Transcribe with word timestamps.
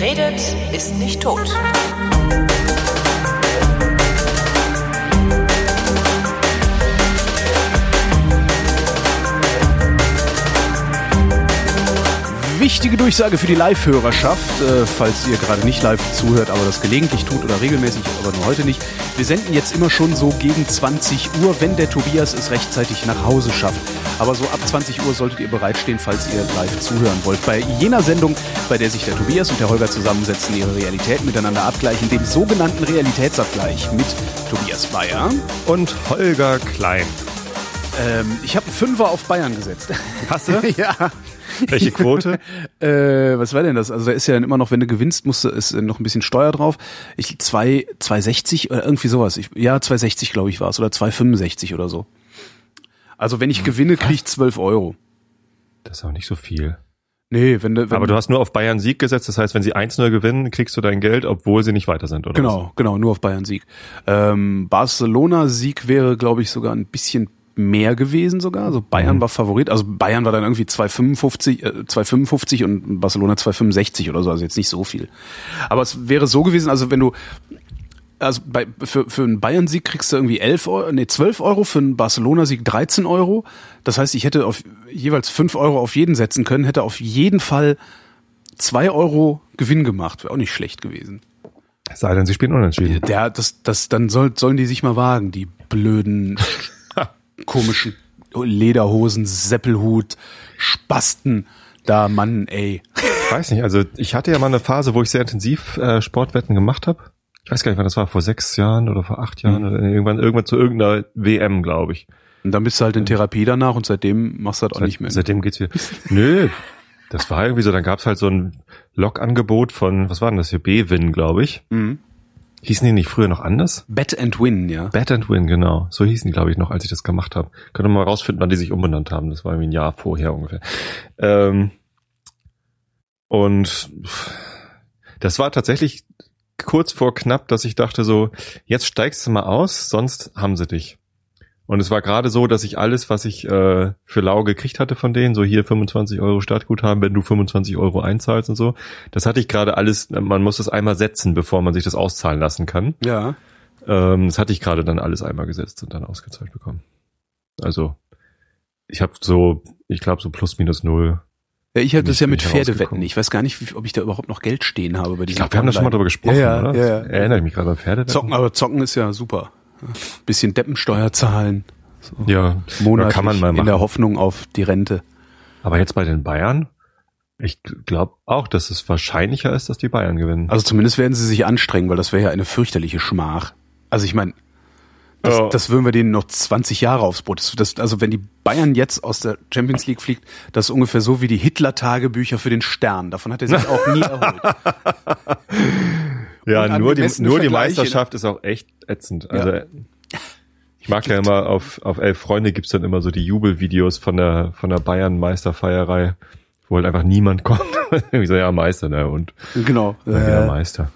Redet, 0.00 0.40
ist 0.72 0.94
nicht 0.94 1.20
tot. 1.20 1.46
Wichtige 12.58 12.96
Durchsage 12.96 13.36
für 13.36 13.46
die 13.46 13.54
Live-Hörerschaft, 13.54 14.62
äh, 14.62 14.86
falls 14.86 15.28
ihr 15.28 15.36
gerade 15.36 15.66
nicht 15.66 15.82
live 15.82 16.00
zuhört, 16.14 16.48
aber 16.48 16.64
das 16.64 16.80
gelegentlich 16.80 17.26
tut 17.26 17.44
oder 17.44 17.60
regelmäßig, 17.60 18.00
aber 18.22 18.34
nur 18.34 18.46
heute 18.46 18.64
nicht. 18.64 18.82
Wir 19.18 19.26
senden 19.26 19.52
jetzt 19.52 19.74
immer 19.74 19.90
schon 19.90 20.16
so 20.16 20.30
gegen 20.30 20.66
20 20.66 21.28
Uhr, 21.42 21.60
wenn 21.60 21.76
der 21.76 21.90
Tobias 21.90 22.32
es 22.32 22.50
rechtzeitig 22.50 23.04
nach 23.04 23.26
Hause 23.26 23.50
schafft. 23.50 23.99
Aber 24.20 24.34
so 24.34 24.44
ab 24.44 24.60
20 24.62 25.02
Uhr 25.06 25.14
solltet 25.14 25.40
ihr 25.40 25.48
bereitstehen, 25.48 25.98
falls 25.98 26.28
ihr 26.32 26.44
live 26.54 26.78
zuhören 26.78 27.18
wollt. 27.24 27.44
Bei 27.46 27.60
jener 27.80 28.02
Sendung, 28.02 28.36
bei 28.68 28.76
der 28.76 28.90
sich 28.90 29.06
der 29.06 29.16
Tobias 29.16 29.50
und 29.50 29.58
der 29.58 29.70
Holger 29.70 29.86
zusammensetzen, 29.86 30.54
ihre 30.54 30.76
Realität 30.76 31.24
miteinander 31.24 31.62
abgleichen, 31.62 32.10
dem 32.10 32.22
sogenannten 32.26 32.84
Realitätsabgleich 32.84 33.90
mit 33.92 34.04
Tobias 34.50 34.84
Bayer 34.88 35.30
und 35.66 35.96
Holger 36.10 36.58
Klein. 36.58 37.06
Ähm, 37.98 38.38
ich 38.44 38.56
habe 38.56 38.66
einen 38.66 38.74
Fünfer 38.74 39.10
auf 39.10 39.24
Bayern 39.24 39.56
gesetzt. 39.56 39.88
Hast 40.28 40.48
du? 40.48 40.52
ja. 40.76 40.94
Welche 41.66 41.90
Quote? 41.90 42.38
äh, 42.80 43.38
was 43.38 43.54
war 43.54 43.62
denn 43.62 43.74
das? 43.74 43.90
Also 43.90 44.04
da 44.04 44.12
ist 44.12 44.26
ja 44.26 44.34
dann 44.34 44.44
immer 44.44 44.58
noch, 44.58 44.70
wenn 44.70 44.80
du 44.80 44.86
gewinnst, 44.86 45.24
musst 45.24 45.44
du, 45.44 45.48
ist 45.48 45.72
noch 45.72 45.98
ein 45.98 46.02
bisschen 46.02 46.20
Steuer 46.20 46.52
drauf. 46.52 46.76
Ich 47.16 47.38
zwei 47.38 47.86
260 48.00 48.70
oder 48.70 48.84
irgendwie 48.84 49.08
sowas. 49.08 49.38
Ich, 49.38 49.48
ja, 49.54 49.80
260 49.80 50.34
glaube 50.34 50.50
ich 50.50 50.60
war 50.60 50.68
es 50.68 50.78
oder 50.78 50.92
265 50.92 51.72
oder 51.72 51.88
so. 51.88 52.04
Also 53.20 53.38
wenn 53.38 53.50
ich 53.50 53.64
gewinne, 53.64 53.98
kriege 53.98 54.14
ich 54.14 54.24
12 54.24 54.58
Euro. 54.58 54.96
Das 55.84 55.98
ist 55.98 56.04
auch 56.04 56.10
nicht 56.12 56.26
so 56.26 56.36
viel. 56.36 56.78
Nee, 57.28 57.62
wenn 57.62 57.74
du, 57.74 57.90
wenn 57.90 57.96
Aber 57.96 58.06
du 58.06 58.14
hast 58.14 58.30
nur 58.30 58.40
auf 58.40 58.50
Bayern 58.52 58.80
Sieg 58.80 58.98
gesetzt, 58.98 59.28
das 59.28 59.36
heißt, 59.36 59.54
wenn 59.54 59.62
sie 59.62 59.76
1-0 59.76 60.10
gewinnen, 60.10 60.50
kriegst 60.50 60.74
du 60.74 60.80
dein 60.80 61.00
Geld, 61.00 61.26
obwohl 61.26 61.62
sie 61.62 61.72
nicht 61.72 61.86
weiter 61.86 62.06
sind, 62.06 62.26
oder? 62.26 62.34
Genau, 62.34 62.68
was? 62.68 62.76
genau, 62.76 62.96
nur 62.96 63.10
auf 63.10 63.20
Bayern 63.20 63.44
Sieg. 63.44 63.66
Ähm, 64.06 64.68
Barcelona 64.70 65.48
Sieg 65.48 65.86
wäre, 65.86 66.16
glaube 66.16 66.40
ich, 66.40 66.50
sogar 66.50 66.74
ein 66.74 66.86
bisschen 66.86 67.28
mehr 67.56 67.94
gewesen 67.94 68.40
sogar. 68.40 68.64
Also 68.64 68.80
Bayern 68.80 69.16
mhm. 69.16 69.20
war 69.20 69.28
Favorit. 69.28 69.68
Also 69.68 69.84
Bayern 69.86 70.24
war 70.24 70.32
dann 70.32 70.42
irgendwie 70.42 70.62
2,55, 70.62 71.62
äh, 71.62 71.68
2,55 71.82 72.64
und 72.64 73.00
Barcelona 73.00 73.34
2,65 73.34 74.08
oder 74.08 74.22
so. 74.22 74.30
Also 74.30 74.42
jetzt 74.42 74.56
nicht 74.56 74.68
so 74.68 74.82
viel. 74.82 75.08
Aber 75.68 75.82
es 75.82 76.08
wäre 76.08 76.26
so 76.26 76.42
gewesen, 76.42 76.70
also 76.70 76.90
wenn 76.90 77.00
du 77.00 77.12
also 78.20 78.42
bei, 78.46 78.66
für, 78.84 79.08
für 79.08 79.22
einen 79.24 79.40
Bayern-Sieg 79.40 79.84
kriegst 79.84 80.12
du 80.12 80.16
irgendwie 80.16 80.40
11 80.40 80.66
Euro, 80.68 80.92
nee, 80.92 81.06
12 81.06 81.40
Euro, 81.40 81.64
für 81.64 81.78
einen 81.78 81.96
Barcelona-Sieg 81.96 82.64
13 82.64 83.06
Euro. 83.06 83.44
Das 83.82 83.98
heißt, 83.98 84.14
ich 84.14 84.24
hätte 84.24 84.46
auf 84.46 84.62
jeweils 84.92 85.28
5 85.30 85.54
Euro 85.54 85.80
auf 85.80 85.96
jeden 85.96 86.14
setzen 86.14 86.44
können, 86.44 86.64
hätte 86.64 86.82
auf 86.82 87.00
jeden 87.00 87.40
Fall 87.40 87.76
2 88.58 88.90
Euro 88.90 89.40
Gewinn 89.56 89.84
gemacht. 89.84 90.22
Wäre 90.22 90.34
auch 90.34 90.38
nicht 90.38 90.52
schlecht 90.52 90.82
gewesen. 90.82 91.22
Sei 91.92 92.14
denn, 92.14 92.26
sie 92.26 92.34
spielen 92.34 92.52
unentschieden. 92.52 93.00
Der, 93.02 93.30
das, 93.30 93.62
das, 93.62 93.88
dann 93.88 94.08
soll, 94.08 94.32
sollen 94.36 94.56
die 94.56 94.66
sich 94.66 94.82
mal 94.82 94.96
wagen, 94.96 95.32
die 95.32 95.46
blöden 95.68 96.38
komischen 97.46 97.96
Lederhosen, 98.34 99.26
Seppelhut, 99.26 100.16
Spasten. 100.56 101.46
Da, 101.86 102.08
Mann, 102.08 102.46
ey. 102.48 102.82
Ich 102.96 103.32
weiß 103.32 103.50
nicht, 103.50 103.62
also 103.62 103.84
ich 103.96 104.14
hatte 104.14 104.30
ja 104.30 104.38
mal 104.38 104.46
eine 104.46 104.60
Phase, 104.60 104.94
wo 104.94 105.02
ich 105.02 105.10
sehr 105.10 105.22
intensiv 105.22 105.76
äh, 105.78 106.02
Sportwetten 106.02 106.54
gemacht 106.54 106.86
habe. 106.86 107.10
Ich 107.44 107.50
weiß 107.50 107.62
gar 107.62 107.72
nicht, 107.72 107.78
wann 107.78 107.84
das 107.84 107.96
war, 107.96 108.06
vor 108.06 108.22
sechs 108.22 108.56
Jahren 108.56 108.88
oder 108.88 109.02
vor 109.02 109.18
acht 109.18 109.42
Jahren 109.42 109.62
mhm. 109.62 109.68
oder 109.68 109.82
irgendwann, 109.82 110.18
irgendwann 110.18 110.46
zu 110.46 110.56
irgendeiner 110.56 111.04
WM, 111.14 111.62
glaube 111.62 111.92
ich. 111.92 112.06
Und 112.44 112.52
dann 112.52 112.64
bist 112.64 112.80
du 112.80 112.84
halt 112.84 112.96
in 112.96 113.06
Therapie 113.06 113.44
danach 113.44 113.74
und 113.74 113.86
seitdem 113.86 114.42
machst 114.42 114.62
du 114.62 114.68
das 114.68 114.76
auch 114.76 114.80
Seit, 114.80 114.88
nicht 114.88 115.00
mehr. 115.00 115.10
Seitdem 115.10 115.42
geht's 115.42 115.60
wieder. 115.60 115.70
Nö, 116.10 116.48
das 117.10 117.30
war 117.30 117.44
irgendwie 117.44 117.62
so, 117.62 117.72
dann 117.72 117.82
gab's 117.82 118.06
halt 118.06 118.18
so 118.18 118.28
ein 118.28 118.62
Log-Angebot 118.94 119.72
von, 119.72 120.08
was 120.08 120.20
war 120.20 120.30
denn 120.30 120.38
das 120.38 120.50
hier, 120.50 120.58
B-Win, 120.58 121.12
glaube 121.12 121.42
ich. 121.42 121.62
Mhm. 121.70 121.98
Hießen 122.62 122.86
die 122.86 122.92
nicht 122.92 123.08
früher 123.08 123.28
noch 123.28 123.40
anders? 123.40 123.86
Bet 123.88 124.18
and 124.18 124.38
Win, 124.38 124.68
ja. 124.68 124.88
Bet 124.88 125.10
and 125.10 125.30
Win, 125.30 125.46
genau. 125.46 125.86
So 125.90 126.04
hießen 126.04 126.28
die, 126.28 126.32
glaube 126.32 126.50
ich, 126.50 126.58
noch, 126.58 126.70
als 126.70 126.84
ich 126.84 126.90
das 126.90 127.02
gemacht 127.02 127.34
habe. 127.34 127.50
Könnte 127.72 127.88
mal 127.88 128.02
rausfinden, 128.02 128.40
wann 128.40 128.50
die 128.50 128.56
sich 128.56 128.70
umbenannt 128.70 129.10
haben. 129.10 129.30
Das 129.30 129.44
war 129.44 129.52
irgendwie 129.52 129.68
ein 129.68 129.72
Jahr 129.72 129.92
vorher 129.92 130.34
ungefähr. 130.34 130.60
Ähm, 131.18 131.70
und 133.28 133.90
das 135.20 135.38
war 135.38 135.50
tatsächlich 135.52 136.04
kurz 136.64 136.92
vor 136.92 137.14
knapp, 137.14 137.48
dass 137.48 137.64
ich 137.64 137.74
dachte 137.74 138.04
so, 138.04 138.30
jetzt 138.64 138.86
steigst 138.86 139.26
du 139.26 139.30
mal 139.30 139.42
aus, 139.42 139.88
sonst 139.88 140.32
haben 140.34 140.56
sie 140.56 140.66
dich. 140.66 140.98
Und 141.66 141.78
es 141.78 141.90
war 141.92 142.02
gerade 142.02 142.30
so, 142.30 142.48
dass 142.48 142.64
ich 142.64 142.78
alles, 142.78 143.10
was 143.10 143.24
ich 143.24 143.44
äh, 143.44 143.92
für 144.04 144.20
lau 144.20 144.42
gekriegt 144.42 144.80
hatte 144.80 144.96
von 144.96 145.14
denen, 145.14 145.36
so 145.36 145.44
hier 145.44 145.64
25 145.64 146.20
Euro 146.20 146.40
Startguthaben, 146.40 147.00
wenn 147.00 147.14
du 147.14 147.22
25 147.22 147.76
Euro 147.76 148.00
einzahlst 148.00 148.50
und 148.50 148.56
so, 148.56 148.74
das 149.12 149.24
hatte 149.24 149.38
ich 149.38 149.46
gerade 149.46 149.76
alles, 149.76 150.10
man 150.10 150.42
muss 150.42 150.56
das 150.56 150.68
einmal 150.68 150.96
setzen, 150.96 151.32
bevor 151.32 151.62
man 151.62 151.72
sich 151.72 151.84
das 151.84 151.94
auszahlen 151.94 152.40
lassen 152.40 152.66
kann. 152.66 152.94
Ja. 153.04 153.36
Ähm, 153.86 154.26
das 154.26 154.38
hatte 154.40 154.52
ich 154.52 154.60
gerade 154.60 154.84
dann 154.84 154.98
alles 154.98 155.22
einmal 155.22 155.46
gesetzt 155.46 155.82
und 155.84 155.94
dann 155.94 156.04
ausgezahlt 156.04 156.50
bekommen. 156.50 156.80
Also 157.62 157.94
ich 158.88 159.00
habe 159.00 159.12
so, 159.20 159.62
ich 159.86 160.00
glaube 160.00 160.22
so 160.22 160.30
plus 160.30 160.58
minus 160.58 160.82
null 160.82 161.20
ich 161.74 161.94
hatte 161.94 162.04
das 162.04 162.20
ja 162.20 162.26
mit 162.26 162.42
Pferdewetten. 162.42 163.00
Ich 163.02 163.16
weiß 163.16 163.30
gar 163.30 163.42
nicht, 163.42 163.74
ob 163.76 163.86
ich 163.86 163.92
da 163.92 164.00
überhaupt 164.00 164.28
noch 164.28 164.40
Geld 164.40 164.64
stehen 164.64 164.98
habe 164.98 165.16
bei 165.16 165.26
diesem. 165.26 165.30
Ich 165.30 165.36
glaube, 165.36 165.52
wir 165.52 165.58
haben 165.58 165.66
da 165.66 165.72
schon 165.72 165.84
mal 165.84 165.90
drüber 165.90 166.04
gesprochen, 166.04 166.36
ja, 166.36 166.56
ja, 166.56 166.60
oder? 166.60 166.74
Ja, 166.74 166.86
ja. 166.86 166.98
Erinnere 167.06 167.38
ich 167.38 167.44
mich 167.44 167.54
gerade 167.54 167.70
an 167.70 167.76
Pferdewetten. 167.76 168.12
Zocken, 168.12 168.32
aber 168.32 168.52
zocken 168.52 168.82
ist 168.82 168.94
ja 168.96 169.12
super. 169.12 169.52
Bisschen 170.26 170.52
Deppensteuer 170.52 171.12
zahlen. 171.12 171.64
So. 172.00 172.16
Ja, 172.26 172.62
monatlich 172.80 173.14
kann 173.14 173.24
man 173.24 173.38
mal 173.40 173.52
machen. 173.52 173.60
in 173.60 173.66
der 173.66 173.78
Hoffnung 173.78 174.18
auf 174.18 174.46
die 174.56 174.62
Rente. 174.62 175.02
Aber 175.62 175.78
jetzt 175.78 175.94
bei 175.94 176.04
den 176.04 176.22
Bayern? 176.22 176.68
Ich 177.38 177.62
glaube 177.62 178.14
auch, 178.26 178.48
dass 178.48 178.70
es 178.70 178.86
wahrscheinlicher 178.88 179.52
ist, 179.52 179.68
dass 179.68 179.78
die 179.78 179.88
Bayern 179.88 180.16
gewinnen. 180.16 180.50
Also 180.50 180.64
zumindest 180.64 180.98
werden 180.98 181.14
sie 181.14 181.26
sich 181.26 181.46
anstrengen, 181.46 181.88
weil 181.88 181.96
das 181.96 182.12
wäre 182.12 182.24
ja 182.24 182.30
eine 182.30 182.44
fürchterliche 182.44 183.00
Schmach. 183.00 183.54
Also 183.88 184.04
ich 184.04 184.14
meine, 184.14 184.34
das, 185.22 185.38
oh. 185.38 185.48
das 185.50 185.68
würden 185.68 185.84
wir 185.84 185.92
denen 185.92 186.10
noch 186.10 186.24
20 186.24 186.80
Jahre 186.80 187.02
aufs 187.02 187.22
Brot. 187.22 187.40
Das, 187.40 187.52
das, 187.54 187.76
also 187.76 188.00
wenn 188.00 188.10
die 188.10 188.20
Bayern 188.42 188.74
jetzt 188.74 189.04
aus 189.04 189.20
der 189.20 189.36
Champions 189.52 189.86
League 189.86 190.00
fliegt, 190.00 190.24
das 190.52 190.66
ist 190.66 190.70
ungefähr 190.70 191.02
so 191.02 191.20
wie 191.20 191.28
die 191.28 191.36
Hitler-Tagebücher 191.36 192.38
für 192.38 192.48
den 192.48 192.62
Stern. 192.62 193.10
Davon 193.10 193.32
hat 193.32 193.42
er 193.42 193.48
sich 193.48 193.68
auch 193.68 193.86
nie 193.88 194.00
erholt. 194.00 194.40
ja, 196.46 196.78
nur 196.78 196.94
die, 196.94 197.06
nur 197.22 197.38
die 197.38 197.50
Meisterschaft 197.50 198.14
ist 198.14 198.24
auch 198.24 198.42
echt 198.42 198.68
ätzend. 198.86 199.30
Also 199.30 199.50
ja. 199.50 199.64
ich 200.78 200.88
mag 200.88 201.06
ja 201.06 201.18
immer 201.18 201.46
auf, 201.46 201.82
auf 201.82 201.98
Elf 201.98 202.18
Freunde 202.18 202.52
gibt's 202.52 202.70
dann 202.70 202.82
immer 202.82 203.02
so 203.02 203.10
die 203.10 203.24
Jubelvideos 203.24 203.98
von 203.98 204.16
der, 204.16 204.52
von 204.54 204.70
der 204.70 204.78
Bayern-Meisterfeierei, 204.78 206.14
wo 206.68 206.76
halt 206.76 206.86
einfach 206.86 207.02
niemand 207.02 207.44
kommt. 207.44 207.60
ich 208.10 208.26
so, 208.26 208.36
ja, 208.36 208.50
Meister, 208.52 208.88
ne, 208.88 209.06
und. 209.06 209.34
Genau. 209.54 209.96
Ja, 210.06 210.44
äh. 210.44 210.46
Meister. 210.46 210.90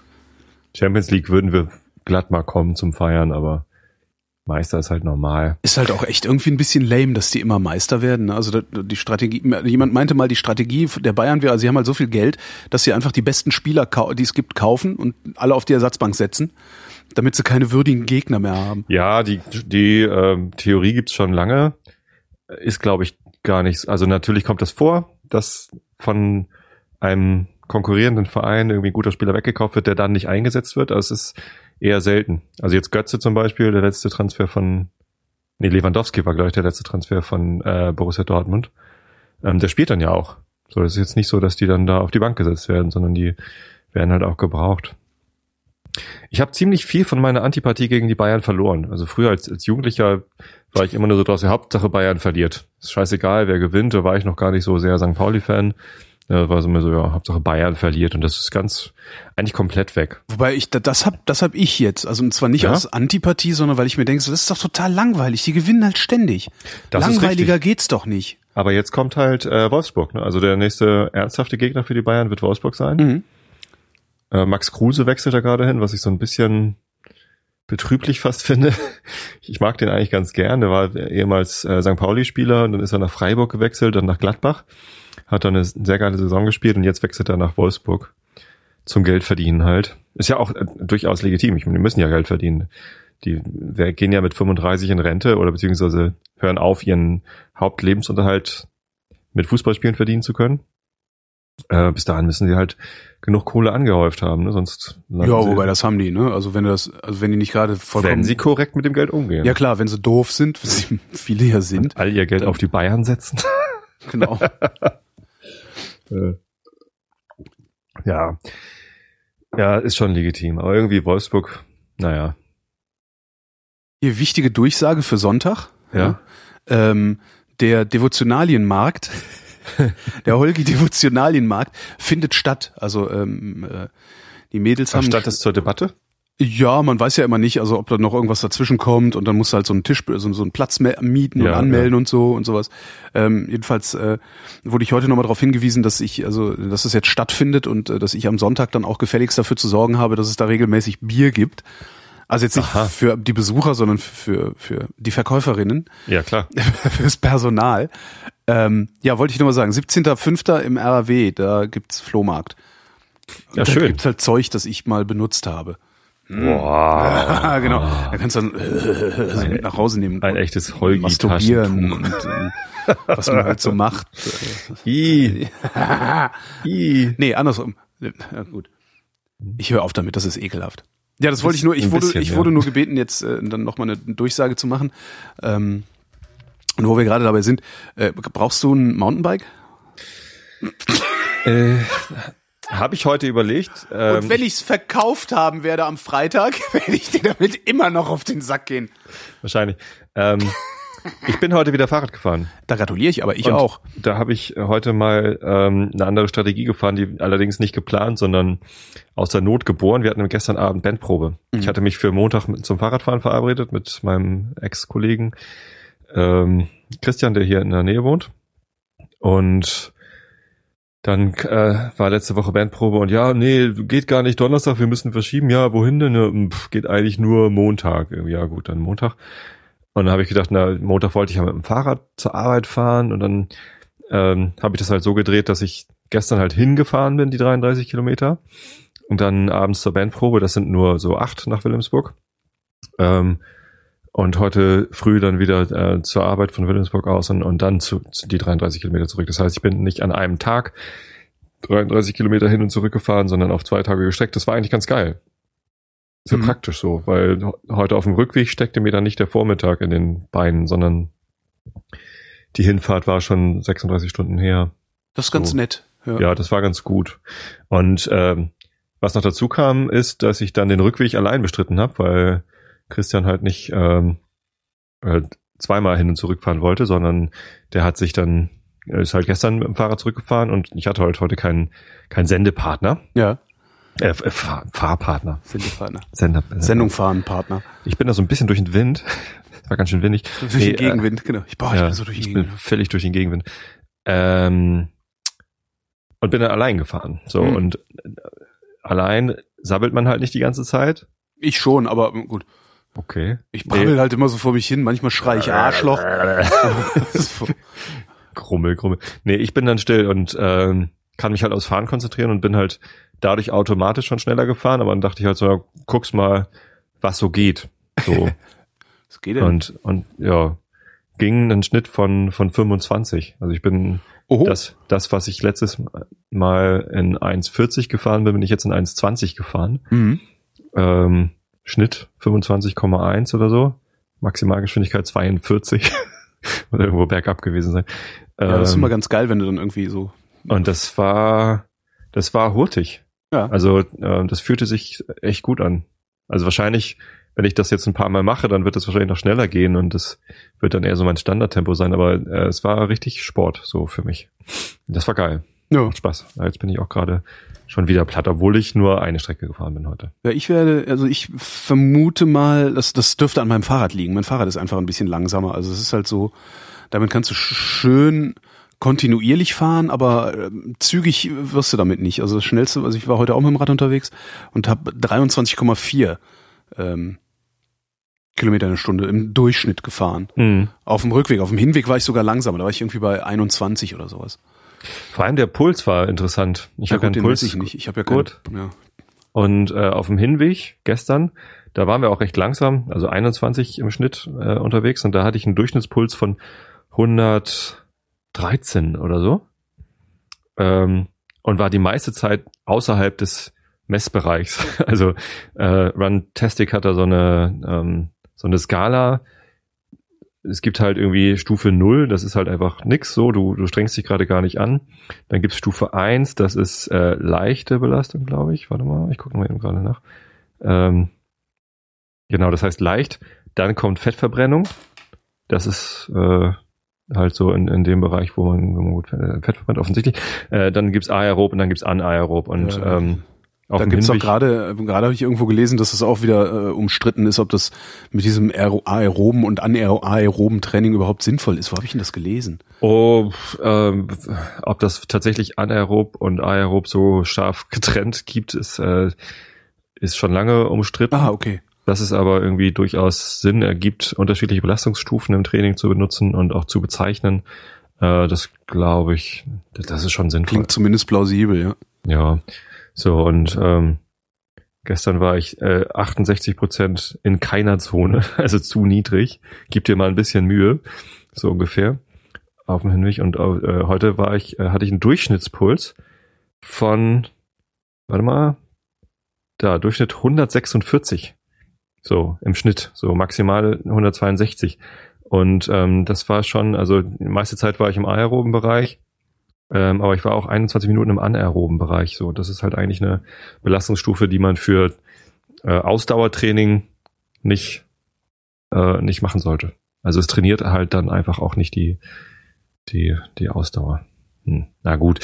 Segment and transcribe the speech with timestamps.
[0.75, 1.69] Champions League würden wir
[2.05, 3.65] glatt mal kommen zum Feiern, aber
[4.45, 5.57] Meister ist halt normal.
[5.63, 8.27] Ist halt auch echt irgendwie ein bisschen lame, dass die immer Meister werden.
[8.27, 8.35] Ne?
[8.35, 11.87] Also die Strategie, jemand meinte mal, die Strategie der Bayern wäre, also sie haben halt
[11.87, 12.37] so viel Geld,
[12.69, 16.13] dass sie einfach die besten Spieler, die es gibt, kaufen und alle auf die Ersatzbank
[16.15, 16.53] setzen,
[17.15, 18.85] damit sie keine würdigen Gegner mehr haben.
[18.87, 21.73] Ja, die, die ähm, Theorie gibt's schon lange.
[22.47, 23.87] Ist, glaube ich, gar nichts.
[23.87, 26.47] Also natürlich kommt das vor, dass von
[26.99, 30.91] einem konkurrierenden Verein irgendwie ein guter Spieler weggekauft wird, der dann nicht eingesetzt wird.
[30.91, 31.41] Also es ist
[31.79, 32.41] eher selten.
[32.61, 34.89] Also jetzt Götze zum Beispiel, der letzte Transfer von,
[35.59, 38.71] nee, Lewandowski war, glaube ich, der letzte Transfer von äh, Borussia Dortmund.
[39.43, 40.37] Ähm, der spielt dann ja auch.
[40.69, 42.91] So, das ist jetzt nicht so, dass die dann da auf die Bank gesetzt werden,
[42.91, 43.35] sondern die
[43.91, 44.95] werden halt auch gebraucht.
[46.29, 48.91] Ich habe ziemlich viel von meiner Antipathie gegen die Bayern verloren.
[48.91, 50.23] Also früher als, als Jugendlicher
[50.73, 52.67] war ich immer nur so draus, Hauptsache Bayern verliert.
[52.81, 55.13] Ist scheißegal, wer gewinnt, da war ich noch gar nicht so sehr St.
[55.13, 55.73] Pauli-Fan.
[56.27, 58.93] Ja, war so immer so, ja, Hauptsache Bayern verliert und das ist ganz
[59.35, 60.21] eigentlich komplett weg.
[60.27, 62.71] Wobei ich das hab, das hab ich jetzt, also und zwar nicht ja?
[62.71, 65.43] aus Antipathie, sondern weil ich mir denke, so, das ist doch total langweilig.
[65.43, 66.49] Die gewinnen halt ständig.
[66.89, 68.39] Das Langweiliger geht's doch nicht.
[68.55, 70.15] Aber jetzt kommt halt äh, Wolfsburg.
[70.15, 70.23] Ne?
[70.23, 72.97] Also der nächste ernsthafte Gegner für die Bayern wird Wolfsburg sein.
[72.97, 73.23] Mhm.
[74.31, 76.75] Äh, Max Kruse wechselt da gerade hin, was ich so ein bisschen
[77.67, 78.73] betrüblich fast finde.
[79.47, 80.61] Ich mag den eigentlich ganz gern.
[80.61, 81.97] Der war ehemals äh, St.
[81.97, 84.63] Pauli-Spieler und dann ist er nach Freiburg gewechselt, dann nach Gladbach
[85.27, 88.13] hat dann eine sehr geile Saison gespielt und jetzt wechselt er nach Wolfsburg.
[88.85, 89.97] zum Geld verdienen halt.
[90.13, 91.57] Ist ja auch äh, durchaus legitim.
[91.57, 92.69] Ich meine, die müssen ja Geld verdienen.
[93.23, 93.41] Die
[93.93, 97.23] gehen ja mit 35 in Rente oder beziehungsweise hören auf, ihren
[97.57, 98.67] Hauptlebensunterhalt
[99.33, 100.59] mit Fußballspielen verdienen zu können.
[101.69, 102.77] Äh, bis dahin müssen sie halt
[103.21, 104.51] genug Kohle angehäuft haben, ne?
[104.51, 106.31] sonst Ja, wobei das haben die, ne?
[106.33, 108.11] Also wenn du das, also wenn die nicht gerade vollkommen.
[108.11, 109.45] wenn sie korrekt mit dem Geld umgehen.
[109.45, 112.57] ja klar, wenn sie doof sind, was sie viele ja sind, all ihr Geld auf
[112.57, 113.39] die Bayern setzen.
[114.11, 114.37] genau.
[116.11, 116.33] Äh,
[118.05, 118.37] ja.
[119.57, 120.59] Ja, ist schon legitim.
[120.59, 121.63] Aber irgendwie Wolfsburg,
[121.97, 122.35] naja.
[124.01, 125.69] Hier wichtige Durchsage für Sonntag.
[125.93, 126.19] Ja.
[126.67, 127.19] Ähm,
[127.59, 129.11] der Devotionalienmarkt,
[130.25, 132.73] der Holgi Devotionalienmarkt findet statt.
[132.75, 133.87] Also ähm, äh,
[134.51, 135.93] die Mädels haben Statt es zur Debatte?
[136.37, 139.37] Ja, man weiß ja immer nicht, also ob da noch irgendwas dazwischen kommt und dann
[139.37, 142.33] muss halt so ein Tisch, so, so einen Platz mieten und Ja, anmelden und so
[142.33, 142.69] und sowas.
[143.13, 144.17] Ähm, jedenfalls äh,
[144.65, 147.99] wurde ich heute nochmal darauf hingewiesen, dass ich, also dass es jetzt stattfindet und äh,
[147.99, 150.99] dass ich am Sonntag dann auch gefälligst dafür zu sorgen habe, dass es da regelmäßig
[150.99, 151.63] Bier gibt.
[152.27, 152.85] Also jetzt nicht Aha.
[152.85, 156.49] für die Besucher, sondern für, für die Verkäuferinnen, Ja, klar.
[156.91, 157.89] fürs Personal.
[158.47, 160.59] Ähm, ja, wollte ich nur mal sagen, 17.05.
[160.59, 162.57] im RAW, da gibt's Flohmarkt.
[163.53, 163.87] Ja, da schön.
[163.87, 165.77] gibt's halt Zeug, das ich mal benutzt habe.
[166.27, 167.59] Boah.
[167.61, 167.79] genau.
[168.11, 170.23] Da kannst du dann äh, mit nach Hause nehmen.
[170.23, 172.25] Ein echtes und masturbieren Holgi-Taschentuch.
[172.87, 174.07] und äh, was man halt so macht.
[174.85, 175.47] I.
[176.65, 177.13] I.
[177.17, 177.75] Nee, andersrum.
[177.99, 178.69] Ja, gut.
[179.57, 180.83] Ich höre auf damit, das ist ekelhaft.
[181.19, 182.35] Ja, das wollte ich nur, ich wurde, bisschen, ich ja.
[182.35, 184.91] wurde nur gebeten, jetzt äh, dann nochmal eine Durchsage zu machen.
[185.41, 185.83] Ähm,
[186.77, 187.61] und wo wir gerade dabei sind,
[187.95, 189.45] äh, brauchst du ein Mountainbike?
[191.45, 191.75] Äh,
[192.69, 193.87] Habe ich heute überlegt.
[193.91, 198.09] Ähm, und wenn ich's verkauft haben werde am Freitag, werde ich dir damit immer noch
[198.09, 198.89] auf den Sack gehen.
[199.41, 199.77] wahrscheinlich.
[200.15, 200.39] Ähm,
[201.27, 202.49] ich bin heute wieder Fahrrad gefahren.
[202.67, 203.79] Da gratuliere ich, aber ich Und auch.
[203.95, 208.59] Da habe ich heute mal ähm, eine andere Strategie gefahren, die allerdings nicht geplant, sondern
[209.13, 210.03] aus der Not geboren.
[210.03, 211.37] Wir hatten gestern Abend Bandprobe.
[211.51, 211.59] Mhm.
[211.59, 215.33] Ich hatte mich für Montag mit, zum Fahrradfahren verabredet mit meinem Ex-Kollegen
[216.13, 216.69] ähm,
[217.01, 218.31] Christian, der hier in der Nähe wohnt.
[219.19, 219.93] Und
[221.05, 225.11] dann äh, war letzte Woche Bandprobe und ja, nee, geht gar nicht Donnerstag, wir müssen
[225.11, 225.51] verschieben.
[225.51, 226.15] Ja, wohin denn?
[226.15, 228.07] Ja, Pff, geht eigentlich nur Montag.
[228.25, 229.15] Ja, gut, dann Montag.
[229.93, 232.65] Und dann habe ich gedacht, na, Montag wollte ich ja mit dem Fahrrad zur Arbeit
[232.65, 233.49] fahren und dann
[234.09, 237.87] ähm, habe ich das halt so gedreht, dass ich gestern halt hingefahren bin, die 33
[237.87, 238.39] Kilometer.
[239.07, 242.15] Und dann abends zur Bandprobe, das sind nur so acht nach Wilhelmsburg.
[242.97, 243.41] Ähm,
[244.17, 247.99] und heute früh dann wieder äh, zur Arbeit von Wilhelmsburg aus und, und dann zu,
[248.11, 249.27] zu die 33 Kilometer zurück.
[249.27, 250.71] Das heißt, ich bin nicht an einem Tag
[251.63, 254.37] 33 Kilometer hin und zurück gefahren, sondern auf zwei Tage gestreckt.
[254.37, 255.19] Das war eigentlich ganz geil.
[256.23, 256.43] So Mhm.
[256.43, 257.39] praktisch so, weil
[257.69, 261.09] heute auf dem Rückweg steckte mir dann nicht der Vormittag in den Beinen, sondern
[262.55, 264.71] die Hinfahrt war schon 36 Stunden her.
[265.13, 265.57] Das ist ganz So.
[265.57, 265.83] nett.
[266.05, 266.19] Ja.
[266.21, 267.19] Ja, das war ganz gut.
[267.67, 268.51] Und ähm,
[269.01, 272.43] was noch dazu kam, ist, dass ich dann den Rückweg allein bestritten habe, weil
[272.89, 274.17] Christian halt nicht ähm,
[275.03, 277.31] halt zweimal hin und zurückfahren wollte, sondern
[277.73, 278.49] der hat sich dann
[278.87, 281.71] er ist halt gestern mit dem Fahrrad zurückgefahren und ich hatte halt heute keinen
[282.09, 283.39] keinen Sendepartner, ja.
[283.99, 286.01] äh, äh, Fahr Fahrpartner, Sendepartner.
[286.11, 287.63] Sender, Sendung fahren, Partner.
[287.85, 289.03] Ich bin da so ein bisschen durch den Wind.
[289.69, 290.21] war ganz schön windig.
[290.39, 291.41] Durch Nee, den Gegenwind, genau.
[291.47, 292.61] Ich, boah, ich ja, bin so durch den ich bin Gegenwind.
[292.61, 293.43] völlig durch den Gegenwind.
[294.05, 294.89] Ähm,
[296.19, 297.21] und bin dann allein gefahren.
[297.25, 297.55] So Hm.
[297.55, 298.09] und äh,
[298.83, 301.07] allein sabbelt man halt nicht die ganze Zeit.
[301.39, 302.45] Ich schon, aber gut.
[302.97, 303.39] Okay.
[303.51, 304.83] Ich brabbel halt immer so vor mich hin.
[304.83, 306.01] Manchmal schrei ich Arschloch.
[307.13, 307.47] So.
[308.33, 308.99] Grummel, Grummel.
[309.23, 312.55] Nee, ich bin dann still und ähm, kann mich halt aufs Fahren konzentrieren und bin
[312.55, 312.79] halt
[313.19, 316.47] dadurch automatisch schon schneller gefahren, aber dann dachte ich halt so, ja, guck's mal,
[317.01, 317.69] was so geht.
[318.05, 318.29] So.
[319.07, 319.43] Was geht denn?
[319.43, 320.57] und, und ja,
[321.17, 323.37] ging einen Schnitt von, von 25.
[323.39, 324.43] Also ich bin Oho.
[324.45, 325.81] das, das, was ich letztes
[326.31, 329.79] Mal in 1,40 gefahren bin, bin ich jetzt in 1,20 gefahren.
[329.89, 330.19] Mhm.
[330.75, 331.29] Ähm,
[331.65, 333.75] Schnitt 25,1 oder so.
[334.21, 335.91] Maximalgeschwindigkeit 42.
[336.71, 337.85] Oder irgendwo bergab gewesen sein.
[338.39, 340.11] Ja, das ist Ähm, immer ganz geil, wenn du dann irgendwie so.
[340.47, 341.65] und das war,
[342.11, 343.03] das war hurtig.
[343.33, 343.47] Ja.
[343.47, 345.85] Also äh, das fühlte sich echt gut an.
[346.27, 346.97] Also wahrscheinlich,
[347.35, 349.75] wenn ich das jetzt ein paar Mal mache, dann wird es wahrscheinlich noch schneller gehen
[349.75, 350.19] und das
[350.59, 351.93] wird dann eher so mein Standardtempo sein.
[351.93, 354.29] Aber äh, es war richtig Sport so für mich.
[354.87, 355.43] Das war geil.
[355.71, 355.91] Ja.
[355.91, 356.25] Spaß.
[356.43, 357.23] Jetzt bin ich auch gerade
[357.67, 360.11] schon wieder platt, obwohl ich nur eine Strecke gefahren bin heute.
[360.23, 364.13] Ja, ich werde, also ich vermute mal, das, das dürfte an meinem Fahrrad liegen.
[364.13, 365.55] Mein Fahrrad ist einfach ein bisschen langsamer.
[365.55, 366.31] Also es ist halt so,
[366.91, 368.35] damit kannst du sch- schön
[368.79, 372.21] kontinuierlich fahren, aber ähm, zügig wirst du damit nicht.
[372.21, 374.11] Also das schnellste, also ich war heute auch mit dem Rad unterwegs
[374.51, 376.17] und habe 23,4
[376.77, 377.17] ähm,
[378.35, 380.27] Kilometer eine Stunde im Durchschnitt gefahren.
[380.35, 380.67] Mhm.
[380.83, 382.57] Auf dem Rückweg, auf dem Hinweg war ich sogar langsamer.
[382.57, 384.39] Da war ich irgendwie bei 21 oder sowas.
[384.85, 386.69] Vor allem der Puls war interessant.
[386.77, 387.41] Ich habe ja gut, einen den Puls.
[387.43, 387.75] ich nicht.
[387.75, 388.39] Ich habe ja Gut.
[388.51, 388.69] ja.
[389.31, 391.31] Und äh, auf dem Hinweg gestern,
[391.73, 395.37] da waren wir auch recht langsam, also 21 im Schnitt äh, unterwegs und da hatte
[395.37, 396.37] ich einen Durchschnittspuls von
[396.91, 399.41] 113 oder so.
[400.57, 401.09] Ähm,
[401.41, 403.53] und war die meiste Zeit außerhalb des
[403.87, 404.83] Messbereichs.
[404.87, 405.13] Also
[405.55, 409.21] äh, Runtastic hat da so eine, ähm, so eine Skala.
[410.49, 413.95] Es gibt halt irgendwie Stufe 0, das ist halt einfach nix so, du, du strengst
[413.97, 414.81] dich gerade gar nicht an.
[415.29, 418.69] Dann gibt's Stufe 1, das ist äh, leichte Belastung, glaube ich.
[418.69, 420.01] Warte mal, ich gucke mal eben gerade nach.
[420.61, 421.09] Ähm,
[422.29, 423.19] genau, das heißt leicht.
[423.55, 424.67] Dann kommt Fettverbrennung.
[425.47, 426.51] Das ist äh,
[427.13, 430.15] halt so in, in dem Bereich, wo man, wo man gut Fett Fett verbrennt, offensichtlich.
[430.49, 432.47] Äh, dann gibt's aerob und dann gibt's anaerob.
[432.47, 432.97] Und Ja.
[432.97, 433.23] ähm,
[433.67, 436.67] auf dem gibt's doch Hinweg- gerade, gerade habe ich irgendwo gelesen, dass es auch wieder
[436.67, 437.71] äh, umstritten ist, ob das
[438.11, 441.71] mit diesem aero- aeroben und anaeroben Training überhaupt sinnvoll ist.
[441.71, 442.59] Wo habe ich denn das gelesen?
[442.81, 443.31] Oh,
[443.63, 444.07] ähm,
[444.61, 449.09] ob das tatsächlich anaerob und aerob so scharf getrennt gibt, ist, äh,
[449.99, 451.15] ist schon lange umstritten.
[451.15, 451.61] Ah, okay.
[451.87, 456.65] Dass es aber irgendwie durchaus Sinn ergibt, unterschiedliche Belastungsstufen im Training zu benutzen und auch
[456.65, 457.43] zu bezeichnen.
[458.01, 460.49] Äh, das glaube ich, das das ist schon sinnvoll.
[460.49, 461.75] Klingt zumindest plausibel, ja.
[462.07, 462.39] Ja,
[462.95, 463.99] so und ähm,
[464.85, 469.41] gestern war ich äh, 68 Prozent in keiner Zone, also zu niedrig.
[469.69, 470.79] Gib dir mal ein bisschen Mühe,
[471.33, 471.99] so ungefähr
[472.65, 473.19] auf dem Hinweg.
[473.19, 475.95] Und äh, heute war ich, äh, hatte ich einen Durchschnittspuls
[476.63, 477.27] von,
[478.07, 478.55] warte mal,
[479.57, 481.35] da Durchschnitt 146,
[482.01, 484.79] so im Schnitt, so maximal 162.
[485.21, 489.01] Und ähm, das war schon, also die meiste Zeit war ich im aeroben Bereich.
[489.71, 492.17] Ähm, aber ich war auch 21 Minuten im anaeroben Bereich.
[492.17, 493.23] So, das ist halt eigentlich eine
[493.63, 494.93] Belastungsstufe, die man für
[495.63, 496.87] äh, Ausdauertraining
[497.41, 497.85] nicht
[498.71, 499.73] äh, nicht machen sollte.
[500.03, 501.99] Also es trainiert halt dann einfach auch nicht die
[502.89, 504.05] die die Ausdauer.
[504.45, 505.19] Hm, na gut,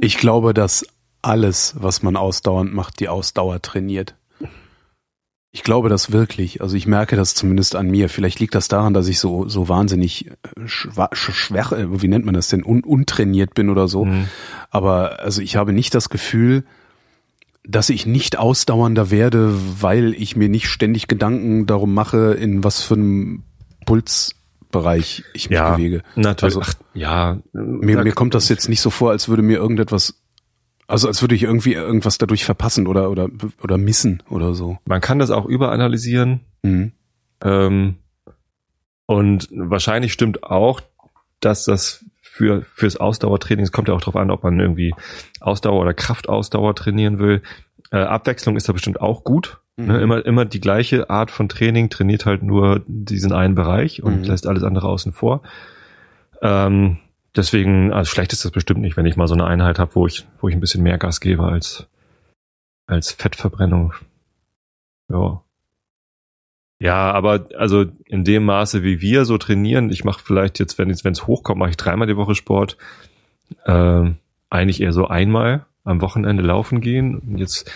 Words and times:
Ich 0.00 0.18
glaube, 0.18 0.52
dass 0.52 0.86
alles, 1.22 1.74
was 1.78 2.02
man 2.02 2.16
ausdauernd 2.16 2.72
macht, 2.72 3.00
die 3.00 3.08
Ausdauer 3.08 3.62
trainiert. 3.62 4.14
Ich 5.56 5.62
glaube 5.62 5.88
das 5.88 6.12
wirklich. 6.12 6.60
Also 6.60 6.76
ich 6.76 6.86
merke 6.86 7.16
das 7.16 7.32
zumindest 7.34 7.76
an 7.76 7.88
mir. 7.90 8.10
Vielleicht 8.10 8.40
liegt 8.40 8.54
das 8.54 8.68
daran, 8.68 8.92
dass 8.92 9.08
ich 9.08 9.18
so 9.18 9.48
so 9.48 9.70
wahnsinnig 9.70 10.26
äh, 10.26 10.32
schwa- 10.66 11.10
sch- 11.14 11.32
schwach, 11.32 11.72
äh, 11.72 12.02
wie 12.02 12.08
nennt 12.08 12.26
man 12.26 12.34
das 12.34 12.48
denn, 12.48 12.62
Un 12.62 12.84
untrainiert 12.84 13.54
bin 13.54 13.70
oder 13.70 13.88
so. 13.88 14.04
Hm. 14.04 14.28
Aber 14.70 15.20
also 15.20 15.40
ich 15.40 15.56
habe 15.56 15.72
nicht 15.72 15.94
das 15.94 16.10
Gefühl, 16.10 16.64
dass 17.64 17.88
ich 17.88 18.04
nicht 18.04 18.38
ausdauernder 18.38 19.10
werde, 19.10 19.54
weil 19.80 20.12
ich 20.12 20.36
mir 20.36 20.50
nicht 20.50 20.68
ständig 20.68 21.08
Gedanken 21.08 21.64
darum 21.64 21.94
mache, 21.94 22.34
in 22.34 22.62
was 22.62 22.82
für 22.82 22.94
einem 22.94 23.42
Pulsbereich 23.86 25.24
ich 25.32 25.48
mich 25.50 25.56
ja, 25.58 25.74
bewege. 25.74 26.02
natürlich. 26.16 26.56
Also- 26.56 26.60
Ach, 26.70 26.74
ja, 26.94 27.38
Mir, 27.52 28.02
mir 28.04 28.12
kommt 28.12 28.34
das 28.34 28.48
jetzt 28.50 28.68
nicht 28.68 28.80
so 28.82 28.90
vor, 28.90 29.10
als 29.10 29.28
würde 29.28 29.42
mir 29.42 29.56
irgendetwas, 29.56 30.20
also 30.86 31.08
als 31.08 31.20
würde 31.22 31.34
ich 31.34 31.42
irgendwie 31.42 31.72
irgendwas 31.74 32.18
dadurch 32.18 32.44
verpassen 32.44 32.86
oder 32.86 33.10
oder 33.10 33.28
oder 33.62 33.78
missen 33.78 34.22
oder 34.30 34.54
so. 34.54 34.78
Man 34.84 35.00
kann 35.00 35.18
das 35.18 35.30
auch 35.30 35.46
überanalysieren. 35.46 36.40
Mhm. 36.62 36.92
Ähm, 37.42 37.96
und 39.06 39.48
wahrscheinlich 39.52 40.12
stimmt 40.12 40.42
auch, 40.42 40.80
dass 41.40 41.64
das 41.64 42.04
für 42.20 42.62
fürs 42.62 42.96
Ausdauertraining, 42.96 43.64
es 43.64 43.72
kommt 43.72 43.88
ja 43.88 43.94
auch 43.94 44.00
darauf 44.00 44.16
an, 44.16 44.30
ob 44.30 44.42
man 44.42 44.58
irgendwie 44.60 44.94
Ausdauer 45.40 45.80
oder 45.80 45.94
Kraftausdauer 45.94 46.74
trainieren 46.74 47.18
will. 47.18 47.42
Äh, 47.92 47.98
Abwechslung 47.98 48.56
ist 48.56 48.68
da 48.68 48.72
bestimmt 48.72 49.00
auch 49.00 49.24
gut. 49.24 49.60
Mhm. 49.76 49.86
Ne? 49.86 50.00
Immer, 50.00 50.26
immer 50.26 50.44
die 50.44 50.60
gleiche 50.60 51.08
Art 51.08 51.30
von 51.30 51.48
Training, 51.48 51.88
trainiert 51.88 52.26
halt 52.26 52.42
nur 52.42 52.82
diesen 52.86 53.32
einen 53.32 53.54
Bereich 53.54 54.02
und 54.02 54.18
Mhm. 54.18 54.24
lässt 54.24 54.46
alles 54.46 54.64
andere 54.64 54.88
außen 54.88 55.12
vor. 55.12 55.42
Ähm, 56.42 56.98
deswegen, 57.36 57.92
also 57.92 58.10
schlecht 58.10 58.32
ist 58.32 58.44
das 58.44 58.52
bestimmt 58.52 58.80
nicht, 58.80 58.96
wenn 58.96 59.06
ich 59.06 59.16
mal 59.16 59.28
so 59.28 59.34
eine 59.34 59.46
Einheit 59.46 59.78
habe, 59.78 59.94
wo 59.94 60.06
ich, 60.06 60.26
wo 60.40 60.48
ich 60.48 60.54
ein 60.54 60.60
bisschen 60.60 60.82
mehr 60.82 60.98
Gas 60.98 61.20
gebe 61.20 61.44
als, 61.44 61.86
als 62.86 63.12
Fettverbrennung. 63.12 63.92
Ja. 65.08 65.42
Ja, 66.78 67.12
aber 67.12 67.48
also 67.56 67.86
in 68.04 68.24
dem 68.24 68.44
Maße, 68.44 68.82
wie 68.82 69.00
wir 69.00 69.24
so 69.24 69.38
trainieren, 69.38 69.90
ich 69.90 70.04
mache 70.04 70.22
vielleicht 70.22 70.58
jetzt, 70.58 70.78
wenn 70.78 70.90
es 70.90 71.26
hochkommt, 71.26 71.58
mache 71.58 71.70
ich 71.70 71.76
dreimal 71.76 72.06
die 72.06 72.16
Woche 72.16 72.34
Sport. 72.34 72.76
Ähm, 73.64 74.18
eigentlich 74.50 74.82
eher 74.82 74.92
so 74.92 75.06
einmal 75.06 75.64
am 75.84 76.02
Wochenende 76.02 76.42
laufen 76.42 76.80
gehen. 76.80 77.18
Und 77.18 77.38
jetzt 77.38 77.70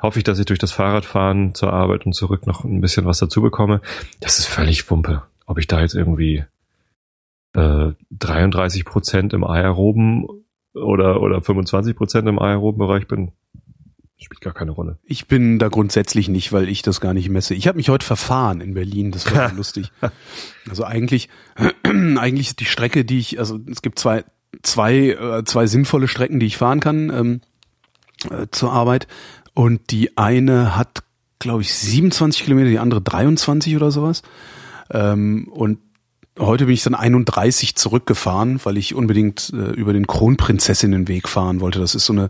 hoffe 0.00 0.18
ich, 0.18 0.24
dass 0.24 0.38
ich 0.38 0.46
durch 0.46 0.58
das 0.58 0.72
Fahrradfahren 0.72 1.54
zur 1.54 1.72
Arbeit 1.72 2.04
und 2.04 2.14
zurück 2.14 2.46
noch 2.46 2.64
ein 2.64 2.80
bisschen 2.80 3.04
was 3.04 3.18
dazu 3.18 3.42
bekomme. 3.42 3.80
Das 4.20 4.38
ist 4.38 4.46
völlig 4.46 4.90
Wumpe. 4.90 5.22
Ob 5.46 5.58
ich 5.58 5.68
da 5.68 5.80
jetzt 5.80 5.94
irgendwie 5.94 6.44
äh, 7.54 7.92
33 8.10 8.84
Prozent 8.84 9.32
im 9.32 9.44
aeroben 9.44 10.26
oder, 10.74 11.20
oder 11.20 11.42
25 11.42 11.96
Prozent 11.96 12.28
im 12.28 12.38
aeroben 12.38 12.78
Bereich 12.78 13.06
bin, 13.06 13.32
spielt 14.22 14.40
gar 14.40 14.54
keine 14.54 14.70
Rolle. 14.70 14.98
Ich 15.04 15.26
bin 15.26 15.58
da 15.58 15.68
grundsätzlich 15.68 16.28
nicht, 16.28 16.52
weil 16.52 16.68
ich 16.68 16.82
das 16.82 17.00
gar 17.00 17.14
nicht 17.14 17.28
messe. 17.28 17.54
Ich 17.54 17.68
habe 17.68 17.76
mich 17.76 17.88
heute 17.88 18.06
verfahren 18.06 18.60
in 18.60 18.74
Berlin, 18.74 19.10
das 19.10 19.34
war 19.34 19.52
lustig. 19.56 19.92
Also 20.68 20.84
eigentlich, 20.84 21.28
eigentlich 21.84 22.48
ist 22.48 22.60
die 22.60 22.64
Strecke, 22.64 23.04
die 23.04 23.18
ich, 23.18 23.38
also 23.38 23.58
es 23.70 23.82
gibt 23.82 23.98
zwei, 23.98 24.24
zwei, 24.62 25.10
äh, 25.10 25.44
zwei 25.44 25.66
sinnvolle 25.66 26.08
Strecken, 26.08 26.40
die 26.40 26.46
ich 26.46 26.56
fahren 26.56 26.80
kann 26.80 27.10
ähm, 27.10 27.40
äh, 28.30 28.46
zur 28.50 28.72
Arbeit. 28.72 29.08
Und 29.54 29.90
die 29.90 30.16
eine 30.16 30.76
hat, 30.76 31.02
glaube 31.38 31.62
ich, 31.62 31.74
27 31.74 32.44
Kilometer, 32.44 32.70
die 32.70 32.78
andere 32.78 33.02
23 33.02 33.76
oder 33.76 33.90
sowas. 33.90 34.22
Ähm, 34.90 35.48
und 35.50 35.78
heute 36.38 36.66
bin 36.66 36.74
ich 36.74 36.82
dann 36.82 36.94
31 36.94 37.76
zurückgefahren, 37.76 38.60
weil 38.64 38.76
ich 38.76 38.94
unbedingt 38.94 39.52
äh, 39.52 39.72
über 39.72 39.92
den 39.92 40.06
Kronprinzessinnenweg 40.06 41.28
fahren 41.28 41.60
wollte. 41.60 41.78
Das 41.78 41.94
ist 41.94 42.06
so 42.06 42.12
eine 42.12 42.28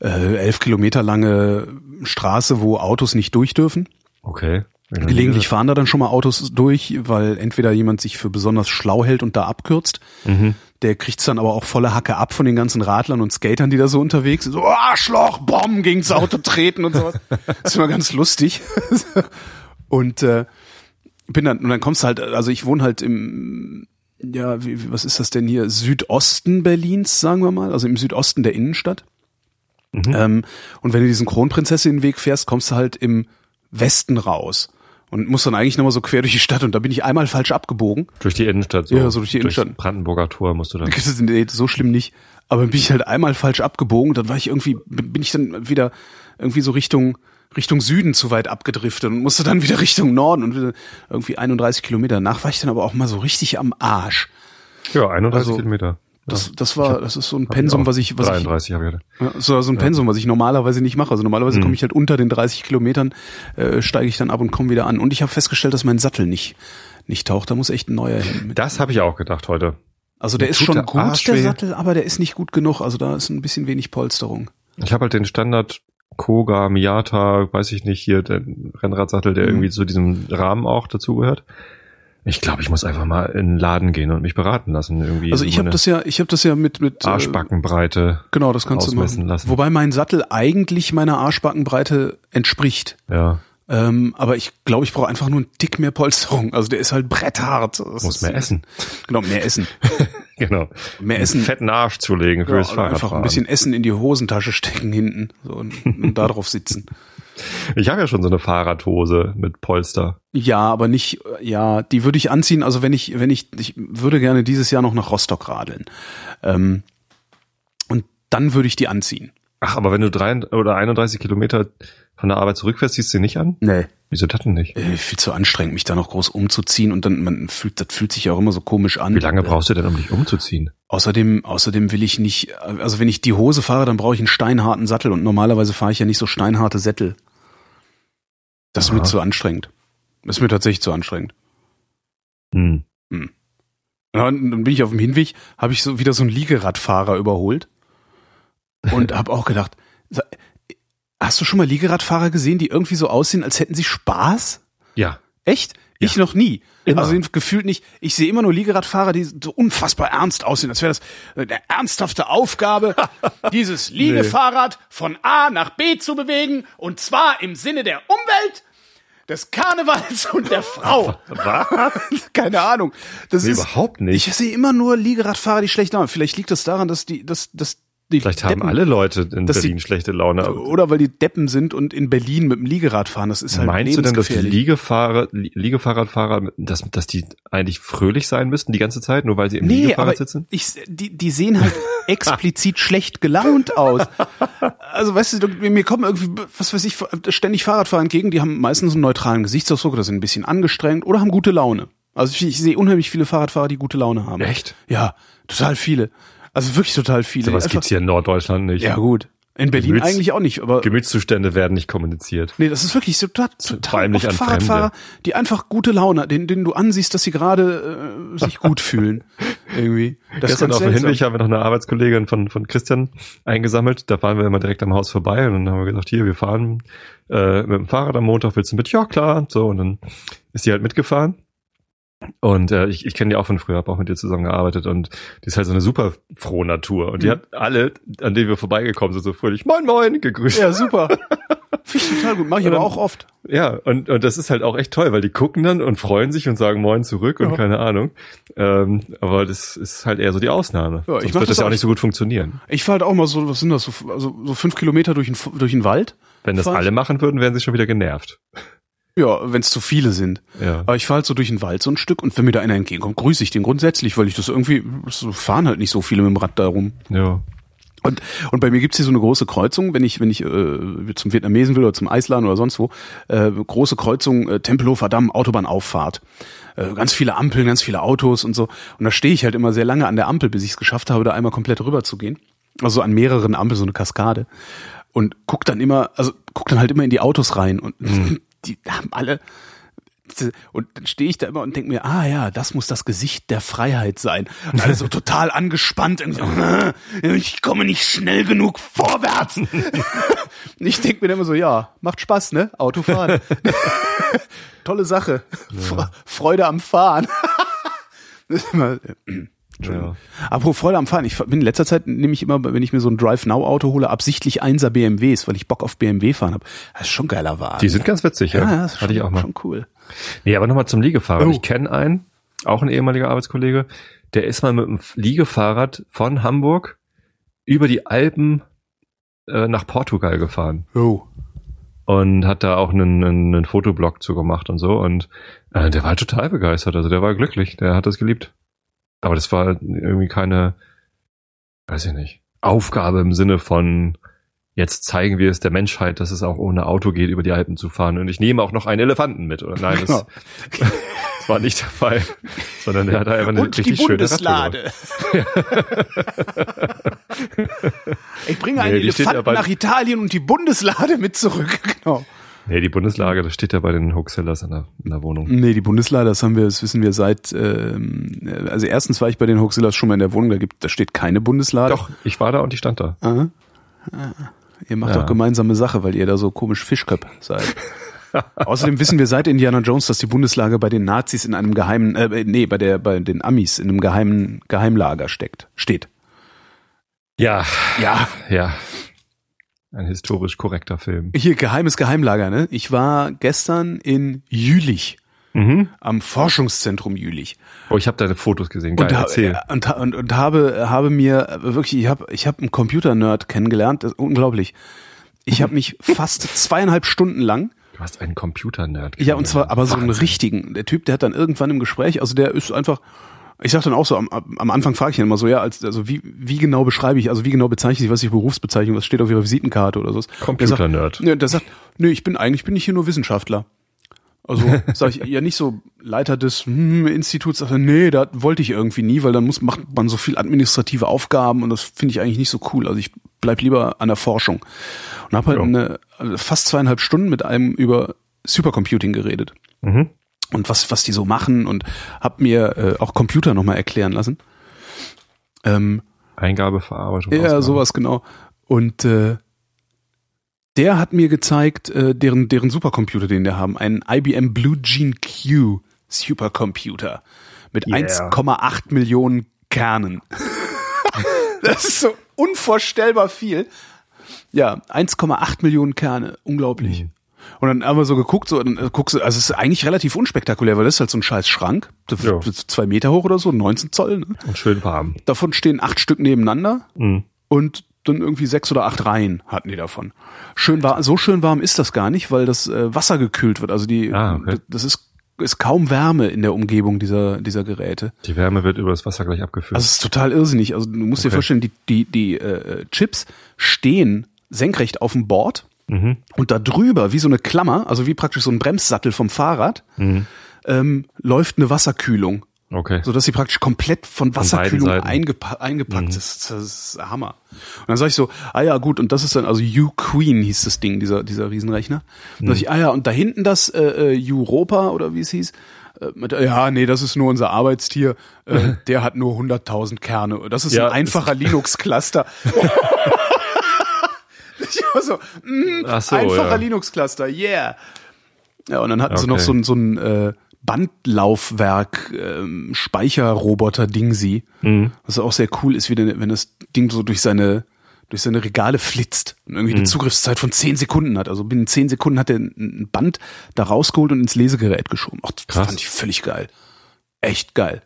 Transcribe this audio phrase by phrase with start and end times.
[0.00, 1.68] äh, elf Kilometer lange
[2.02, 3.88] Straße, wo Autos nicht durch dürfen.
[4.22, 4.64] Okay.
[4.90, 9.04] Gelegentlich fahren da dann schon mal Autos durch, weil entweder jemand sich für besonders schlau
[9.04, 10.00] hält und da abkürzt.
[10.24, 10.54] Mhm.
[10.80, 13.76] Der kriegt's dann aber auch volle Hacke ab von den ganzen Radlern und Skatern, die
[13.76, 14.52] da so unterwegs sind.
[14.52, 17.16] So, oh, Arschloch, Bomben gegen's Auto treten und sowas.
[17.28, 18.62] Das ist immer ganz lustig.
[19.88, 20.46] und äh,
[21.28, 23.86] bin dann, und dann kommst du halt, also ich wohne halt im,
[24.20, 25.70] ja, wie, wie- was ist das denn hier?
[25.70, 29.04] Südosten Berlins, sagen wir mal, also im Südosten der Innenstadt.
[29.92, 30.02] Mhm.
[30.14, 30.44] Ähm,
[30.82, 33.26] und wenn du diesen Kronprinzessinnenweg fährst, kommst du halt im
[33.70, 34.68] Westen raus.
[35.10, 36.62] Und musst dann eigentlich nochmal so quer durch die Stadt.
[36.62, 38.08] Und da bin ich einmal falsch abgebogen.
[38.20, 38.90] Durch die Innenstadt.
[38.90, 39.74] Ja, so durch die Innenstadt.
[39.78, 40.90] Brandenburger Tor musst du dann.
[41.20, 42.12] Nee, so schlimm nicht.
[42.50, 44.12] Aber bin ich halt einmal falsch abgebogen.
[44.12, 45.92] Dann war ich irgendwie, bin ich dann wieder
[46.38, 47.16] irgendwie so Richtung,
[47.56, 50.74] Richtung Süden zu weit abgedriftet und musste dann wieder Richtung Norden und
[51.10, 52.16] irgendwie 31 Kilometer.
[52.16, 54.28] Danach war ich dann aber auch mal so richtig am Arsch.
[54.92, 55.98] Ja, 31 Also- Kilometer.
[56.30, 58.90] Das, das war, das ist so ein Pensum, was ich, was 33 ich, habe ich
[58.92, 59.06] gedacht.
[59.18, 61.10] ja, das war so ein Pensum, was ich normalerweise nicht mache.
[61.10, 61.62] Also normalerweise Mhm.
[61.62, 63.14] komme ich halt unter den 30 Kilometern,
[63.56, 64.98] äh, steige ich dann ab und komme wieder an.
[64.98, 66.54] Und ich habe festgestellt, dass mein Sattel nicht,
[67.06, 67.50] nicht taucht.
[67.50, 68.52] Da muss echt ein neuer hin.
[68.54, 69.76] Das habe ich auch gedacht heute.
[70.18, 71.38] Also der Mir ist schon der gut, Arsch der.
[71.42, 72.82] Sattel, aber der ist nicht gut genug.
[72.82, 74.50] Also da ist ein bisschen wenig Polsterung.
[74.76, 75.80] Ich habe halt den Standard
[76.18, 78.42] Koga, Miata, weiß ich nicht, hier der
[78.82, 79.48] Rennradsattel, der Mhm.
[79.50, 81.44] irgendwie zu diesem Rahmen auch dazugehört.
[82.24, 85.00] Ich glaube, ich muss einfach mal in den Laden gehen und mich beraten lassen.
[85.02, 88.20] Irgendwie Also ich habe das ja, ich habe das ja mit mit äh, Arschbackenbreite.
[88.32, 89.26] Genau, das kannst du machen.
[89.28, 89.48] lassen.
[89.48, 92.96] Wobei mein Sattel eigentlich meiner Arschbackenbreite entspricht.
[93.08, 96.54] Ja, Ähm, aber ich glaube, ich brauche einfach nur einen Tick mehr Polsterung.
[96.54, 97.80] Also der ist halt bretthart.
[97.80, 98.62] Das muss mehr essen.
[99.06, 99.66] Genau, mehr essen.
[100.38, 100.68] Genau.
[101.00, 101.40] Mehr Einen essen.
[101.40, 105.30] fetten Arsch zulegen Ja, fürs oder einfach ein bisschen Essen in die Hosentasche stecken hinten
[105.42, 106.86] so, und, und da drauf sitzen.
[107.76, 110.18] Ich habe ja schon so eine Fahrradhose mit Polster.
[110.32, 112.64] Ja, aber nicht, ja, die würde ich anziehen.
[112.64, 115.84] Also wenn ich, wenn ich, ich würde gerne dieses Jahr noch nach Rostock radeln.
[116.42, 116.82] Ähm,
[117.88, 119.30] und dann würde ich die anziehen.
[119.60, 121.66] Ach, aber wenn du drei oder 31 Kilometer
[122.18, 123.56] von der Arbeit zurückfährst, ziehst du die nicht an?
[123.60, 123.86] Nee.
[124.10, 124.76] Wieso das denn nicht?
[124.76, 128.10] Äh, viel zu anstrengend, mich da noch groß umzuziehen und dann, man fühlt, das fühlt
[128.10, 129.14] sich ja auch immer so komisch an.
[129.14, 130.70] Wie lange brauchst du denn, um dich umzuziehen?
[130.88, 134.26] Außerdem, außerdem will ich nicht, also wenn ich die Hose fahre, dann brauche ich einen
[134.26, 137.16] steinharten Sattel und normalerweise fahre ich ja nicht so steinharte Sättel.
[138.72, 139.04] Das ist mir Aha.
[139.04, 139.70] zu anstrengend.
[140.24, 141.34] Das ist mir tatsächlich zu anstrengend.
[142.54, 142.84] Hm.
[143.10, 143.30] Und
[144.12, 147.68] dann bin ich auf dem Hinweg, habe ich so wieder so einen Liegeradfahrer überholt
[148.92, 149.76] und habe auch gedacht,
[151.20, 154.60] hast du schon mal Liegeradfahrer gesehen, die irgendwie so aussehen, als hätten sie Spaß?
[154.94, 155.18] Ja.
[155.44, 155.74] Echt?
[156.00, 156.62] Ich noch nie.
[156.84, 157.02] Immer.
[157.02, 157.84] Also gefühlt nicht.
[158.00, 161.00] Ich sehe immer nur Liegeradfahrer, die so unfassbar ernst aussehen, als wäre das
[161.34, 162.94] eine ernsthafte Aufgabe,
[163.52, 168.62] dieses Liegefahrrad von A nach B zu bewegen und zwar im Sinne der Umwelt,
[169.28, 171.20] des Karnevals und der Frau.
[171.28, 171.92] Was?
[172.32, 172.94] Keine Ahnung.
[173.28, 174.26] Das Nee, ist überhaupt nicht.
[174.26, 176.08] Ich sehe immer nur Liegeradfahrer, die schlecht Laune.
[176.08, 177.76] Vielleicht liegt das daran, dass die, dass, dass
[178.10, 180.54] die Vielleicht haben Deppen, alle Leute in dass die- Berlin schlechte Laune.
[180.54, 183.28] oder weil die Deppen sind und in Berlin mit dem Liegerad fahren.
[183.28, 184.34] Das ist halt Meinst du denn, dass die.
[184.38, 189.50] Liegefahrer, Li- Liegefahrradfahrer, dass, dass die eigentlich fröhlich sein müssten die ganze Zeit, nur weil
[189.50, 190.46] sie im Nee, Liegefahrrad sitzen?
[190.50, 191.74] ich, die, die sehen halt
[192.06, 194.02] explizit schlecht gelaunt aus.
[194.92, 196.96] Also, weißt du, mir kommen irgendwie, was weiß ich,
[197.28, 201.20] ständig Fahrradfahrer entgegen, die haben meistens einen neutralen Gesichtsausdruck oder sind ein bisschen angestrengt oder
[201.20, 201.88] haben gute Laune.
[202.14, 204.40] Also ich, ich sehe unheimlich viele Fahrradfahrer, die gute Laune haben.
[204.40, 204.74] Echt?
[204.88, 205.14] Ja,
[205.46, 206.10] total viele.
[206.66, 207.46] Also wirklich total viele.
[207.46, 208.82] Sowas Einfach- gibt's hier in Norddeutschland nicht.
[208.82, 209.28] Ja, gut.
[209.56, 212.54] In Berlin Gemüts- eigentlich auch nicht, aber Gemütszustände werden nicht kommuniziert.
[212.58, 214.92] nee, das ist wirklich so total, total oft Fahrradfahrer,
[215.26, 219.24] die einfach gute Laune, denen, denen du ansiehst, dass sie gerade äh, sich gut fühlen.
[219.76, 220.16] Irgendwie.
[220.40, 220.92] Das Gestern auf dem.
[220.92, 223.10] Hinweg haben wir noch eine Arbeitskollegin von, von Christian
[223.44, 224.08] eingesammelt.
[224.10, 226.36] Da waren wir immer direkt am Haus vorbei und dann haben wir gesagt, hier, wir
[226.36, 226.84] fahren
[227.28, 228.92] äh, mit dem Fahrrad am Montag, willst du mit?
[228.92, 229.44] Ja, klar.
[229.50, 229.98] So, und dann
[230.52, 231.34] ist die halt mitgefahren.
[232.40, 235.08] Und äh, ich, ich kenne die auch von früher, habe auch mit ihr zusammengearbeitet und
[235.44, 237.12] die ist halt so eine super frohe Natur.
[237.12, 237.30] Und die Mhm.
[237.32, 240.58] hat alle, an denen wir vorbeigekommen sind, so fröhlich, moin moin, gegrüßt.
[240.58, 241.08] Ja, super.
[241.84, 242.48] Finde ich total gut.
[242.48, 243.26] Mache ich Und aber dann- auch oft.
[243.46, 246.32] Ja, und, und das ist halt auch echt toll, weil die gucken dann und freuen
[246.32, 247.56] sich und sagen Moin zurück und Ja.
[247.56, 248.10] keine Ahnung.
[248.56, 251.04] Ähm, aber das ist halt eher so die Ausnahme.
[251.06, 252.60] Ja, ich Sonst wird das ja auch nicht so gut funktionieren.
[252.68, 255.28] Ich fahre halt auch mal so, was sind das, so, also so fünf Kilometer durch
[255.28, 256.16] den, durch den Wald.
[256.44, 258.38] Wenn das alle machen würden, wären sie schon wieder genervt.
[259.18, 260.40] Ja, wenn es zu viele sind.
[260.60, 260.80] Ja.
[260.80, 262.60] Aber ich fahre halt so durch den Wald so ein Stück und wenn mir da
[262.60, 266.02] einer entgegenkommt, grüße ich den grundsätzlich, weil ich das irgendwie, so fahren halt nicht so
[266.02, 266.92] viele mit dem Rad da rum.
[267.08, 267.40] Ja.
[268.04, 271.14] Und, und bei mir gibt's hier so eine große Kreuzung, wenn ich, wenn ich äh,
[271.16, 272.90] zum Vietnamesen will oder zum Eisladen oder sonst wo,
[273.26, 276.20] äh, große Kreuzung, äh, Tempelhofer Damm, Autobahnauffahrt.
[276.76, 278.68] Äh, ganz viele Ampeln, ganz viele Autos und so.
[278.98, 281.10] Und da stehe ich halt immer sehr lange an der Ampel, bis ich es geschafft
[281.10, 282.38] habe, da einmal komplett rüber zu gehen.
[282.82, 284.46] Also an mehreren Ampeln, so eine Kaskade.
[285.12, 287.96] Und guck dann immer, also guck dann halt immer in die Autos rein und
[288.64, 289.40] die haben alle
[290.72, 293.48] und dann stehe ich da immer und denke mir, ah ja, das muss das Gesicht
[293.48, 294.46] der Freiheit sein.
[294.72, 296.20] Und alle so total angespannt.
[296.20, 296.42] Irgendwie,
[297.26, 299.56] so, ich komme nicht schnell genug vorwärts.
[299.56, 299.68] Und
[300.78, 302.70] ich denke mir dann immer so, ja, macht Spaß, ne?
[302.76, 303.40] Autofahren.
[304.84, 305.42] Tolle Sache.
[305.74, 307.26] Fre- Freude am Fahren.
[308.48, 308.98] Das ist immer,
[309.80, 310.16] ja.
[310.50, 311.24] Apropos Freude am Fahren.
[311.24, 314.10] Ich bin in letzter Zeit nehme ich immer, wenn ich mir so ein Drive-Now-Auto hole,
[314.10, 316.64] absichtlich einser BMWs, weil ich Bock auf BMW fahren habe.
[316.94, 317.78] Das ist schon ein geiler Wagen.
[317.80, 318.60] Die sind ganz witzig, ja.
[318.60, 319.40] ja, das ist Hatte schon, ich auch mal.
[319.40, 319.86] schon cool.
[320.44, 321.46] Nee, aber nochmal zum Liegefahrrad.
[321.46, 321.50] Oh.
[321.50, 322.26] Ich kenne einen,
[322.64, 323.86] auch ein ehemaliger Arbeitskollege,
[324.34, 326.98] der ist mal mit dem Liegefahrrad von Hamburg
[327.64, 328.62] über die Alpen
[329.46, 330.86] äh, nach Portugal gefahren.
[330.94, 331.22] Oh.
[332.04, 335.28] und hat da auch einen, einen, einen Fotoblog zu gemacht und so und
[335.74, 338.54] äh, der war total begeistert, also der war glücklich, der hat das geliebt.
[339.20, 340.74] Aber das war irgendwie keine,
[341.86, 344.16] weiß ich nicht, Aufgabe im Sinne von
[344.74, 347.76] jetzt zeigen wir es der Menschheit, dass es auch ohne Auto geht, über die Alpen
[347.76, 350.26] zu fahren und ich nehme auch noch einen Elefanten mit, oder nein, das, Genau.
[351.40, 352.22] das war nicht der Fall.
[352.84, 354.92] Sondern der hat einfach eine Und die richtig schöne Bundeslade.
[358.46, 361.80] ich bringe einen Nee, Elefanten nach Italien und die Bundeslade mit zurück.
[362.04, 362.24] Genau.
[362.68, 365.46] Nee, die Bundeslage, das steht ja bei den Hoaxillers in der, in der Wohnung.
[365.48, 368.30] Nee, die Bundeslade, das haben wir, das wissen wir seit, ähm,
[368.70, 370.88] also erstens war ich bei den Hoaxillas schon mal in der Wohnung, da gibt, da
[370.88, 371.94] steht keine Bundeslade.
[371.94, 373.16] Doch, ich war da und die stand da.
[373.20, 373.48] Aha.
[374.12, 374.32] Ah.
[374.88, 375.20] Ihr macht Ja.
[375.20, 377.62] doch gemeinsame Sache, weil ihr da so komisch Fischköp seid.
[378.56, 382.14] Außerdem wissen wir seit Indiana Jones, dass die Bundeslage bei den Nazis in einem geheimen,
[382.14, 386.08] äh, nee, bei der, bei den Amis in einem geheimen Geheimlager steckt, steht.
[387.38, 387.64] Ja,
[388.00, 388.28] Ja.
[388.50, 388.72] ja.
[389.92, 391.32] Ein historisch korrekter Film.
[391.34, 392.68] Hier, geheimes Geheimlager, ne?
[392.70, 395.16] Ich war gestern in Jülich,
[395.54, 395.88] Mhm.
[396.00, 397.56] am Forschungszentrum Jülich.
[397.88, 398.96] Oh, ich habe deine Fotos gesehen.
[398.96, 399.52] Geil, und, ha- erzähl.
[399.52, 404.04] äh, und, und, und habe, habe mir wirklich, ich habe ich hab einen Computer-Nerd kennengelernt,
[404.04, 404.74] das ist unglaublich.
[405.46, 409.20] Ich habe mich fast zweieinhalb Stunden lang Du hast einen Computer-Nerd.
[409.20, 410.74] Ja, und zwar aber so einen richtigen.
[410.74, 413.00] Der Typ, der hat dann irgendwann im Gespräch, also der ist einfach,
[413.62, 415.84] ich sag dann auch so, am, am Anfang frage ich ihn immer so, ja, als,
[415.84, 419.04] also wie, wie genau beschreibe ich, also wie genau bezeichne ich, was ich Berufsbezeichnung, was
[419.04, 420.20] steht auf ihrer Visitenkarte oder so.
[420.40, 420.92] Computer-Nerd.
[420.94, 421.66] Der sagt, ne, der sagt,
[421.98, 423.64] nee, ich bin eigentlich bin ich hier nur Wissenschaftler.
[424.46, 424.62] Also
[424.94, 429.02] sage ich ja nicht so Leiter des hm, Instituts, er, nee, da wollte ich irgendwie
[429.02, 432.38] nie, weil dann muss macht man so viel administrative Aufgaben und das finde ich eigentlich
[432.38, 432.86] nicht so cool.
[432.86, 434.64] Also ich bleib lieber an der Forschung
[435.30, 435.64] und habe halt Ja.
[435.64, 438.14] eine, also fast zweieinhalb Stunden mit einem über
[438.46, 440.10] Supercomputing geredet Mhm.
[440.52, 441.84] Und was was die so machen und
[442.20, 444.38] hab mir äh, auch Computer noch mal erklären lassen.
[445.64, 446.02] Ähm,
[446.36, 447.32] Eingabeverarbeitung.
[447.32, 447.62] ja, Ausgabe.
[447.62, 448.22] sowas genau.
[448.66, 449.38] Und äh,
[450.76, 455.14] der hat mir gezeigt, äh, deren, deren Supercomputer, den der haben, einen IBM Blue Gene
[455.14, 457.22] Q Supercomputer
[457.72, 458.30] mit Yeah.
[458.30, 460.22] 1,8 Millionen Kernen.
[461.62, 463.66] das ist so unvorstellbar viel.
[464.52, 467.04] Ja, 1,8 Millionen Kerne, unglaublich.
[467.04, 467.10] Mhm.
[467.60, 469.84] Und dann haben wir so geguckt, so, dann äh, guckst du, also es ist eigentlich
[469.84, 471.90] relativ unspektakulär, weil das ist halt so ein scheiß Schrank,
[472.22, 472.40] Ja.
[472.40, 474.18] zwei Meter hoch oder so, 19 Zoll.
[474.18, 474.26] Ne?
[474.46, 475.16] Und schön warm.
[475.24, 477.24] Davon stehen acht Stück nebeneinander Mhm.
[477.48, 480.12] und dann irgendwie sechs oder acht Reihen hatten die davon.
[480.54, 483.70] Schön war, so schön warm ist das gar nicht, weil das äh, Wasser gekühlt wird.
[483.70, 484.56] Also die, Ah, okay.
[484.68, 488.12] das ist, ist kaum Wärme in der Umgebung dieser, dieser Geräte.
[488.24, 489.74] Die Wärme wird über das Wasser gleich abgeführt.
[489.76, 490.74] Also es ist total irrsinnig.
[490.74, 491.36] Also du musst dir Okay.
[491.36, 493.26] vorstellen, die, die, die äh, Chips
[493.58, 496.18] stehen senkrecht auf dem Board mhm.
[496.36, 499.82] und da drüber, wie so eine Klammer, also wie praktisch so ein Bremssattel vom Fahrrad,
[499.96, 500.26] Mhm.
[500.66, 502.44] ähm, läuft eine Wasserkühlung.
[502.70, 503.00] Okay.
[503.02, 505.06] so dass sie praktisch komplett von Wasserkühlung Seiten.
[505.06, 506.50] eingepa eingepackt ist.
[506.50, 507.36] Das ist Hammer.
[507.50, 510.64] Und dann sage ich so, ah ja gut, und das ist dann, also U-Queen hieß
[510.64, 512.02] das Ding, dieser, dieser Riesenrechner.
[512.38, 515.20] Und dann sag ich, ah ja, und da hinten das äh, äh, Europa oder wie
[515.20, 515.52] es hieß,
[516.02, 520.38] äh, ja, nee, das ist nur unser Arbeitstier, äh, der hat nur 100.000 Kerne.
[520.50, 522.26] Das ist Ja, ein einfacher Linux-Cluster.
[525.02, 526.54] so, mm, so, einfacher ja.
[526.56, 527.76] Linux-Cluster, yeah.
[528.68, 529.44] Ja, und dann hatten sie noch Okay.
[529.44, 530.32] so ein, so ein äh,
[530.62, 534.44] Bandlaufwerk, ähm, Speicherroboter Dingsy.
[534.62, 534.92] Mhm.
[535.04, 537.64] Was auch sehr cool ist, wie denn, wenn das Ding so durch seine
[538.10, 539.80] durch seine Regale flitzt und irgendwie Mhm.
[539.80, 541.28] eine Zugriffszeit von zehn Sekunden hat.
[541.28, 543.18] Also binnen zehn Sekunden hat er ein Band
[543.54, 545.20] da rausgeholt und ins Lesegerät geschoben.
[545.26, 545.66] Ach, das Krass.
[545.66, 546.48] fand ich völlig geil.
[547.20, 547.82] Echt geil.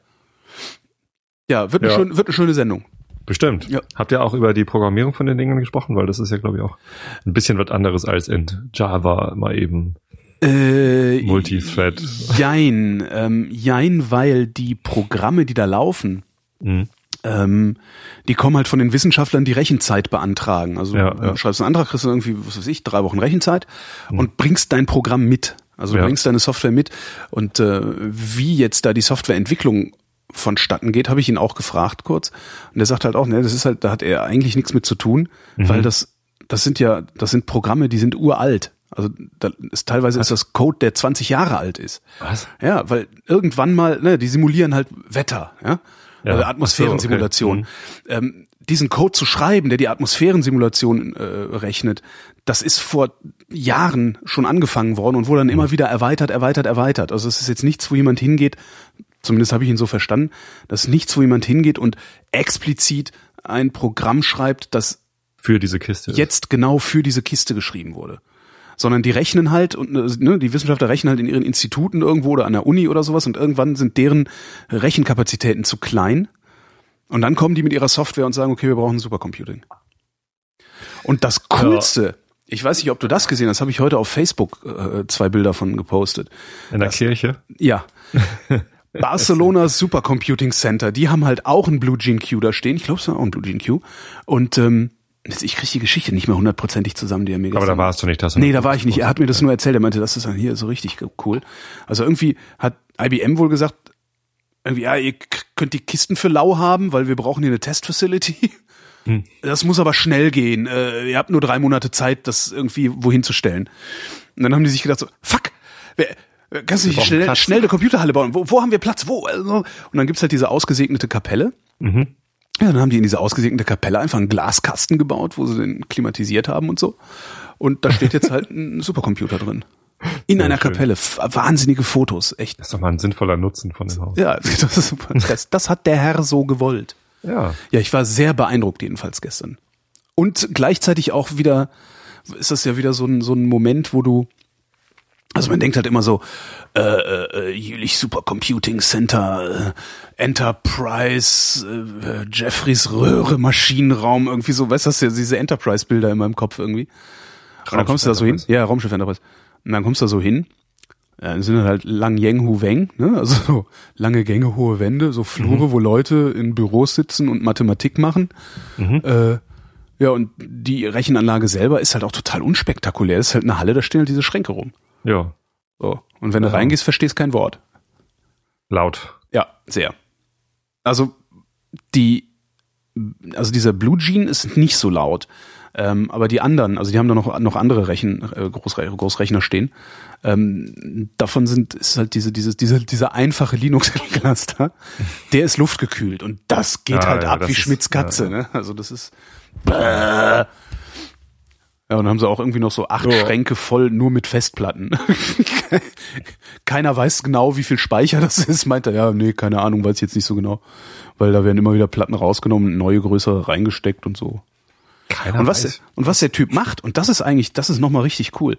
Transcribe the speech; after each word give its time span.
Ja, 1.49 1.73
wird 1.73 1.83
eine, 1.83 1.91
Ja. 1.91 1.99
Schön, 1.99 2.17
wird 2.17 2.29
eine 2.29 2.35
schöne 2.35 2.55
Sendung. 2.55 2.85
Bestimmt. 3.27 3.69
Ja. 3.69 3.81
Habt 3.95 4.13
ihr 4.13 4.23
auch 4.23 4.35
über 4.35 4.53
die 4.55 4.65
Programmierung 4.65 5.15
von 5.15 5.27
den 5.27 5.39
Dingen 5.39 5.59
gesprochen? 5.59 5.97
Weil 5.97 6.07
das 6.07 6.19
ist 6.19 6.31
ja, 6.31 6.39
glaube 6.39 6.57
ich, 6.59 6.63
auch 6.63 6.77
ein 7.27 7.33
bisschen 7.33 7.59
was 7.59 7.71
anderes 7.71 8.05
als 8.05 8.29
in 8.29 8.47
Java 8.75 9.35
mal 9.37 9.57
eben. 9.59 9.95
Äh, 10.43 11.23
Multithread. 11.23 12.03
Jein, 12.37 13.05
ähm, 13.13 13.47
jein, 13.51 14.11
weil 14.11 14.47
die 14.47 14.75
Programme, 14.75 15.47
die 15.47 15.55
da 15.55 15.67
laufen, 15.67 16.25
Mhm. 16.61 16.89
ähm, 17.23 17.77
die 18.27 18.35
kommen 18.35 18.57
halt 18.57 18.67
von 18.67 18.81
den 18.81 18.93
Wissenschaftlern, 18.93 19.45
die 19.45 19.53
Rechenzeit 19.53 20.11
beantragen. 20.11 20.79
Also 20.79 20.97
Ja, 20.97 21.11
du 21.15 21.23
ja. 21.23 21.37
schreibst 21.37 21.61
einen 21.61 21.69
Antrag, 21.69 21.89
kriegst 21.89 22.05
du 22.05 22.09
irgendwie, 22.09 22.35
was 22.45 22.59
weiß 22.59 22.67
ich, 22.67 22.83
drei 22.83 23.05
Wochen 23.05 23.21
Rechenzeit 23.21 23.67
und 24.11 24.37
bringst 24.37 24.73
dein 24.73 24.87
Programm 24.87 25.25
mit. 25.29 25.57
Also 25.77 25.95
du 25.95 26.01
Ja. 26.01 26.07
bringst 26.07 26.27
deine 26.27 26.39
Software 26.41 26.73
mit. 26.73 26.91
Und 27.31 27.61
äh, 27.61 27.81
wie 27.85 28.57
jetzt 28.57 28.85
da 28.85 28.93
die 28.93 29.01
Softwareentwicklung 29.01 29.93
vonstatten 30.33 30.93
geht, 30.93 31.09
habe 31.09 31.21
ich 31.21 31.29
ihn 31.29 31.39
auch 31.39 31.55
gefragt 31.55 32.05
kurz. 32.05 32.31
Und 32.75 32.81
er 32.81 32.87
sagt 32.87 33.05
halt 33.05 33.15
auch, 33.17 33.27
ne, 33.27 33.43
das 33.43 33.53
ist 33.53 33.65
halt, 33.65 33.85
da 33.85 33.91
hat 33.91 34.03
er 34.03 34.25
eigentlich 34.25 34.57
nichts 34.57 34.75
mit 34.75 34.85
zu 34.87 34.95
tun, 34.95 35.29
Mhm. 35.57 35.69
weil 35.69 35.83
das, 35.83 36.15
das 36.49 36.65
sind 36.65 36.79
ja, 36.81 37.03
das 37.17 37.31
sind 37.31 37.47
Programme, 37.47 37.89
die 37.89 37.99
sind 37.99 38.15
uralt. 38.17 38.73
Also 38.91 39.09
da 39.39 39.51
ist 39.71 39.89
teilweise 39.89 40.21
ist 40.21 40.31
das 40.31 40.53
Code, 40.53 40.79
der 40.81 40.95
20 40.95 41.29
Jahre 41.31 41.57
alt 41.57 41.79
ist. 41.79 42.03
Was? 42.19 42.47
Ja, 42.61 42.89
weil 42.91 43.09
irgendwann 43.27 43.75
mal, 43.75 43.99
ne, 44.03 44.19
die 44.19 44.29
simulieren 44.29 44.75
halt 44.75 44.89
Wetter, 45.09 45.53
ja, 45.65 45.81
Ja. 46.25 46.35
oder 46.35 46.47
Atmosphärensimulation. 46.49 47.67
Ähm, 48.09 48.47
diesen 48.69 48.89
Code 48.91 49.13
zu 49.13 49.25
schreiben, 49.25 49.71
der 49.71 49.79
die 49.79 49.89
Atmosphärensimulation 49.89 51.17
äh, 51.17 51.23
rechnet, 51.57 52.03
das 52.45 52.63
ist 52.63 52.79
vor 52.79 53.13
Jahren 53.51 54.19
schon 54.25 54.47
angefangen 54.47 54.97
worden 54.97 55.17
und 55.17 55.27
wurde 55.27 55.41
dann 55.41 55.49
immer 55.49 55.71
wieder 55.71 55.87
erweitert, 55.87 56.31
erweitert, 56.31 56.67
erweitert. 56.67 57.13
Also 57.13 57.29
es 57.29 57.41
ist 57.41 57.49
jetzt 57.49 57.65
nichts, 57.65 57.91
wo 57.91 57.95
jemand 57.95 58.21
hingeht, 58.21 58.57
zumindest 59.23 59.53
habe 59.53 59.65
ich 59.65 59.71
ihn 59.71 59.77
so 59.77 59.87
verstanden, 59.87 60.31
dass 60.69 60.89
nichts, 60.89 61.17
wo 61.17 61.23
jemand 61.23 61.45
hingeht 61.45 61.79
und 61.79 61.97
explizit 62.33 63.13
ein 63.43 63.73
Programm 63.73 64.23
schreibt, 64.23 64.75
das 64.75 65.01
Für 65.37 65.59
diese 65.59 65.79
Kiste. 65.79 66.13
jetzt 66.13 66.51
genau 66.51 66.79
für 66.79 67.03
diese 67.03 67.23
Kiste 67.23 67.55
geschrieben 67.55 67.95
wurde. 67.95 68.21
Sondern 68.77 69.03
die 69.03 69.11
rechnen 69.11 69.51
halt 69.51 69.75
und 69.75 69.93
ne, 69.93 70.39
die 70.39 70.53
Wissenschaftler 70.53 70.89
rechnen 70.89 71.11
halt 71.11 71.21
in 71.21 71.27
ihren 71.27 71.43
Instituten 71.43 72.03
irgendwo 72.03 72.31
oder 72.31 72.47
an 72.47 72.53
der 72.53 72.67
Uni 72.67 72.89
oder 72.89 73.03
sowas 73.03 73.27
und 73.27 73.37
irgendwann 73.37 73.77
sind 73.77 73.97
deren 73.97 74.29
Rechenkapazitäten 74.71 75.65
zu 75.65 75.77
klein. 75.77 76.29
Und 77.09 77.21
dann 77.21 77.35
kommen 77.35 77.55
die 77.55 77.63
mit 77.63 77.73
ihrer 77.73 77.89
Software 77.89 78.25
und 78.27 78.33
sagen, 78.33 78.51
okay, 78.51 78.69
wir 78.69 78.75
brauchen 78.75 78.99
Supercomputing. 78.99 79.65
Und 81.03 81.23
das 81.25 81.49
Coolste, 81.49 82.17
ich 82.47 82.65
weiß 82.65 82.79
nicht, 82.79 82.91
ob 82.91 82.99
du 83.01 83.09
das 83.09 83.29
gesehen 83.29 83.49
hast, 83.49 83.61
habe 83.61 83.71
ich 83.71 83.81
heute 83.81 83.99
auf 83.99 84.09
Facebook 84.09 84.65
äh, 84.65 85.07
zwei 85.07 85.29
Bilder 85.29 85.53
von 85.53 85.77
gepostet. 85.77 86.31
In 86.71 86.81
der 86.81 86.89
Kirche. 86.89 87.37
Ja. 87.59 87.85
Barcelona 89.01 89.69
Supercomputing 89.69 90.53
Center, 90.53 90.93
die 90.93 91.09
haben 91.09 91.25
halt 91.25 91.47
auch 91.47 91.69
ein 91.69 91.81
Blue 91.81 91.97
Gene 91.97 92.19
Q 92.19 92.41
da 92.41 92.53
stehen. 92.53 92.77
Ich 92.77 92.85
glaube, 92.85 93.01
es 93.01 93.09
war 93.09 93.17
auch 93.17 93.23
ein 93.23 93.31
Blue 93.31 93.43
Gene 93.43 93.59
Q. 93.59 93.81
Und 94.27 94.59
ähm, 94.59 94.91
jetzt, 95.27 95.43
ich 95.43 95.57
kriege 95.57 95.71
die 95.73 95.79
Geschichte 95.79 96.15
nicht 96.15 96.29
mehr 96.29 96.37
hundertprozentig 96.37 96.95
zusammen, 96.95 97.25
die 97.27 97.33
er 97.33 97.39
mir 97.39 97.55
Aber 97.57 97.67
da 97.67 97.79
warst 97.79 98.03
du 98.03 98.07
nicht. 98.07 98.23
Das 98.23 98.37
Nee, 98.37 98.53
da 98.53 98.65
war 98.65 98.75
ich 98.75 98.85
nicht. 98.85 98.99
Er 98.99 99.09
hat 99.09 99.19
mir 99.19 99.27
das 99.27 99.41
nur 99.41 99.51
erzählt. 99.51 99.75
Er 99.77 99.81
meinte, 99.81 100.01
das 100.01 100.17
ist 100.17 100.27
dann 100.27 100.35
hier 100.35 100.57
so 100.57 100.67
richtig 100.67 100.99
cool. 101.25 101.41
Also 101.87 102.03
irgendwie 102.05 102.37
hat 102.59 102.77
IBM 103.01 103.39
wohl 103.39 103.49
gesagt, 103.49 103.75
irgendwie, 104.65 104.83
ja, 104.83 104.95
ihr 104.97 105.15
könnt 105.57 105.73
die 105.73 105.81
Kisten 105.81 106.15
für 106.15 106.29
lau 106.29 106.59
haben, 106.59 106.93
weil 106.93 107.09
wir 107.09 107.17
brauchen 107.17 107.43
hier 107.43 107.51
eine 107.51 107.61
Testfacility. 107.61 108.51
Hm. 109.05 109.25
Das 109.41 109.65
muss 109.65 109.81
aber 109.81 109.95
schnell 109.95 110.31
gehen. 110.31 110.69
Äh, 110.69 111.11
ihr 111.11 111.19
habt 111.19 111.29
nur 111.29 111.41
drei 111.41 111.59
Monate 111.59 111.91
Zeit, 111.91 112.29
das 112.29 112.53
irgendwie 112.53 112.89
wohin 112.95 113.25
zu 113.25 113.33
stellen. 113.33 113.69
Und 114.37 114.45
dann 114.45 114.55
haben 114.55 114.63
die 114.63 114.71
sich 114.71 114.83
gedacht 114.83 115.01
so, 115.01 115.09
fuck, 115.21 115.51
wer- 115.97 116.15
kannst 116.67 116.85
du 116.85 116.89
nicht 116.89 117.03
schnell, 117.03 117.25
Platz. 117.25 117.39
schnell 117.39 117.59
eine 117.59 117.69
Computerhalle 117.69 118.13
bauen? 118.13 118.35
Wo, 118.35 118.45
wo 118.49 118.61
haben 118.61 118.71
wir 118.71 118.79
Platz? 118.79 119.07
Wo? 119.07 119.25
Also, 119.25 119.57
und 119.59 119.67
dann 119.95 120.07
gibt's 120.07 120.23
halt 120.23 120.33
diese 120.33 120.51
ausgesegnete 120.51 121.09
Kapelle. 121.09 121.53
Mhm. 121.79 122.09
Ja, 122.61 122.67
dann 122.73 122.81
haben 122.81 122.91
die 122.91 122.99
in 122.99 123.03
diese 123.03 123.19
ausgesegnete 123.19 123.65
Kapelle 123.65 123.99
einfach 123.99 124.19
einen 124.19 124.29
Glaskasten 124.29 124.99
gebaut, 124.99 125.39
wo 125.39 125.47
sie 125.47 125.57
den 125.59 125.89
klimatisiert 125.89 126.49
haben 126.49 126.69
und 126.69 126.79
so. 126.79 126.97
Und 127.59 127.85
da 127.85 127.91
steht 127.91 128.13
jetzt 128.13 128.31
halt 128.31 128.51
ein 128.51 128.81
Supercomputer 128.83 129.39
drin. 129.39 129.65
In 130.27 130.39
Sehr 130.39 130.47
einer 130.47 130.59
schön. 130.59 130.73
Kapelle. 130.73 130.95
Wahnsinnige 130.97 131.83
Fotos. 131.85 132.35
Echt. 132.37 132.59
Das 132.59 132.67
ist 132.69 132.75
doch 132.75 132.81
mal 132.81 132.89
ein 132.89 132.99
sinnvoller 132.99 133.37
Nutzen 133.37 133.73
von 133.73 133.87
dem 133.89 134.01
Haus. 134.03 134.19
Ja, 134.19 134.37
das 134.61 134.77
ist 134.77 134.89
super. 134.89 135.15
Das, 135.15 135.49
das 135.49 135.71
hat 135.71 135.87
der 135.87 135.97
Herr 135.97 136.23
so 136.23 136.45
gewollt. 136.45 136.97
Ja. 137.23 137.55
Ja, 137.71 137.81
ich 137.81 137.93
war 137.93 138.05
sehr 138.05 138.35
beeindruckt 138.35 138.83
jedenfalls 138.83 139.21
gestern. 139.21 139.59
Und 140.15 140.49
gleichzeitig 140.53 141.13
auch 141.13 141.37
wieder, 141.37 141.71
ist 142.39 142.51
das 142.51 142.65
ja 142.65 142.77
wieder 142.77 142.93
so 142.93 143.07
ein, 143.07 143.21
so 143.23 143.33
ein 143.35 143.47
Moment, 143.47 143.95
wo 143.95 144.03
du, 144.03 144.27
also 145.35 145.51
man 145.51 145.61
denkt 145.61 145.77
halt 145.77 145.87
immer 145.87 146.03
so, 146.03 146.21
äh, 146.75 146.81
äh, 146.81 147.51
äh, 147.51 147.51
Jülich 147.51 147.99
Supercomputing 147.99 148.81
Center, 148.81 149.75
äh, 150.19 150.23
Enterprise, 150.23 151.67
äh, 151.67 152.27
Jeffreys 152.31 152.91
Röhre, 152.93 153.39
Maschinenraum, 153.39 154.27
irgendwie 154.27 154.53
so, 154.53 154.69
weißt 154.69 154.87
du, 154.87 155.11
diese 155.11 155.39
Enterprise-Bilder 155.39 156.11
in 156.11 156.19
meinem 156.19 156.37
Kopf 156.37 156.59
irgendwie. 156.59 156.89
Und 157.71 157.79
dann 157.79 157.87
kommst 157.87 158.05
du 158.05 158.11
da 158.11 158.15
so 158.15 158.25
hin, 158.25 158.41
ja, 158.49 158.65
Raumschiff 158.65 158.93
Enterprise. 158.93 159.21
Und 159.65 159.73
dann 159.73 159.83
kommst 159.83 160.01
du 160.01 160.05
da 160.05 160.09
so 160.09 160.21
hin, 160.21 160.47
ja, 161.21 161.29
dann 161.29 161.43
sind 161.43 161.63
halt 161.63 161.85
Lang 161.85 162.19
Yeng 162.19 162.41
Hu 162.47 162.61
Weng, 162.61 162.91
ne? 162.99 163.17
also 163.17 163.35
so 163.47 163.67
lange 163.95 164.25
Gänge, 164.25 164.57
hohe 164.57 164.81
Wände, 164.81 165.13
so 165.13 165.25
Flure, 165.25 165.71
wo 165.71 165.79
Leute 165.79 166.35
in 166.37 166.55
Büros 166.55 166.95
sitzen 166.95 167.29
und 167.29 167.43
Mathematik 167.43 167.97
machen. 167.99 168.31
Äh, 169.05 169.39
ja, 169.99 170.11
und 170.11 170.31
die 170.37 170.85
Rechenanlage 170.85 171.47
selber 171.47 171.81
ist 171.81 171.95
halt 171.95 172.03
auch 172.03 172.11
total 172.11 172.43
unspektakulär. 172.43 173.19
Das 173.19 173.29
ist 173.29 173.35
halt 173.35 173.45
eine 173.45 173.59
Halle, 173.59 173.73
da 173.73 173.83
stehen 173.83 174.01
halt 174.01 174.09
diese 174.09 174.23
Schränke 174.23 174.51
rum. 174.51 174.73
Ja. 175.05 175.33
So. 175.79 176.01
Und 176.21 176.33
wenn 176.35 176.43
du 176.43 176.49
Ja. 176.49 176.55
reingehst, 176.55 176.83
verstehst 176.85 177.17
kein 177.17 177.33
Wort. 177.33 177.59
Laut. 178.69 179.19
Ja, 179.33 179.47
sehr. 179.67 179.95
Also 180.85 181.15
die, 181.95 182.29
also 183.35 183.53
dieser 183.53 183.73
Blue 183.73 183.97
Gene 183.99 184.29
ist 184.29 184.57
nicht 184.57 184.77
so 184.77 184.91
laut. 184.91 185.29
Ähm, 185.75 186.11
aber 186.11 186.29
die 186.29 186.43
anderen, 186.43 186.77
also 186.77 186.91
die 186.93 186.99
haben 186.99 187.09
da 187.09 187.15
noch, 187.15 187.39
noch 187.39 187.57
andere 187.57 187.89
Rechen, 187.89 188.23
äh, 188.37 188.51
Großre 188.51 188.87
Großrechner 188.95 189.41
stehen. 189.41 189.73
Ähm, 190.23 191.09
davon 191.17 191.47
sind, 191.47 191.73
ist 191.73 191.97
halt 191.97 192.13
diese, 192.15 192.31
diese, 192.31 192.55
diese, 192.55 192.81
dieser 192.81 193.15
einfache 193.15 193.57
Linux-Cluster, 193.57 194.73
der 195.33 195.45
ist 195.45 195.57
luftgekühlt 195.57 196.23
und 196.23 196.41
das 196.47 196.85
geht 196.85 197.05
Ah, 197.05 197.09
halt 197.09 197.23
ja, 197.23 197.31
ab 197.33 197.49
wie 197.49 197.55
Schmitz 197.55 197.89
Katze, 197.89 198.25
ja, 198.25 198.31
ne? 198.31 198.49
Also 198.53 198.75
das 198.75 198.91
ist, 198.91 199.13
Bäh. 199.65 200.45
Ja, 201.93 201.99
und 201.99 202.05
dann 202.05 202.11
haben 202.13 202.19
sie 202.19 202.27
auch 202.29 202.39
irgendwie 202.41 202.59
noch 202.59 202.71
so 202.73 202.89
acht 202.89 203.05
Ja. 203.05 203.13
Schränke 203.13 203.55
voll 203.55 203.91
nur 203.91 204.11
mit 204.11 204.27
Festplatten. 204.27 204.91
Keiner 206.65 206.97
weiß 206.97 207.23
genau, 207.23 207.57
wie 207.57 207.63
viel 207.63 207.79
Speicher 207.79 208.21
das 208.21 208.39
ist. 208.39 208.67
Meint 208.67 208.87
er, 208.87 208.93
ja, 208.95 209.13
nee, 209.13 209.33
keine 209.33 209.61
Ahnung, 209.61 209.85
weiß 209.85 209.97
ich 209.97 210.01
jetzt 210.03 210.15
nicht 210.15 210.25
so 210.25 210.35
genau. 210.35 210.61
Weil 211.19 211.33
da 211.33 211.45
werden 211.45 211.59
immer 211.59 211.75
wieder 211.75 211.87
Platten 211.89 212.15
rausgenommen, 212.15 212.77
neue 212.79 213.01
größere 213.01 213.47
reingesteckt 213.49 214.07
und 214.07 214.17
so. 214.17 214.43
Keiner 215.09 215.41
Und 215.41 215.47
was, 215.47 215.81
und 215.95 216.07
was 216.07 216.21
der 216.21 216.33
Typ 216.33 216.53
macht, 216.53 216.83
und 216.83 216.97
das 216.97 217.09
ist 217.09 217.21
eigentlich, 217.21 217.53
das 217.53 217.69
ist 217.71 217.79
nochmal 217.79 218.03
richtig 218.03 218.41
cool. 218.41 218.57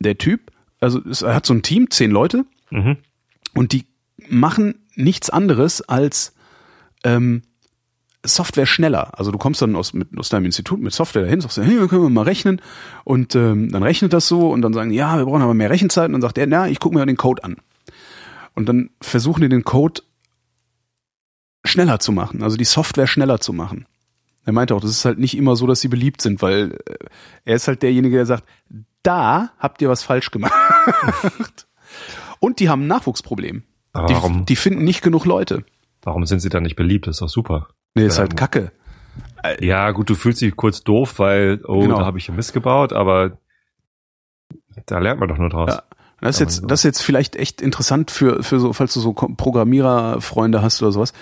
Der 0.00 0.18
Typ, 0.18 0.50
also 0.80 1.00
es, 1.08 1.22
er 1.22 1.34
hat 1.34 1.46
so 1.46 1.54
ein 1.54 1.62
Team, 1.62 1.90
zehn 1.90 2.10
Leute, 2.10 2.44
Mhm. 2.70 2.96
und 3.54 3.70
die 3.72 3.84
machen 4.28 4.74
nichts 4.96 5.30
anderes 5.30 5.82
als 5.82 6.34
ähm, 7.04 7.42
Software 8.26 8.66
schneller. 8.66 9.18
Also 9.18 9.30
du 9.30 9.38
kommst 9.38 9.62
dann 9.62 9.76
aus, 9.76 9.92
mit, 9.92 10.08
aus 10.18 10.28
deinem 10.28 10.44
Institut 10.46 10.80
mit 10.80 10.92
Software 10.92 11.22
dahin, 11.22 11.40
sagst, 11.40 11.58
hey, 11.58 11.86
können 11.88 12.02
wir 12.02 12.10
mal 12.10 12.22
rechnen 12.22 12.60
und 13.04 13.34
ähm, 13.34 13.70
dann 13.70 13.82
rechnet 13.82 14.12
das 14.12 14.28
so 14.28 14.50
und 14.50 14.62
dann 14.62 14.72
sagen 14.72 14.90
die, 14.90 14.96
ja, 14.96 15.16
wir 15.18 15.24
brauchen 15.24 15.42
aber 15.42 15.54
mehr 15.54 15.70
Rechenzeit 15.70 16.06
und 16.06 16.12
dann 16.12 16.22
sagt 16.22 16.38
er, 16.38 16.46
na, 16.46 16.68
ich 16.68 16.80
gucke 16.80 16.96
mir 16.96 17.04
den 17.06 17.16
Code 17.16 17.44
an. 17.44 17.56
Und 18.54 18.68
dann 18.68 18.90
versuchen 19.00 19.42
die 19.42 19.48
den 19.48 19.64
Code 19.64 20.02
schneller 21.64 21.98
zu 21.98 22.12
machen, 22.12 22.42
also 22.42 22.56
die 22.56 22.64
Software 22.64 23.06
schneller 23.06 23.40
zu 23.40 23.52
machen. 23.52 23.86
Er 24.44 24.52
meinte 24.52 24.74
auch, 24.74 24.80
das 24.80 24.90
ist 24.92 25.04
halt 25.04 25.18
nicht 25.18 25.36
immer 25.36 25.56
so, 25.56 25.66
dass 25.66 25.80
sie 25.80 25.88
beliebt 25.88 26.22
sind, 26.22 26.40
weil 26.40 26.78
äh, 26.86 26.94
er 27.44 27.56
ist 27.56 27.66
halt 27.66 27.82
derjenige, 27.82 28.16
der 28.16 28.26
sagt, 28.26 28.44
da 29.02 29.50
habt 29.58 29.82
ihr 29.82 29.88
was 29.88 30.02
falsch 30.04 30.30
gemacht. 30.30 30.52
Und 32.40 32.60
die 32.60 32.68
haben 32.68 32.82
ein 32.82 32.86
Nachwuchsproblem. 32.86 33.64
Aber 33.92 34.06
Die, 34.06 34.14
warum, 34.14 34.44
die 34.46 34.56
finden 34.56 34.84
nicht 34.84 35.02
genug 35.02 35.24
Leute. 35.24 35.64
warum 36.02 36.26
sind 36.26 36.40
sie 36.40 36.48
dann 36.48 36.62
nicht 36.62 36.76
beliebt? 36.76 37.06
Das 37.06 37.16
ist 37.16 37.22
doch 37.22 37.28
super. 37.28 37.68
Nee, 37.96 38.06
ist 38.06 38.16
Ja, 38.16 38.20
halt 38.22 38.36
Kacke. 38.36 38.70
Ja, 39.60 39.90
gut, 39.92 40.10
du 40.10 40.14
fühlst 40.14 40.40
dich 40.40 40.54
kurz 40.56 40.82
doof, 40.82 41.18
weil, 41.18 41.60
oh, 41.66 41.80
Genau. 41.80 41.98
da 41.98 42.04
habe 42.06 42.18
ich 42.18 42.28
Mist 42.30 42.52
gebaut, 42.52 42.92
aber 42.92 43.38
da 44.86 44.98
lernt 44.98 45.20
man 45.20 45.28
doch 45.28 45.38
nur 45.38 45.48
draus. 45.50 45.70
Ja. 45.70 45.82
Das 46.20 46.36
ist 46.36 46.40
jetzt, 46.40 46.70
das 46.70 46.80
ist 46.80 46.84
jetzt 46.84 47.02
vielleicht 47.02 47.36
echt 47.36 47.60
interessant 47.60 48.10
für, 48.10 48.42
für 48.42 48.58
so, 48.58 48.72
falls 48.72 48.94
du 48.94 49.00
so 49.00 49.12
Programmiererfreunde 49.12 50.62
hast 50.62 50.82
oder 50.82 50.90
sowas. 50.90 51.12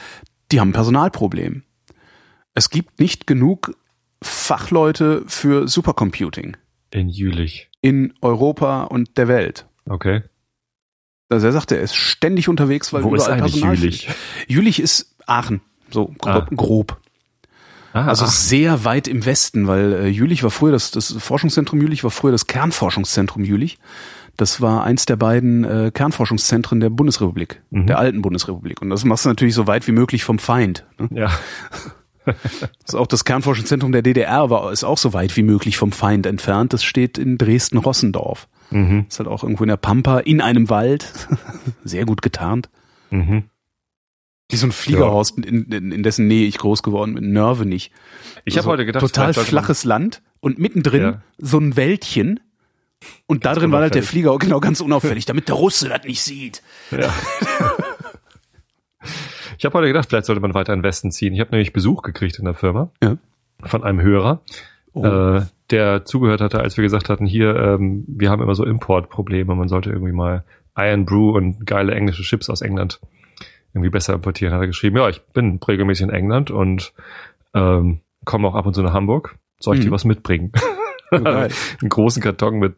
Die 0.52 0.60
haben 0.60 0.70
ein 0.70 0.74
Personalproblem. 0.74 1.64
Es 2.54 2.70
gibt 2.70 3.00
nicht 3.00 3.26
genug 3.26 3.76
Fachleute 4.22 5.24
für 5.26 5.66
Supercomputing 5.68 6.56
In 6.92 7.08
Jülich. 7.08 7.70
in 7.80 8.14
Europa 8.22 8.84
und 8.84 9.18
der 9.18 9.26
Welt. 9.28 9.66
Okay. 9.86 10.22
Also 11.28 11.46
er 11.46 11.52
sagte, 11.52 11.76
er 11.76 11.82
ist 11.82 11.96
ständig 11.96 12.48
unterwegs, 12.48 12.92
weil 12.92 13.02
Wo 13.02 13.14
ist 13.14 13.24
überall 13.24 13.40
eigentlich 13.40 13.54
Personal 13.54 13.76
Jülich? 13.76 14.08
Jülich 14.46 14.80
ist 14.80 15.16
Aachen, 15.26 15.60
so 15.90 16.06
grob. 16.18 16.48
Ah. 16.50 16.54
grob. 16.54 17.00
Ah, 17.92 18.06
Also 18.06 18.24
ach, 18.24 18.30
sehr 18.30 18.84
weit 18.84 19.06
im 19.08 19.24
Westen, 19.24 19.66
weil 19.68 19.92
äh, 19.92 20.08
Jülich 20.08 20.42
war 20.42 20.50
früher 20.50 20.72
das, 20.72 20.90
das 20.90 21.12
Forschungszentrum 21.12 21.80
Jülich 21.80 22.02
war 22.02 22.10
früher 22.10 22.32
das 22.32 22.46
Kernforschungszentrum 22.46 23.44
Jülich. 23.44 23.78
Das 24.36 24.60
war 24.60 24.82
eins 24.82 25.06
der 25.06 25.14
beiden 25.14 25.62
äh, 25.64 25.92
Kernforschungszentren 25.94 26.80
der 26.80 26.90
Bundesrepublik, 26.90 27.62
Mhm. 27.70 27.86
der 27.86 27.98
alten 27.98 28.20
Bundesrepublik. 28.20 28.82
Und 28.82 28.90
das 28.90 29.04
machst 29.04 29.24
du 29.24 29.28
natürlich 29.28 29.54
so 29.54 29.68
weit 29.68 29.86
wie 29.86 29.92
möglich 29.92 30.24
vom 30.24 30.38
Feind. 30.40 30.84
Ne? 30.98 31.08
ja. 31.12 31.30
Das 32.26 32.34
ist 32.88 32.94
auch 32.94 33.06
das 33.06 33.26
Kernforschungszentrum 33.26 33.92
der 33.92 34.00
DDR 34.00 34.48
war 34.48 34.72
ist 34.72 34.82
auch 34.82 34.96
so 34.96 35.12
weit 35.12 35.36
wie 35.36 35.42
möglich 35.42 35.76
vom 35.76 35.92
Feind 35.92 36.24
entfernt. 36.24 36.72
Das 36.72 36.82
steht 36.82 37.18
in 37.18 37.36
Dresden-Rossendorf. 37.36 38.48
Mhm. 38.70 39.04
Ist 39.10 39.18
halt 39.18 39.28
auch 39.28 39.42
irgendwo 39.42 39.62
in 39.64 39.68
der 39.68 39.76
Pampa, 39.76 40.20
in 40.20 40.40
einem 40.40 40.70
Wald, 40.70 41.12
sehr 41.84 42.06
gut 42.06 42.22
getarnt. 42.22 42.70
Mhm. 43.10 43.44
Wie 44.50 44.56
so 44.56 44.66
ein 44.66 44.72
Fliegerhaus, 44.72 45.30
in, 45.30 45.64
in, 45.72 45.90
in 45.92 46.02
dessen 46.02 46.26
Nähe 46.26 46.46
ich 46.46 46.58
groß 46.58 46.82
geworden 46.82 47.14
bin. 47.14 47.32
Nerve 47.32 47.64
nicht. 47.66 47.92
Ich 48.44 48.56
habe 48.56 48.64
So 48.64 48.70
heute 48.70 48.84
gedacht, 48.84 49.00
total 49.00 49.24
vielleicht 49.32 49.34
sollte 49.36 49.54
man- 49.54 49.62
flaches 49.64 49.84
Land 49.84 50.22
und 50.40 50.58
mittendrin 50.58 51.02
Ja. 51.02 51.22
so 51.38 51.58
ein 51.58 51.76
Wäldchen. 51.76 52.40
Und 53.26 53.44
da 53.44 53.54
drin 53.54 53.72
war 53.72 53.80
halt 53.80 53.94
der. 53.94 54.02
Flieger 54.02 54.36
genau 54.38 54.60
ganz 54.60 54.80
unauffällig, 54.80 55.24
damit 55.26 55.48
der 55.48 55.56
Russe 55.56 55.88
das 55.88 56.04
nicht 56.04 56.22
sieht. 56.22 56.62
Ja. 56.90 57.12
ich 59.58 59.64
habe 59.64 59.78
heute 59.78 59.88
gedacht, 59.88 60.08
vielleicht 60.08 60.26
sollte 60.26 60.40
man 60.40 60.54
weiter 60.54 60.72
in 60.72 60.80
den 60.80 60.84
Westen 60.84 61.10
ziehen. 61.10 61.34
Ich 61.34 61.40
habe 61.40 61.50
nämlich 61.50 61.72
Besuch 61.72 62.02
gekriegt 62.02 62.38
in 62.38 62.44
der 62.44 62.54
Firma 62.54 62.90
Ja. 63.02 63.16
von 63.62 63.84
einem 63.84 64.00
Hörer, 64.00 64.42
Oh. 64.94 65.04
äh, 65.04 65.42
der 65.70 66.04
zugehört 66.04 66.40
hatte, 66.40 66.60
als 66.60 66.76
wir 66.76 66.82
gesagt 66.82 67.08
hatten, 67.08 67.26
hier, 67.26 67.56
ähm, 67.56 68.04
wir 68.06 68.30
haben 68.30 68.40
immer 68.42 68.54
so 68.54 68.64
Importprobleme, 68.64 69.54
man 69.54 69.68
sollte 69.68 69.90
irgendwie 69.90 70.12
mal 70.12 70.44
Iron 70.76 71.04
Brew 71.04 71.30
und 71.36 71.66
geile 71.66 71.94
englische 71.94 72.22
Chips 72.22 72.48
aus 72.48 72.60
England 72.60 73.00
irgendwie 73.74 73.90
besser 73.90 74.14
importieren. 74.14 74.54
Hat 74.54 74.60
er 74.62 74.66
geschrieben, 74.68 74.96
ja, 74.96 75.08
ich 75.08 75.20
bin 75.32 75.58
regelmäßig 75.66 76.04
in 76.04 76.10
England 76.10 76.50
und 76.50 76.92
ähm, 77.54 78.00
komme 78.24 78.48
auch 78.48 78.54
ab 78.54 78.66
und 78.66 78.74
zu 78.74 78.82
nach 78.82 78.94
Hamburg. 78.94 79.36
Soll 79.60 79.74
ich 79.76 79.80
Mhm. 79.82 79.86
dir 79.86 79.90
was 79.92 80.04
mitbringen? 80.04 80.52
Einen 81.10 81.50
großen 81.88 82.22
Karton 82.22 82.58
mit 82.58 82.74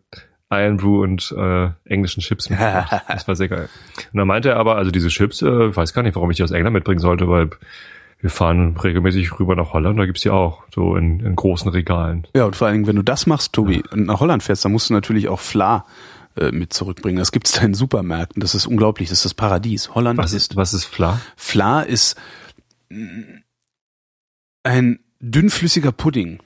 Iron 0.51 0.77
Brew 0.77 1.03
und 1.03 1.35
äh, 1.37 1.69
englischen 1.85 2.21
Chips. 2.21 2.49
Das 3.09 3.27
war 3.27 3.35
sehr 3.35 3.49
geil. 3.49 3.69
Und 4.13 4.19
dann 4.19 4.27
meinte 4.29 4.51
er 4.51 4.57
aber, 4.57 4.77
also 4.77 4.91
diese 4.91 5.09
Chips, 5.09 5.43
äh, 5.43 5.69
ich 5.69 5.77
weiß 5.77 5.93
gar 5.95 6.03
nicht, 6.03 6.15
warum 6.17 6.31
ich 6.31 6.37
die 6.37 6.43
aus 6.45 6.51
England 6.51 6.75
mitbringen 6.75 6.99
sollte, 7.01 7.29
weil 7.29 7.51
wir 8.21 8.31
fahren 8.31 8.77
regelmäßig 8.77 9.39
rüber 9.39 9.57
nach 9.57 9.73
Holland, 9.73 9.99
da 9.99 10.07
gibt's 10.07 10.23
die 10.23 10.31
auch, 10.31 10.63
so 10.75 10.97
in, 10.97 11.21
in 11.21 11.37
großen 11.37 11.71
Regalen. 11.71 12.27
Ja, 12.35 12.45
und 12.47 12.57
vor 12.57 12.67
allen 12.67 12.75
Dingen, 12.77 12.87
wenn 12.87 12.97
du 12.97 13.03
das 13.03 13.27
machst, 13.27 13.53
Tobi, 13.53 13.83
und 13.91 14.07
nach 14.07 14.21
Holland 14.21 14.43
fährst, 14.43 14.65
dann 14.65 14.73
musst 14.73 14.89
du 14.89 14.95
natürlich 14.95 15.29
auch 15.29 15.41
Fla 15.41 15.85
äh, 16.37 16.53
mit 16.53 16.73
zurückbringen. 16.73 17.19
Das 17.19 17.33
gibt's 17.33 17.53
da 17.53 17.63
in 17.63 17.75
Supermärkten. 17.75 18.41
Das 18.41 18.55
ist 18.55 18.67
unglaublich. 18.67 19.09
Das 19.09 19.19
ist 19.19 19.25
das 19.25 19.35
Paradies. 19.35 19.95
Holland 19.95 20.19
Was 20.19 20.33
ist 20.33 20.57
was 20.57 20.75
ist 20.75 20.85
Fla? 20.85 21.21
Fla 21.37 21.83
ist 21.83 22.17
ein 24.63 25.01
dünnflüssiger 25.21 25.93
Pudding. 25.93 26.41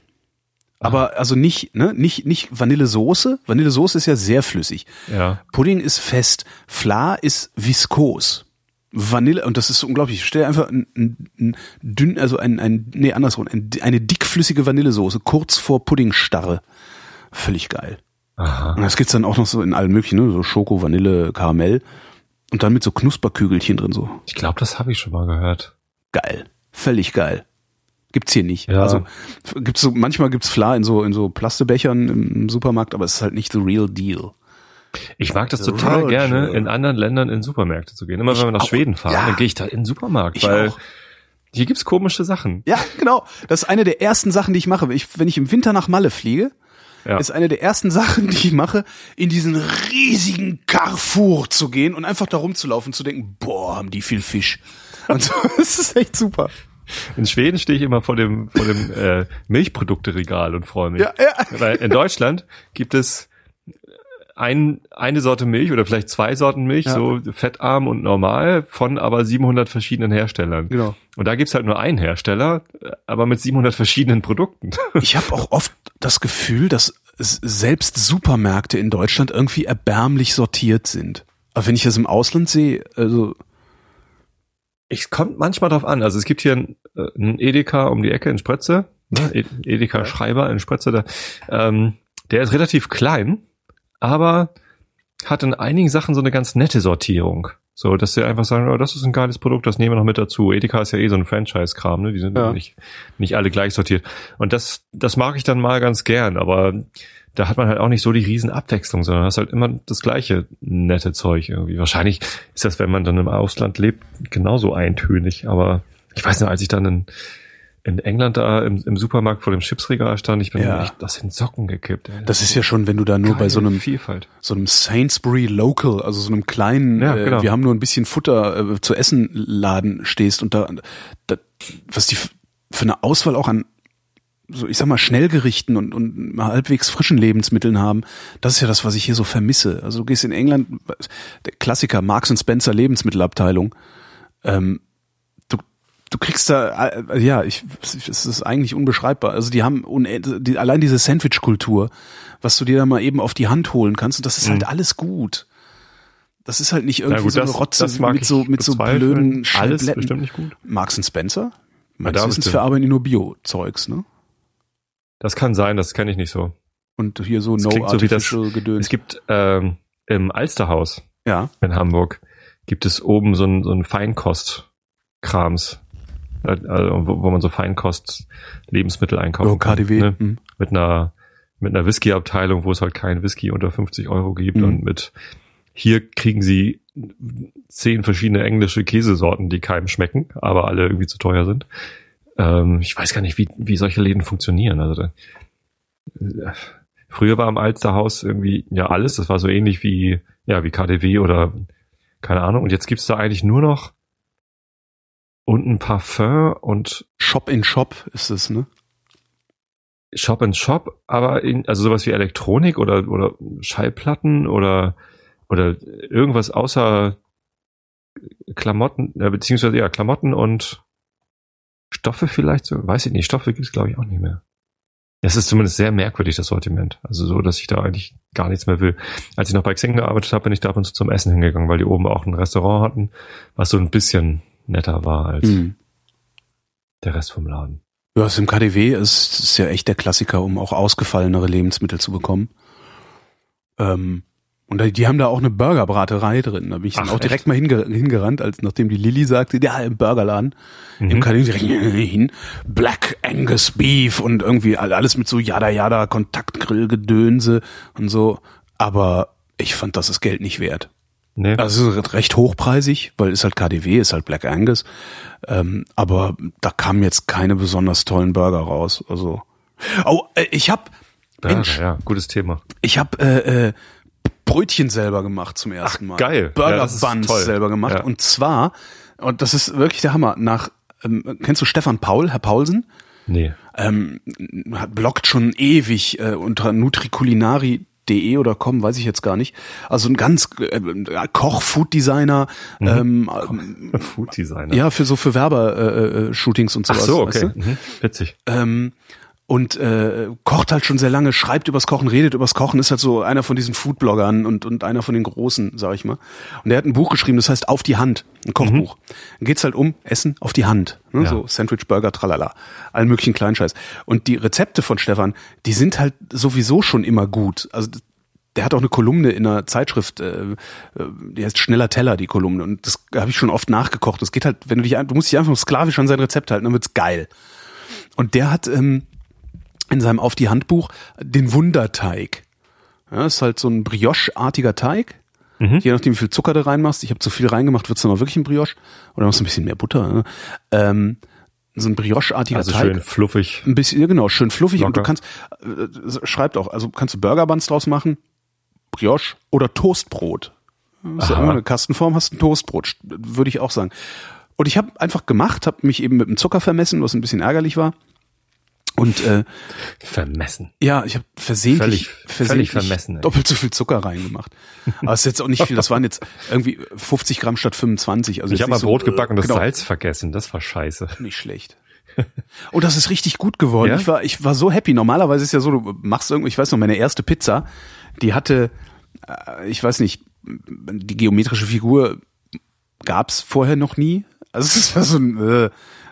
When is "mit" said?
22.73-22.83, 73.27-73.41, 100.05-100.19, 157.99-158.25, 158.45-158.63, 180.59-180.71, 181.63-181.75, 184.83-185.13, 255.17-255.27, 356.17-356.29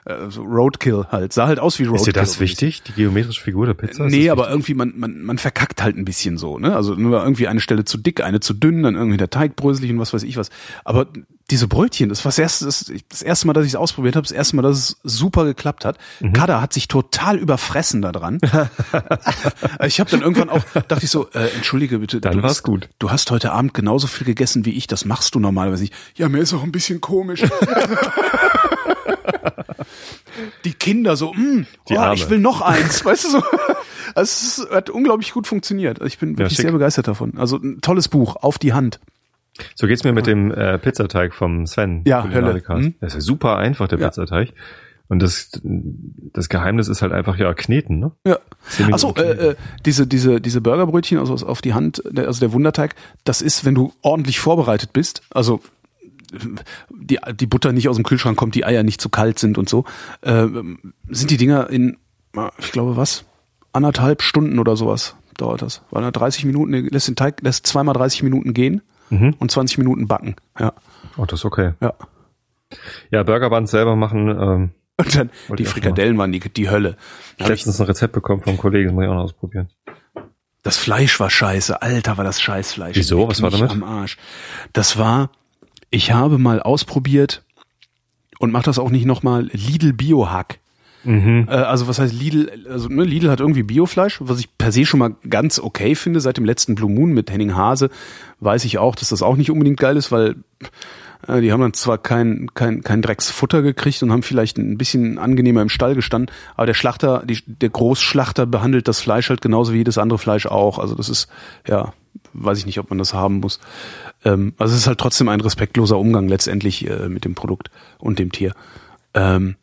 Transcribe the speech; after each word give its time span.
äh, 0.09 0.31
so 0.31 0.43
Roadkill 0.43 1.07
halt. 1.11 1.33
Sah 1.33 1.47
halt 1.47 1.61
aus 1.61 1.79
wie 1.79 1.85
Roadkill. 1.85 2.01
Ist 2.01 2.07
dir 2.07 2.13
das 2.13 2.41
wichtig, 2.41 2.83
die 2.83 2.93
geometrische 2.93 3.43
Figur 3.43 3.67
der 3.67 3.75
Pizza? 3.75 4.05
Nee, 4.05 4.31
aber 4.31 4.49
irgendwie, 4.49 4.75
man, 4.75 4.95
man, 4.97 5.23
man 5.23 5.37
verkackt 5.37 5.83
halt 5.83 5.97
ein 5.97 6.05
bisschen 6.07 6.39
so, 6.39 6.59
ne? 6.59 6.75
Also 6.75 6.95
nur 6.95 7.23
irgendwie 7.23 7.47
eine 7.47 7.61
Stelle 7.61 7.85
zu 7.85 7.99
dick, 7.99 8.23
eine 8.23 8.41
zu 8.41 8.55
dünn, 8.55 8.83
dann 8.83 8.95
irgendwie 8.95 9.19
der 9.19 9.29
Teig 9.29 9.55
bröselig 9.55 9.91
und 9.91 9.99
was 9.99 10.15
weiß 10.15 10.23
ich 10.23 10.39
was. 10.39 10.49
Aber 10.85 11.07
diese 11.51 11.69
Brötchen, 11.69 12.09
das 12.09 12.25
war 12.25 12.31
das 12.31 12.39
erste, 12.39 12.65
das, 12.67 12.93
das 13.09 13.23
erste 13.23 13.47
Mal, 13.47 13.53
dass 13.53 13.65
ich 13.65 13.73
es 13.73 13.77
ausprobiert 13.77 14.17
habe, 14.17 14.25
das 14.27 14.33
erste 14.33 14.57
Mal, 14.57 14.63
dass 14.63 14.79
es 14.79 14.97
super 15.03 15.45
geklappt 15.45 15.85
hat. 15.85 15.99
Mhm. 16.21 16.33
Kada 16.33 16.61
hat 16.61 16.73
sich 16.73 16.89
total 16.89 17.37
überfressen 17.37 18.03
da 18.03 18.13
dran. 18.13 18.39
ich 19.87 20.01
habe 20.01 20.11
dann 20.11 20.23
irgendwann 20.23 20.51
auch, 20.51 20.63
dachte 20.89 21.05
ich 21.05 21.11
so, 21.11 21.29
äh, 21.31 21.49
entschuldige 21.55 21.99
bitte. 21.99 22.21
Dann 22.21 22.39
du 22.39 22.43
war's 22.43 22.53
hast, 22.53 22.63
gut. 22.65 22.89
Du 22.99 23.11
hast 23.11 23.31
heute 23.31 23.53
Abend 23.53 23.75
genauso 23.75 24.07
viel 24.07 24.27
gegessen 24.27 24.65
wie 24.65 24.73
ich, 24.73 24.87
das 24.87 25.05
machst 25.05 25.35
du 25.35 25.41
normalerweise 25.41 25.83
nicht. 25.83 25.95
Ja, 26.17 26.29
mir 26.29 26.39
ist 26.39 26.53
auch 26.53 26.63
ein 26.63 26.73
bisschen 26.73 27.01
komisch. 27.01 27.43
Die 30.65 30.73
Kinder 30.73 31.17
so, 31.17 31.33
Die 31.35 31.97
oh, 31.97 32.13
ich 32.13 32.31
will 32.31 32.39
noch 32.39 32.61
eins, 32.61 33.05
weißt 33.05 33.25
du 33.25 33.29
so. 33.31 33.43
Also 34.15 34.65
es 34.65 34.67
hat 34.71 34.91
unglaublich 34.91 35.33
gut 35.33 35.47
funktioniert. 35.47 36.01
Ich 36.05 36.19
bin 36.19 36.39
wirklich 36.39 36.57
schick. 36.57 36.65
sehr 36.65 36.73
begeistert 36.73 37.09
davon. 37.09 37.39
Also 37.39 37.57
ein 37.57 37.81
tolles 37.81 38.09
Buch, 38.09 38.37
auf 38.37 38.59
die 38.59 38.73
Hand. 38.73 39.01
So 39.75 39.87
geht's 39.87 40.05
mir 40.05 40.13
mit 40.13 40.27
dem 40.27 40.53
äh, 40.53 40.79
Pizzateig 40.79 41.35
vom 41.35 41.67
Sven. 41.67 42.03
Ja. 42.07 42.29
Hölle. 42.29 42.63
Hm? 42.67 42.95
Das 43.01 43.09
ist 43.09 43.15
ja 43.15 43.21
super 43.21 43.57
einfach, 43.59 43.89
der 43.89 43.99
Ja. 43.99 44.09
Pizzateig. 44.09 44.53
Und 45.09 45.21
das, 45.21 45.51
das 45.63 46.51
Geheimnis 46.51 46.89
ist 46.89 47.01
halt 47.01 47.13
einfach 47.13 47.37
ja 47.39 47.55
kneten, 47.55 47.99
ne? 47.99 48.13
Ja. 48.27 48.39
Achso, 48.93 49.15
äh, 49.17 49.51
äh, 49.51 49.57
diese, 49.87 50.07
diese, 50.07 50.39
diese 50.41 50.61
Burgerbrötchen, 50.61 51.19
also 51.19 51.35
auf 51.47 51.63
die 51.63 51.73
Hand, 51.73 52.03
der, 52.11 52.27
also 52.27 52.41
der 52.41 52.53
Wunderteig, 52.53 52.95
das 53.25 53.41
ist, 53.41 53.65
wenn 53.65 53.75
du 53.75 53.93
ordentlich 54.03 54.39
vorbereitet 54.39 54.93
bist, 54.93 55.23
also 55.31 55.61
die, 56.91 57.19
die 57.35 57.47
Butter 57.47 57.73
nicht 57.73 57.89
aus 57.89 57.97
dem 57.97 58.05
Kühlschrank 58.05 58.37
kommt, 58.37 58.55
die 58.55 58.65
Eier 58.65 58.83
nicht 58.83 59.01
zu 59.01 59.09
kalt 59.09 59.39
sind 59.39 59.59
und 59.59 59.69
so, 59.69 59.85
äh, 60.23 60.47
sind 61.09 61.31
die 61.31 61.37
Dinger 61.37 61.71
in, 61.71 61.97
äh, 62.37 62.49
ich 62.59 62.73
glaube 62.73 62.97
was, 62.97 63.25
anderthalb 63.73 64.23
Stunden 64.23 64.59
oder 64.59 64.77
sowas 64.77 65.17
dauert 65.37 65.63
das. 65.63 65.83
Weil 65.91 66.03
er 66.05 66.13
30 66.13 66.45
Minuten, 66.45 66.73
lässt 66.73 67.09
den 67.09 67.17
Teig, 67.17 67.41
lässt 67.43 67.67
zweimal 67.67 67.95
30 67.95 68.23
Minuten 68.23 68.55
gehen 68.55 68.83
Mhm. 69.11 69.37
und 69.39 69.51
20 69.51 69.79
Minuten 69.79 70.07
backen. 70.07 70.37
Ja, 70.59 70.73
Oh, 71.17 71.25
das 71.25 71.41
ist 71.41 71.45
okay. 71.47 71.73
ja. 71.81 71.95
Ja, 73.11 73.23
Burger 73.23 73.49
Buns 73.49 73.71
selber 73.71 73.97
machen. 73.97 74.29
Ähm, 74.29 74.71
Und 74.99 75.17
dann 75.17 75.31
die 75.57 75.65
Frikadellen 75.65 76.19
waren 76.19 76.33
die, 76.33 76.41
die 76.41 76.69
Hölle. 76.69 76.91
ich 76.91 77.37
Da 77.39 77.45
hab 77.45 77.51
hab 77.51 77.55
ich, 77.55 77.61
letztens 77.61 77.81
ein 77.81 77.87
Rezept 77.87 78.13
bekommen 78.13 78.43
vom 78.43 78.57
Kollegen, 78.59 78.89
das 78.89 78.95
muss 78.95 79.05
ich 79.05 79.09
auch 79.11 79.15
noch 79.15 79.23
ausprobieren. 79.23 79.69
das 80.63 80.77
Fleisch 80.77 81.19
war 81.21 81.31
scheiße. 81.31 81.81
Alter, 81.81 82.19
war 82.19 82.25
das 82.25 82.41
Scheißfleisch. 82.43 82.97
Wieso? 82.97 83.29
Was 83.29 83.41
war 83.41 83.51
damit? 83.51 83.71
Am 83.71 83.85
Arsch. 83.85 84.19
Das 84.75 84.99
war, 84.99 85.31
ich 85.91 86.13
habe 86.13 86.39
mal 86.39 86.61
ausprobiert 86.61 87.43
und 88.39 88.53
mach 88.53 88.63
das 88.63 88.79
auch 88.79 88.91
nicht 88.91 89.07
nochmal, 89.07 89.49
Lidl 89.53 89.93
Biohack. 89.93 90.59
Mhm. 91.05 91.47
Äh, 91.49 91.53
also 91.53 91.89
was 91.89 91.99
heißt 91.99 92.13
Lidl? 92.13 92.67
Also 92.69 92.89
ne, 92.89 93.05
Lidl 93.05 93.31
hat 93.31 93.41
irgendwie 93.41 93.63
Biofleisch, 93.63 94.19
was 94.21 94.41
ich 94.41 94.57
per 94.59 94.73
se 94.73 94.85
schon 94.85 95.01
mal 95.01 95.15
ganz 95.29 95.59
okay 95.59 95.95
finde. 95.95 96.21
Seit 96.21 96.37
dem 96.37 96.45
letzten 96.45 96.75
Blue 96.75 96.91
Moon 96.91 97.13
mit 97.13 97.31
Henning 97.31 97.55
Hase 97.55 97.91
weiß 98.41 98.65
ich 98.65 98.79
auch, 98.79 98.95
dass 98.95 99.11
das 99.11 99.23
auch 99.23 99.37
nicht 99.37 99.51
unbedingt 99.51 99.81
geil 99.81 99.97
ist, 99.97 100.13
weil 100.13 100.37
äh, 101.27 101.41
die 101.41 101.53
haben 101.53 101.61
dann 101.61 101.73
zwar 101.73 101.99
kein, 101.99 102.49
kein, 102.55 102.83
kein 102.83 103.03
Drecksfutter 103.03 103.63
gekriegt 103.63 104.03
und 104.03 104.13
haben 104.13 104.23
vielleicht 104.23 104.59
ein 104.59 104.79
bisschen 104.79 105.19
angenehmer 105.19 105.63
im 105.63 105.69
Stall 105.69 105.95
gestanden, 105.95 106.35
aber 106.57 106.67
der 106.67 106.75
Schlachter, 106.75 107.23
die, 107.25 107.43
der 107.47 107.71
Großschlachter 107.71 108.47
behandelt 108.47 108.89
das 108.89 109.01
Fleisch 109.01 109.31
halt 109.31 109.41
genauso 109.41 109.73
wie 109.73 109.79
jedes 109.79 109.99
andere 109.99 110.19
Fleisch 110.19 110.47
auch. 110.47 110.79
Also 110.79 110.95
das 110.95 111.09
ist, 111.09 111.29
ja, 111.67 111.93
weiß 112.33 112.59
ich 112.59 112.67
nicht, 112.67 112.79
ob 112.79 112.91
man 112.91 112.99
das 112.99 113.15
haben 113.15 113.41
muss. 113.41 113.61
Ähm, 114.25 114.55
also 114.59 114.75
es 114.75 114.81
ist 114.81 114.87
halt 114.87 114.99
trotzdem 114.99 115.29
ein 115.29 115.41
respektloser 115.41 115.99
Umgang 115.99 116.29
letztendlich 116.29 116.89
äh, 116.89 117.09
mit 117.09 117.25
dem 117.25 117.35
Produkt 117.35 117.71
und 117.99 118.19
dem 118.19 118.33
Tier. 118.33 118.53
Ähm, 119.15 119.57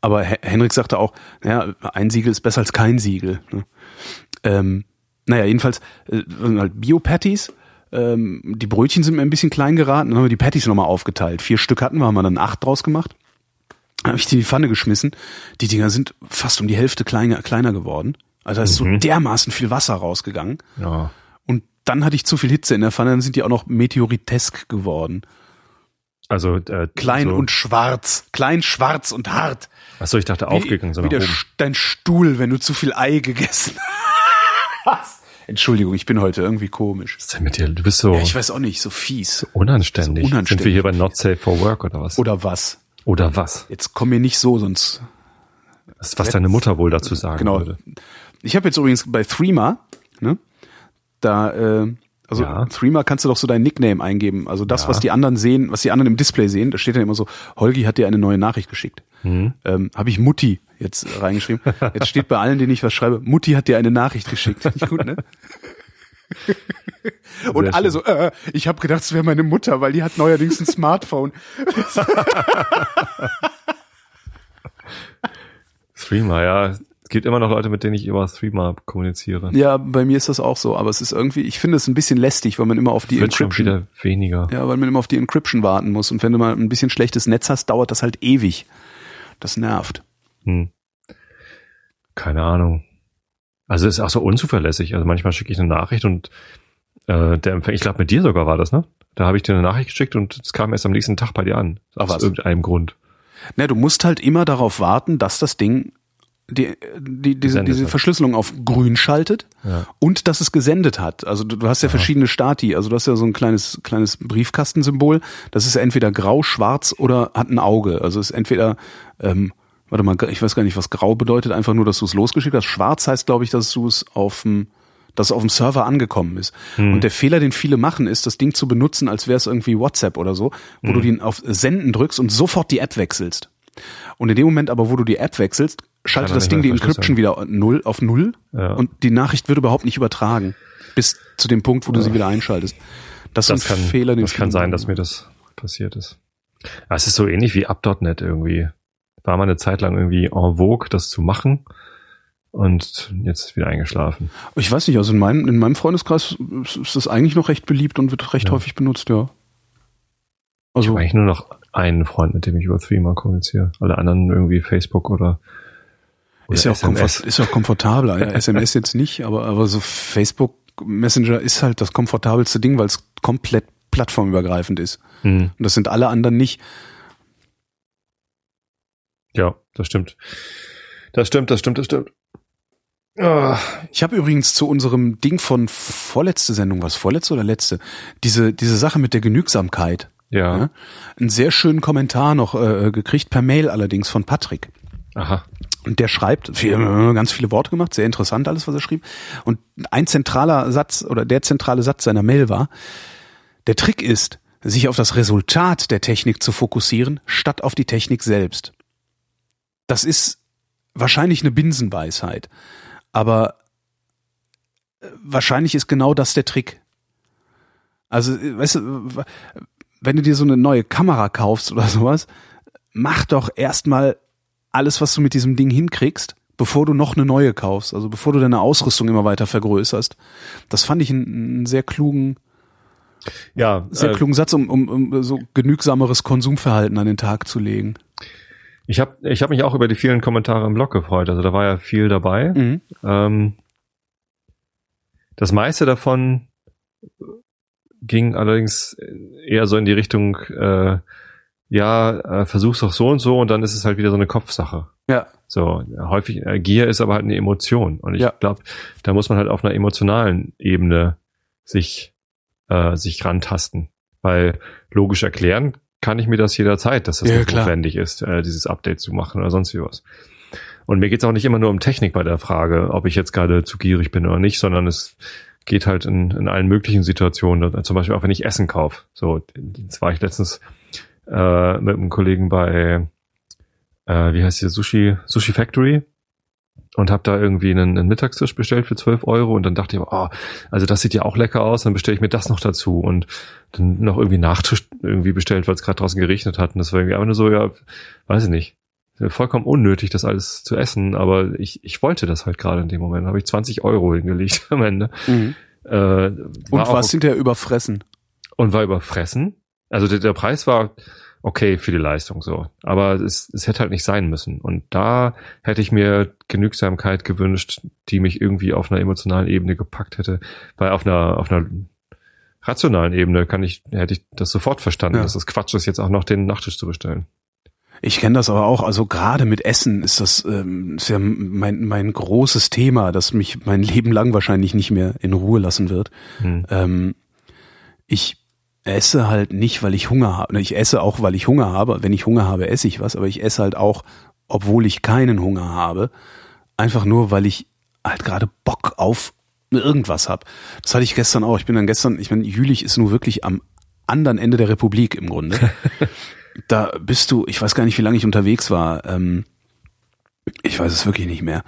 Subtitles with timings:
[0.00, 3.40] aber He- Henrik sagte auch, naja, ein Siegel ist besser als kein Siegel.
[3.50, 3.64] Ne?
[4.42, 4.84] Ähm,
[5.26, 7.52] naja, jedenfalls äh, sind halt Bio-Patties.
[7.92, 10.10] Ähm, die Brötchen sind mir ein bisschen klein geraten.
[10.10, 11.42] Dann haben wir die Patties nochmal aufgeteilt.
[11.42, 13.14] Vier Stück hatten wir, haben wir dann acht draus gemacht.
[14.02, 15.12] Dann habe ich die in die Pfanne geschmissen.
[15.60, 18.16] Die Dinger sind fast um die Hälfte kleiner, kleiner geworden.
[18.42, 20.58] Also da ist so dermaßen viel Wasser rausgegangen.
[20.80, 21.12] Ja.
[21.84, 24.68] Dann hatte ich zu viel Hitze in der Pfanne, dann sind die auch noch meteoritesk
[24.68, 25.22] geworden.
[26.28, 28.26] Also äh, Klein so, und schwarz.
[28.32, 29.68] Klein, schwarz und hart.
[29.98, 31.22] Achso, ich dachte aufgegangen, so wie der,
[31.58, 33.76] dein Stuhl, wenn du zu viel Ei gegessen
[34.84, 35.22] hast.
[35.46, 37.16] Entschuldigung, ich bin heute irgendwie komisch.
[37.18, 37.68] Was ist denn mit dir?
[37.68, 39.46] Du bist so Ja, ich weiß auch nicht, so fies.
[39.52, 40.24] unanständig.
[40.24, 40.62] so unanständig.
[40.62, 42.18] Sind wir hier bei Not Safe for Work oder was?
[42.18, 42.78] Oder was?
[43.04, 43.66] Oder was?
[43.68, 45.02] Jetzt komm mir nicht so, sonst.
[45.98, 47.58] Was, was deine Mutter wohl dazu sagen Genau.
[47.58, 47.76] würde.
[48.42, 49.80] Ich habe jetzt übrigens bei Threema,
[50.20, 50.38] ne,
[51.22, 51.50] da,
[51.84, 51.94] äh,
[52.28, 52.64] also Ja.
[52.66, 54.48] Threema kannst du doch so dein Nickname eingeben.
[54.48, 54.88] Also das, Ja.
[54.88, 57.26] was die anderen sehen, was die anderen im Display sehen, da steht dann immer so,
[57.56, 59.02] Holgi hat dir eine neue Nachricht geschickt.
[59.22, 59.54] Mhm.
[59.64, 61.60] Ähm, habe ich Mutti jetzt reingeschrieben.
[61.94, 64.64] Jetzt steht bei allen, denen ich was schreibe, Mutti hat dir eine Nachricht geschickt.
[64.64, 65.16] Nicht gut, ne?
[67.52, 68.02] Und Sehr alle schön.
[68.04, 71.32] so, äh, ich habe gedacht, es wäre meine Mutter, weil die hat neuerdings ein Smartphone.
[75.94, 76.74] Threema, ja.
[77.12, 79.50] Es gibt immer noch Leute, mit denen ich über Threema kommuniziere.
[79.52, 81.92] Ja, bei mir ist das auch so, aber es ist irgendwie, ich finde es ein
[81.92, 84.48] bisschen lästig, weil man immer auf die Wird schon Encryption, wieder weniger.
[84.50, 86.88] ja, weil man immer auf die Encryption warten muss und wenn du mal ein bisschen
[86.88, 88.64] schlechtes Netz hast, dauert das halt ewig.
[89.40, 90.02] Das nervt.
[90.44, 90.70] Hm.
[92.14, 92.82] Keine Ahnung.
[93.68, 94.94] Also es ist auch so unzuverlässig.
[94.94, 96.30] Also manchmal schicke ich eine Nachricht und
[97.08, 98.86] äh, der Empfänger, ich glaube mit dir sogar war das, ne?
[99.16, 101.44] Da habe ich dir eine Nachricht geschickt und es kam erst am nächsten Tag bei
[101.44, 101.78] dir an.
[101.94, 102.22] Ach Aus was.
[102.22, 102.96] irgendeinem Grund.
[103.56, 105.92] Na, du musst halt immer darauf warten, dass das Ding
[106.50, 107.86] die, die, diese, diese.
[107.88, 109.86] Verschlüsselung auf grün schaltet Ja.
[110.00, 111.26] und dass es gesendet hat.
[111.26, 112.74] Also du, du hast ja verschiedene Stati.
[112.74, 115.20] Also du hast ja so ein kleines, kleines Briefkastensymbol.
[115.50, 118.02] Das ist entweder grau, schwarz oder hat ein Auge.
[118.02, 118.76] Also es ist entweder,
[119.20, 119.52] ähm,
[119.88, 122.54] warte mal, ich weiß gar nicht, was grau bedeutet, einfach nur, dass du es losgeschickt
[122.54, 122.64] hast.
[122.64, 124.66] Schwarz heißt, glaube ich, dass du es auf dem
[125.14, 126.54] dass es auf dem Server angekommen ist.
[126.78, 129.78] Und der Fehler, den viele machen, ist, das Ding zu benutzen, als wäre es irgendwie
[129.78, 133.50] WhatsApp oder so, wo du den auf Senden drückst und sofort die App wechselst.
[134.18, 136.70] Und in dem Moment aber, wo du die App wechselst, schaltet Kann das Ding die
[136.70, 138.74] Encryption wieder null auf null Ja.
[138.74, 140.54] und die Nachricht wird überhaupt nicht übertragen.
[140.94, 142.76] Bis zu dem Punkt, wo du sie wieder einschaltest.
[143.34, 146.18] Das, Das ist kann, ein Fehler, den das kann sein, dass mir das passiert ist.
[146.90, 148.68] Es ist so ähnlich wie Up.net irgendwie.
[149.24, 151.64] War mal eine Zeit lang irgendwie en vogue, das zu machen.
[152.50, 154.28] Und jetzt wieder eingeschlafen.
[154.56, 157.98] Ich weiß nicht, also in meinem, in meinem Freundeskreis ist das eigentlich noch recht beliebt
[157.98, 158.52] und wird recht Ja.
[158.52, 159.22] häufig benutzt, ja.
[159.22, 159.30] Ich
[160.74, 163.72] Also, habe eigentlich nur noch einen Freund, mit dem ich über Threema kommuniziere.
[163.80, 165.40] Alle anderen irgendwie Facebook oder,
[166.46, 167.20] oder ist ja, auch SMS.
[167.20, 168.18] ist auch komfortabler.
[168.18, 170.54] Ja, SMS jetzt nicht, aber, aber so Facebook
[170.84, 175.00] Messenger ist halt das komfortabelste Ding, weil es komplett plattformübergreifend ist.
[175.22, 176.60] Hm, Und das sind alle anderen nicht.
[179.34, 180.16] ja, das stimmt.
[181.12, 182.10] Das stimmt, das stimmt, das stimmt.
[183.18, 183.58] Ah,
[183.90, 187.78] Ich habe übrigens zu unserem Ding von vorletzte Sendung, was vorletzte oder letzte,
[188.24, 190.58] diese diese Sache mit der Genügsamkeit, ja.
[190.58, 190.70] ja,
[191.20, 194.70] einen sehr schönen Kommentar noch äh, gekriegt per Mail allerdings von Patrick.
[195.14, 195.44] Aha.
[195.84, 199.04] Und der schreibt, viel, äh, ganz viele Worte gemacht, sehr interessant alles, was er schrieb.
[199.44, 199.58] Und
[199.90, 202.68] ein zentraler Satz oder der zentrale Satz seiner Mail war,
[203.66, 208.22] der Trick ist, sich auf das Resultat der Technik zu fokussieren, statt auf die Technik
[208.22, 208.72] selbst.
[209.86, 210.38] Das ist
[210.94, 212.48] wahrscheinlich eine Binsenweisheit,
[213.12, 213.56] aber
[215.00, 216.80] äh, wahrscheinlich ist genau das der Trick.
[218.12, 219.24] Also, äh, weißt du,
[220.02, 222.26] wenn du dir so eine neue Kamera kaufst oder sowas,
[222.92, 224.16] mach doch erstmal
[224.70, 228.32] alles, was du mit diesem Ding hinkriegst, bevor du noch eine neue kaufst, also bevor
[228.32, 230.16] du deine Ausrüstung immer weiter vergrößerst.
[230.68, 232.36] Das fand ich einen, sehr klugen,
[233.54, 237.60] Ja, sehr äh, klugen Satz, um, um, um so genügsameres Konsumverhalten an den Tag zu
[237.60, 237.94] legen.
[238.86, 241.30] ich habe ich hab mich auch über die vielen Kommentare im Blog gefreut.
[241.30, 242.52] Also da war ja viel dabei.
[242.52, 242.80] Mhm.
[243.04, 243.52] Ähm,
[245.36, 246.48] das meiste davon
[248.02, 248.96] ging allerdings
[249.46, 250.98] eher so in die Richtung, äh,
[251.68, 254.26] ja, äh, versuch's doch so und so und dann ist es halt wieder so eine
[254.26, 254.88] Kopfsache.
[255.08, 257.98] Ja, So, häufig, äh, Gier ist aber halt eine Emotion.
[257.98, 258.32] Und ich Ja.
[258.40, 258.62] glaube,
[259.02, 261.16] da muss man halt auf einer emotionalen Ebene
[261.64, 262.14] sich,
[262.68, 263.88] äh, sich rantasten.
[264.22, 264.58] Weil
[264.90, 269.00] logisch erklären kann ich mir das jederzeit, dass das Ja, notwendig ist, äh, dieses Update
[269.00, 270.02] zu machen oder sonst wie was.
[270.86, 273.32] Und mir geht's auch nicht immer nur um Technik bei der Frage, ob ich jetzt
[273.32, 275.16] gerade zu gierig bin oder nicht, sondern es
[275.64, 277.84] geht halt in, in allen möglichen Situationen.
[277.84, 279.02] Zum Beispiel auch wenn ich Essen kaufe.
[279.14, 279.40] So,
[279.76, 280.60] jetzt war ich letztens
[281.26, 283.06] äh, mit einem Kollegen bei
[284.06, 286.02] äh, wie heißt die Sushi Sushi Factory
[286.96, 290.02] und habe da irgendwie einen, einen Mittagstisch bestellt für 12 Euro und dann dachte ich,
[290.02, 290.28] oh,
[290.70, 293.26] also das sieht ja auch lecker aus, dann bestelle ich mir das noch dazu und
[293.72, 297.00] dann noch irgendwie Nachtisch irgendwie bestellt, weil es gerade draußen geregnet hat und das war
[297.00, 297.70] irgendwie einfach nur so, ja,
[298.26, 298.76] weiß ich nicht,
[299.30, 303.00] vollkommen unnötig, das alles zu essen, aber ich, ich wollte das halt gerade in dem
[303.00, 305.10] Moment, habe ich 20 Euro hingelegt am Ende.
[305.26, 305.54] Mhm.
[305.84, 306.30] Äh, war
[306.70, 308.04] Und auch was hinterher überfressen.
[308.56, 309.56] und war überfressen.
[309.90, 310.90] Also der, der Preis war
[311.42, 314.60] okay für die Leistung so, aber es, es hätte halt nicht sein müssen.
[314.60, 320.18] Und da hätte ich mir Genügsamkeit gewünscht, die mich irgendwie auf einer emotionalen Ebene gepackt
[320.18, 320.38] hätte,
[320.76, 321.66] weil auf einer auf einer
[322.62, 325.22] rationalen Ebene kann ich hätte ich das sofort verstanden, Ja.
[325.24, 327.26] dass es Quatsch ist, jetzt auch noch den Nachtisch zu bestellen.
[328.04, 331.84] Ich kenne das aber auch, also gerade mit Essen ist das ähm, ist ja mein,
[331.84, 336.10] mein großes Thema, das mich mein Leben lang wahrscheinlich nicht mehr in Ruhe lassen wird.
[336.38, 336.66] Hm.
[336.68, 337.14] Ähm,
[338.08, 338.38] ich
[338.82, 340.60] esse halt nicht, weil ich Hunger habe.
[340.60, 342.02] Ich esse auch, weil ich Hunger habe.
[342.02, 344.02] Wenn ich Hunger habe, esse ich was, aber ich esse halt auch,
[344.48, 346.10] obwohl ich keinen Hunger habe.
[346.76, 347.68] Einfach nur, weil ich
[348.04, 349.32] halt gerade Bock auf
[349.70, 350.44] irgendwas hab.
[350.82, 351.56] Das hatte ich gestern auch.
[351.56, 353.62] Ich bin dann gestern, ich meine, Jülich ist nur wirklich am
[354.08, 355.56] anderen Ende der Republik im Grunde.
[356.68, 359.04] da bist du, ich weiß gar nicht, wie lange ich unterwegs war.
[359.04, 359.44] Ähm,
[360.62, 361.62] ich weiß es wirklich nicht mehr.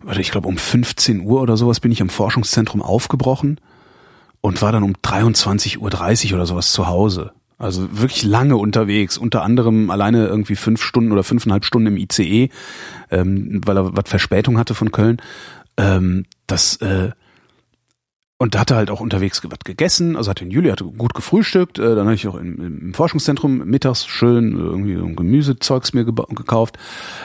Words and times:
Warte, 0.00 0.20
ich 0.20 0.30
glaube 0.30 0.48
um 0.48 0.56
15 0.56 1.20
Uhr 1.20 1.40
oder 1.40 1.56
sowas 1.56 1.80
bin 1.80 1.92
ich 1.92 2.02
am 2.02 2.08
Forschungszentrum 2.08 2.82
aufgebrochen 2.82 3.60
und 4.40 4.62
war 4.62 4.72
dann 4.72 4.82
um 4.82 4.92
23.30 4.92 5.78
Uhr 6.28 6.34
oder 6.34 6.46
sowas 6.46 6.72
zu 6.72 6.86
Hause. 6.86 7.32
Also 7.58 7.88
wirklich 7.98 8.22
lange 8.22 8.56
unterwegs, 8.56 9.16
unter 9.16 9.42
anderem 9.42 9.90
alleine 9.90 10.26
irgendwie 10.26 10.56
fünf 10.56 10.82
Stunden 10.82 11.10
oder 11.10 11.24
fünfeinhalb 11.24 11.64
Stunden 11.64 11.88
im 11.88 11.96
ICE, 11.96 12.50
ähm, 13.10 13.62
weil 13.64 13.78
er 13.78 13.96
was 13.96 14.04
Verspätung 14.08 14.58
hatte 14.58 14.74
von 14.74 14.92
Köln. 14.92 15.22
Ähm, 15.78 16.26
das 16.46 16.76
äh, 16.76 17.12
und 18.38 18.54
da 18.54 18.60
hat 18.60 18.70
er 18.70 18.76
halt 18.76 18.90
auch 18.90 19.00
unterwegs 19.00 19.40
was 19.44 19.58
gegessen, 19.64 20.16
also 20.16 20.30
hat 20.30 20.40
den 20.40 20.50
Juli, 20.50 20.68
hatte 20.70 20.84
gut 20.84 21.14
gefrühstückt, 21.14 21.78
äh, 21.78 21.94
dann 21.94 22.04
habe 22.06 22.14
ich 22.14 22.28
auch 22.28 22.34
im, 22.34 22.60
im 22.88 22.94
Forschungszentrum 22.94 23.58
mittags 23.58 24.06
schön 24.06 24.52
irgendwie 24.58 24.96
so 24.96 25.04
ein 25.04 25.16
Gemüsezeugs 25.16 25.94
mir 25.94 26.04
gekauft, 26.04 26.76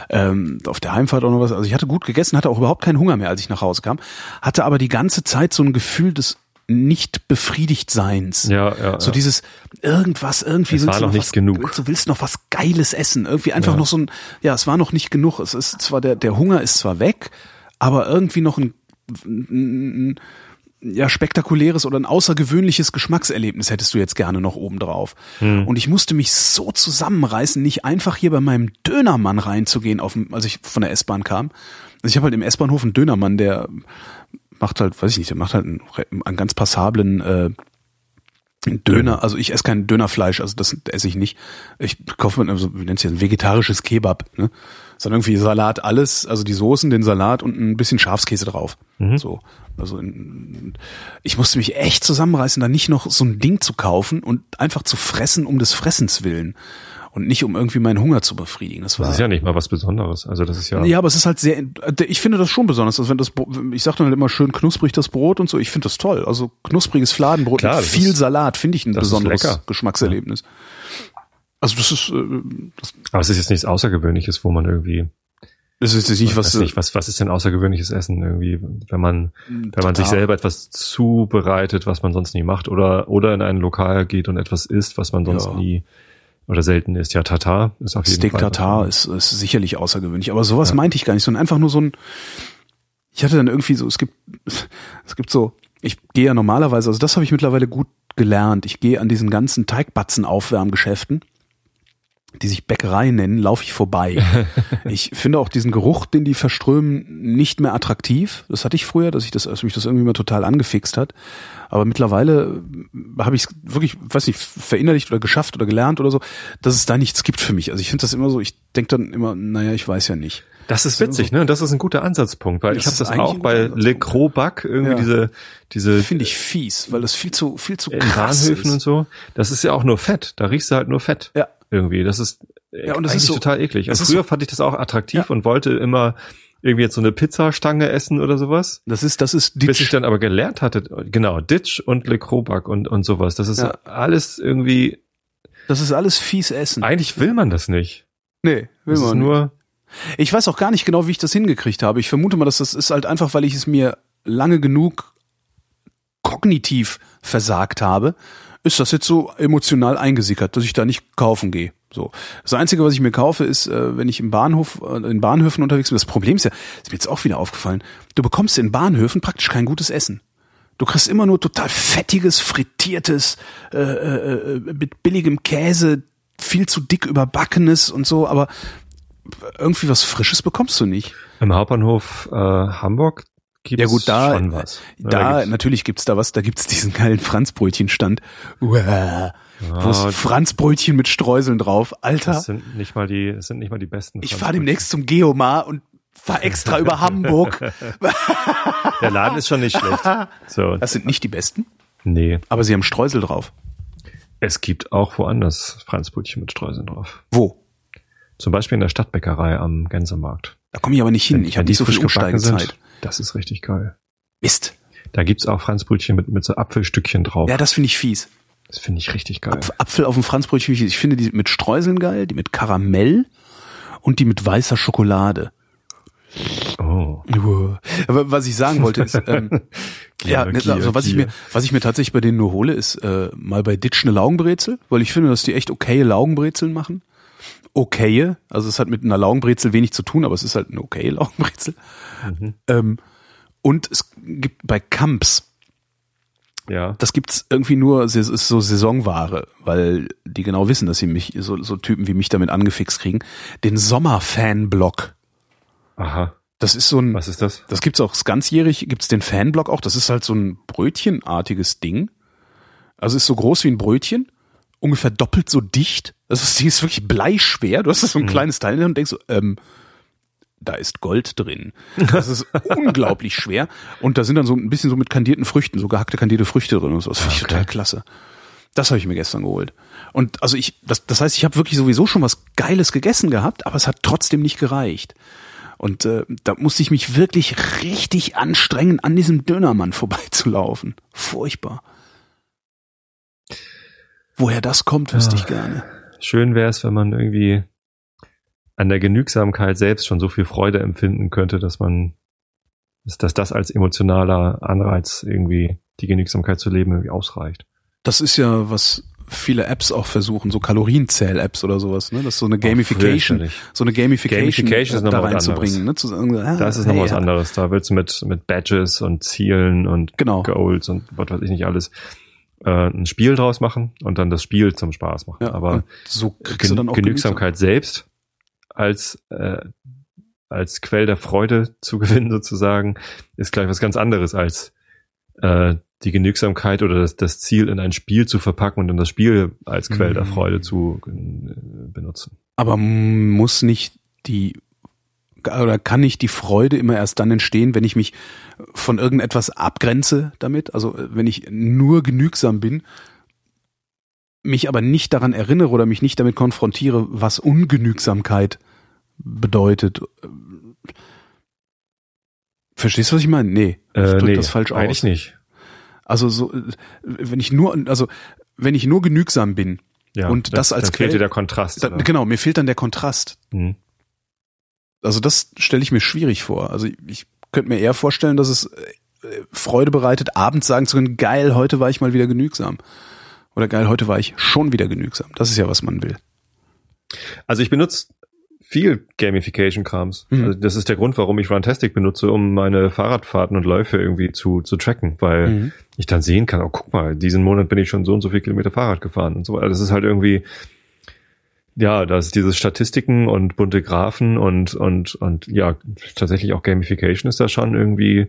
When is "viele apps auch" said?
309.27-310.05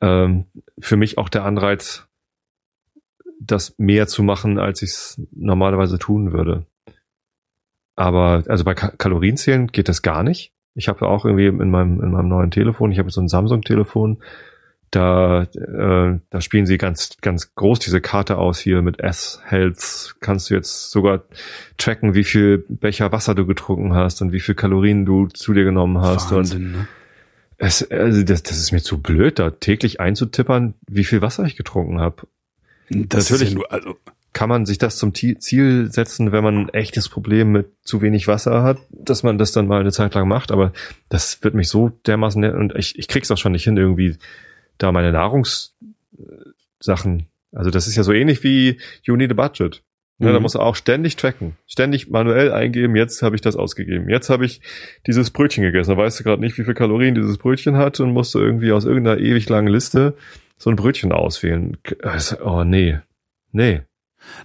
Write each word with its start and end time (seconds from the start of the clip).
ähm, 0.00 0.46
für 0.78 0.96
mich 0.96 1.18
auch 1.18 1.28
der 1.28 1.44
Anreiz, 1.44 2.08
das 3.40 3.74
mehr 3.78 4.06
zu 4.06 4.22
machen, 4.22 4.58
als 4.58 4.80
ich 4.80 4.90
es 4.90 5.22
normalerweise 5.32 5.98
tun 5.98 6.32
würde. 6.32 6.64
Aber 7.94 8.42
also 8.48 8.64
bei 8.64 8.72
Ka 8.72 8.88
Kalorienzählen 8.96 9.66
geht 9.66 9.90
das 9.90 10.00
gar 10.00 10.22
nicht. 10.22 10.54
Ich 10.74 10.88
habe 10.88 11.06
auch 11.06 11.26
irgendwie 11.26 11.46
in 11.46 11.70
meinem 11.70 12.02
in 12.02 12.10
meinem 12.10 12.28
neuen 12.28 12.50
Telefon, 12.50 12.90
ich 12.90 12.98
habe 12.98 13.10
so 13.10 13.20
ein 13.20 13.28
Samsung-Telefon, 13.28 14.22
da 14.90 15.42
äh, 15.42 16.18
da 16.30 16.40
spielen 16.40 16.66
sie 16.66 16.78
ganz 16.78 17.16
ganz 17.20 17.54
groß 17.54 17.78
diese 17.78 18.00
Karte 18.00 18.38
aus 18.38 18.58
hier 18.58 18.82
mit 18.82 19.00
S 19.00 19.40
Health. 19.44 20.16
Kannst 20.20 20.50
du 20.50 20.54
jetzt 20.54 20.90
sogar 20.90 21.22
tracken, 21.78 22.14
wie 22.14 22.24
viel 22.24 22.64
Becher 22.68 23.12
Wasser 23.12 23.34
du 23.34 23.46
getrunken 23.46 23.94
hast 23.94 24.20
und 24.22 24.32
wie 24.32 24.40
viel 24.40 24.54
Kalorien 24.54 25.04
du 25.06 25.28
zu 25.28 25.52
dir 25.52 25.64
genommen 25.64 25.98
hast 26.00 26.32
und 26.32 26.38
Wahnsinn, 26.38 26.72
ne? 26.72 26.88
es, 27.58 27.88
also 27.90 28.22
das, 28.22 28.42
das 28.42 28.58
ist 28.58 28.72
mir 28.72 28.80
zu 28.80 28.98
blöd, 28.98 29.38
da 29.38 29.50
täglich 29.50 30.00
einzutippern, 30.00 30.74
wie 30.88 31.04
viel 31.04 31.20
Wasser 31.20 31.44
ich 31.44 31.56
getrunken 31.56 32.00
habe. 32.00 32.22
Natürlich. 32.88 33.50
Ja 33.50 33.54
nur, 33.54 33.72
also, 33.72 33.96
Kann 34.32 34.48
man 34.48 34.64
sich 34.64 34.78
das 34.78 34.96
zum 34.96 35.12
Ziel 35.14 35.92
setzen, 35.92 36.32
wenn 36.32 36.42
man 36.42 36.56
ein 36.56 36.68
echtes 36.70 37.08
Problem 37.08 37.52
mit 37.52 37.66
zu 37.82 38.00
wenig 38.00 38.28
Wasser 38.28 38.62
hat, 38.62 38.78
dass 38.90 39.22
man 39.22 39.38
das 39.38 39.52
dann 39.52 39.66
mal 39.66 39.80
eine 39.80 39.92
Zeit 39.92 40.14
lang 40.14 40.26
macht, 40.26 40.52
aber 40.52 40.72
das 41.08 41.42
wird 41.42 41.54
mich 41.54 41.68
so 41.68 41.90
dermaßen, 42.06 42.44
und 42.44 42.74
ich, 42.76 42.98
ich 42.98 43.08
krieg's 43.08 43.30
auch 43.30 43.38
schon 43.38 43.52
nicht 43.52 43.64
hin, 43.64 43.76
irgendwie 43.76 44.16
da 44.82 44.92
meine 44.92 45.12
Nahrungssachen, 45.12 47.26
also 47.52 47.70
das 47.70 47.86
ist 47.86 47.96
ja 47.96 48.02
so 48.02 48.12
ähnlich 48.12 48.42
wie 48.42 48.78
You 49.02 49.16
Need 49.16 49.32
a 49.32 49.34
Budget. 49.34 49.82
Ne, 50.18 50.32
Da 50.32 50.36
Mhm. 50.38 50.42
musst 50.42 50.54
du 50.54 50.58
auch 50.58 50.76
ständig 50.76 51.16
tracken, 51.16 51.56
ständig 51.66 52.10
manuell 52.10 52.52
eingeben, 52.52 52.94
jetzt 52.94 53.22
habe 53.22 53.36
ich 53.36 53.40
das 53.40 53.56
ausgegeben, 53.56 54.10
jetzt 54.10 54.28
habe 54.28 54.44
ich 54.44 54.60
dieses 55.06 55.30
Brötchen 55.30 55.64
gegessen, 55.64 55.90
da 55.92 55.96
weißt 55.96 56.20
du 56.20 56.24
gerade 56.24 56.42
nicht, 56.42 56.58
wie 56.58 56.64
viel 56.64 56.74
Kalorien 56.74 57.14
dieses 57.14 57.38
Brötchen 57.38 57.76
hat 57.76 58.00
und 58.00 58.12
musst 58.12 58.34
du 58.34 58.38
irgendwie 58.38 58.72
aus 58.72 58.84
irgendeiner 58.84 59.18
ewig 59.18 59.48
langen 59.48 59.68
Liste 59.68 60.14
so 60.58 60.68
ein 60.68 60.76
Brötchen 60.76 61.12
auswählen. 61.12 61.78
Also, 62.02 62.36
Oh 62.44 62.64
nee, 62.64 62.98
nee. 63.52 63.80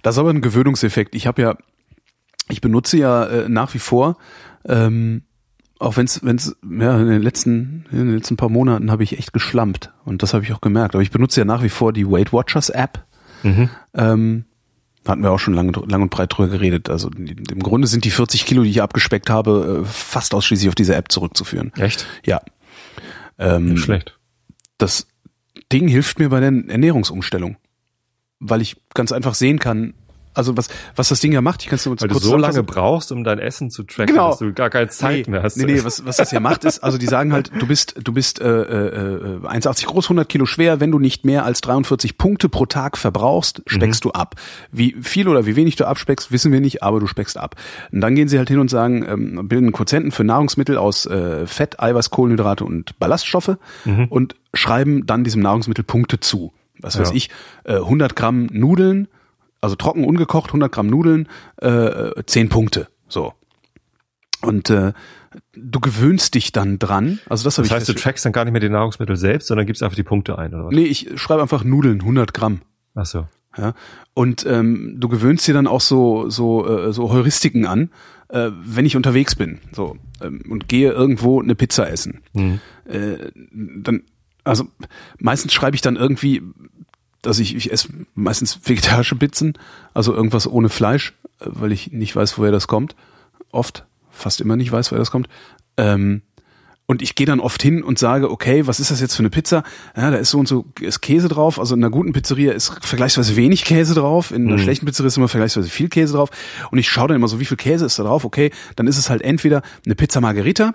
Das 0.02 0.14
ist 0.14 0.18
aber 0.18 0.30
ein 0.30 0.40
Gewöhnungseffekt. 0.40 1.14
Ich 1.14 1.26
habe 1.26 1.42
ja, 1.42 1.58
ich 2.48 2.62
benutze 2.62 2.96
ja 2.96 3.26
äh, 3.26 3.48
nach 3.50 3.74
wie 3.74 3.78
vor, 3.78 4.16
ähm, 4.66 5.24
auch 5.78 5.96
wenn 5.96 6.06
es, 6.06 6.24
wenn 6.24 6.36
es, 6.36 6.56
ja, 6.62 6.98
in 6.98 7.08
den 7.08 7.22
letzten, 7.22 7.84
in 7.90 7.98
den 7.98 8.14
letzten 8.14 8.36
paar 8.36 8.48
Monaten 8.48 8.90
habe 8.90 9.02
ich 9.02 9.18
echt 9.18 9.32
geschlampt 9.32 9.92
und 10.04 10.22
das 10.22 10.34
habe 10.34 10.44
ich 10.44 10.52
auch 10.52 10.60
gemerkt. 10.60 10.94
Aber 10.94 11.02
ich 11.02 11.10
benutze 11.10 11.40
ja 11.40 11.44
nach 11.44 11.62
wie 11.62 11.68
vor 11.68 11.92
die 11.92 12.06
Weight 12.08 12.32
Watchers 12.32 12.70
App. 12.70 13.04
Mhm. 13.42 13.68
Ähm, 13.94 14.44
da 15.04 15.12
hatten 15.12 15.22
wir 15.22 15.30
auch 15.30 15.38
schon 15.38 15.54
lange, 15.54 15.72
lang 15.86 16.02
und 16.02 16.10
breit 16.10 16.32
drüber 16.36 16.48
geredet. 16.48 16.90
Also 16.90 17.10
im 17.10 17.60
Grunde 17.60 17.86
sind 17.86 18.04
die 18.04 18.10
40 18.10 18.44
Kilo, 18.46 18.64
die 18.64 18.70
ich 18.70 18.82
abgespeckt 18.82 19.30
habe, 19.30 19.82
äh, 19.82 19.86
fast 19.86 20.34
ausschließlich 20.34 20.68
auf 20.68 20.74
diese 20.74 20.96
App 20.96 21.12
zurückzuführen. 21.12 21.72
Echt? 21.76 22.06
Ja. 22.24 22.40
Ähm, 23.38 23.74
Nicht 23.74 23.84
schlecht. 23.84 24.18
das 24.78 25.06
Ding 25.72 25.88
hilft 25.88 26.18
mir 26.18 26.30
bei 26.30 26.40
der 26.40 26.48
Ernährungsumstellung, 26.48 27.56
weil 28.40 28.62
ich 28.62 28.76
ganz 28.94 29.12
einfach 29.12 29.34
sehen 29.34 29.58
kann, 29.58 29.94
also 30.36 30.56
was 30.56 30.68
was 30.94 31.08
das 31.08 31.20
Ding 31.20 31.32
ja 31.32 31.40
macht, 31.40 31.62
ich 31.62 31.68
kann 31.68 31.76
es 31.76 31.86
nur 31.86 32.00
Weil 32.00 32.08
du 32.08 32.14
kurz 32.14 32.24
so 32.24 32.36
lange 32.36 32.62
brauchst, 32.62 33.10
um 33.12 33.24
dein 33.24 33.38
Essen 33.38 33.70
zu 33.70 33.82
tracken, 33.82 34.14
Genau. 34.14 34.30
dass 34.30 34.38
du 34.38 34.52
gar 34.52 34.70
keine 34.70 34.88
Zeit 34.88 35.26
nee, 35.26 35.32
mehr 35.32 35.42
hast. 35.42 35.56
Nee, 35.56 35.64
nee, 35.64 35.80
was, 35.84 36.04
was 36.06 36.16
das 36.18 36.30
ja 36.30 36.40
macht, 36.40 36.64
ist, 36.64 36.80
also 36.84 36.98
die 36.98 37.06
sagen 37.06 37.32
halt, 37.32 37.50
du 37.58 37.66
bist, 37.66 37.94
du 38.02 38.12
bist 38.12 38.40
äh, 38.40 38.46
äh, 38.46 39.38
1,80 39.42 39.86
groß, 39.86 40.04
100 40.06 40.28
Kilo 40.28 40.46
schwer, 40.46 40.80
wenn 40.80 40.90
du 40.90 40.98
nicht 40.98 41.24
mehr 41.24 41.44
als 41.44 41.60
43 41.62 42.18
Punkte 42.18 42.48
pro 42.48 42.66
Tag 42.66 42.96
verbrauchst, 42.98 43.62
speckst 43.66 44.04
Mhm. 44.04 44.08
du 44.08 44.12
ab. 44.12 44.34
Wie 44.70 44.96
viel 45.00 45.28
oder 45.28 45.46
wie 45.46 45.56
wenig 45.56 45.76
du 45.76 45.86
abspeckst, 45.86 46.30
wissen 46.32 46.52
wir 46.52 46.60
nicht, 46.60 46.82
aber 46.82 47.00
du 47.00 47.06
speckst 47.06 47.36
ab. 47.38 47.54
Und 47.92 48.00
dann 48.00 48.14
gehen 48.14 48.28
sie 48.28 48.38
halt 48.38 48.48
hin 48.48 48.58
und 48.58 48.68
sagen, 48.70 49.04
ähm, 49.08 49.48
bilden 49.48 49.72
Quotienten 49.72 50.12
für 50.12 50.24
Nahrungsmittel 50.24 50.76
aus 50.76 51.06
äh, 51.06 51.46
Fett, 51.46 51.80
Eiweiß, 51.80 52.10
Kohlenhydrate 52.10 52.64
und 52.64 52.98
Ballaststoffe 52.98 53.56
und 54.10 54.34
schreiben 54.54 55.06
dann 55.06 55.24
diesem 55.24 55.40
Nahrungsmittel 55.42 55.84
Punkte 55.84 56.20
zu. 56.20 56.52
Was 56.80 56.98
weiß 56.98 57.08
Mhm. 57.10 57.14
Ja. 57.14 57.16
ich, 57.16 57.30
äh, 57.64 57.74
100 57.76 58.16
Gramm 58.16 58.48
Nudeln, 58.52 59.08
also 59.60 59.76
trocken 59.76 60.04
ungekocht, 60.04 60.50
100 60.50 60.70
Gramm 60.70 60.88
Nudeln, 60.88 61.28
äh, 61.56 62.22
10 62.24 62.48
Punkte. 62.48 62.88
So. 63.08 63.32
Und 64.42 64.70
äh, 64.70 64.92
du 65.54 65.80
gewöhnst 65.80 66.34
dich 66.34 66.52
dann 66.52 66.78
dran. 66.78 67.18
Also 67.28 67.44
das 67.44 67.56
Das 67.56 67.70
heißt, 67.70 67.88
du 67.88 67.94
trackst 67.94 68.24
dann 68.24 68.32
gar 68.32 68.44
nicht 68.44 68.52
mehr 68.52 68.60
die 68.60 68.68
Nahrungsmittel 68.68 69.16
selbst, 69.16 69.48
sondern 69.48 69.66
gibst 69.66 69.82
einfach 69.82 69.96
die 69.96 70.02
Punkte 70.02 70.38
ein, 70.38 70.54
oder 70.54 70.66
was? 70.66 70.74
Nee, 70.74 70.84
ich 70.84 71.20
schreibe 71.20 71.42
einfach 71.42 71.64
Nudeln, 71.64 72.00
100 72.00 72.34
Gramm. 72.34 72.60
Ach 72.94 73.06
so. 73.06 73.26
Ja? 73.56 73.74
Und 74.14 74.46
ähm, 74.46 74.96
du 74.98 75.08
gewöhnst 75.08 75.46
dir 75.48 75.54
dann 75.54 75.66
auch 75.66 75.80
so 75.80 76.28
so 76.28 76.66
äh, 76.66 76.92
so 76.92 77.10
Heuristiken 77.10 77.66
an, 77.66 77.90
äh, 78.28 78.50
wenn 78.52 78.86
ich 78.86 78.96
unterwegs 78.96 79.34
bin, 79.34 79.60
so 79.72 79.96
ähm, 80.20 80.42
und 80.48 80.68
gehe 80.68 80.92
irgendwo 80.92 81.40
eine 81.40 81.54
Pizza 81.54 81.88
essen. 81.90 82.20
Mhm. 82.34 82.60
Äh, 82.84 83.30
dann 83.54 84.02
also 84.44 84.66
meistens 85.18 85.52
schreibe 85.52 85.74
ich 85.74 85.82
dann 85.82 85.96
irgendwie, 85.96 86.42
dass 87.22 87.38
ich 87.38 87.54
ich 87.56 87.72
esse 87.72 87.88
meistens 88.14 88.60
vegetarische 88.64 89.16
Pizzen, 89.16 89.54
also 89.94 90.14
irgendwas 90.14 90.46
ohne 90.46 90.68
Fleisch, 90.68 91.12
weil 91.40 91.72
ich 91.72 91.92
nicht 91.92 92.14
weiß, 92.14 92.38
woher 92.38 92.52
das 92.52 92.66
kommt. 92.68 92.94
Oft, 93.52 93.84
fast 94.10 94.40
immer 94.40 94.56
nicht 94.56 94.72
weiß, 94.72 94.90
woher 94.90 94.98
das 95.00 95.10
kommt. 95.10 95.28
Ähm, 95.76 96.22
und 96.88 97.02
ich 97.02 97.16
gehe 97.16 97.26
dann 97.26 97.40
oft 97.40 97.60
hin 97.60 97.82
und 97.82 97.98
sage, 97.98 98.30
okay, 98.30 98.68
was 98.68 98.78
ist 98.78 98.92
das 98.92 99.00
jetzt 99.00 99.16
für 99.16 99.20
eine 99.20 99.30
Pizza? 99.30 99.64
Ja, 99.96 100.12
da 100.12 100.18
ist 100.18 100.30
so 100.30 100.38
und 100.38 100.46
so 100.46 100.66
ist 100.80 101.00
Käse 101.00 101.26
drauf. 101.26 101.58
Also 101.58 101.74
in 101.74 101.82
einer 101.82 101.90
guten 101.90 102.12
Pizzeria 102.12 102.52
ist 102.52 102.72
vergleichsweise 102.80 103.34
wenig 103.34 103.64
Käse 103.64 103.94
drauf. 103.94 104.30
In 104.30 104.46
einer 104.46 104.56
Mhm. 104.56 104.60
schlechten 104.62 104.86
Pizzeria 104.86 105.08
ist 105.08 105.16
immer 105.16 105.26
vergleichsweise 105.26 105.68
viel 105.68 105.88
Käse 105.88 106.12
drauf. 106.12 106.30
Und 106.70 106.78
ich 106.78 106.88
schaue 106.88 107.08
dann 107.08 107.16
immer 107.16 107.26
so, 107.26 107.40
wie 107.40 107.44
viel 107.44 107.56
Käse 107.56 107.86
ist 107.86 107.98
da 107.98 108.04
drauf? 108.04 108.24
Okay, 108.24 108.52
dann 108.76 108.86
ist 108.86 108.98
es 108.98 109.10
halt 109.10 109.22
entweder 109.22 109.62
eine 109.84 109.96
Pizza 109.96 110.20
Margherita, 110.20 110.74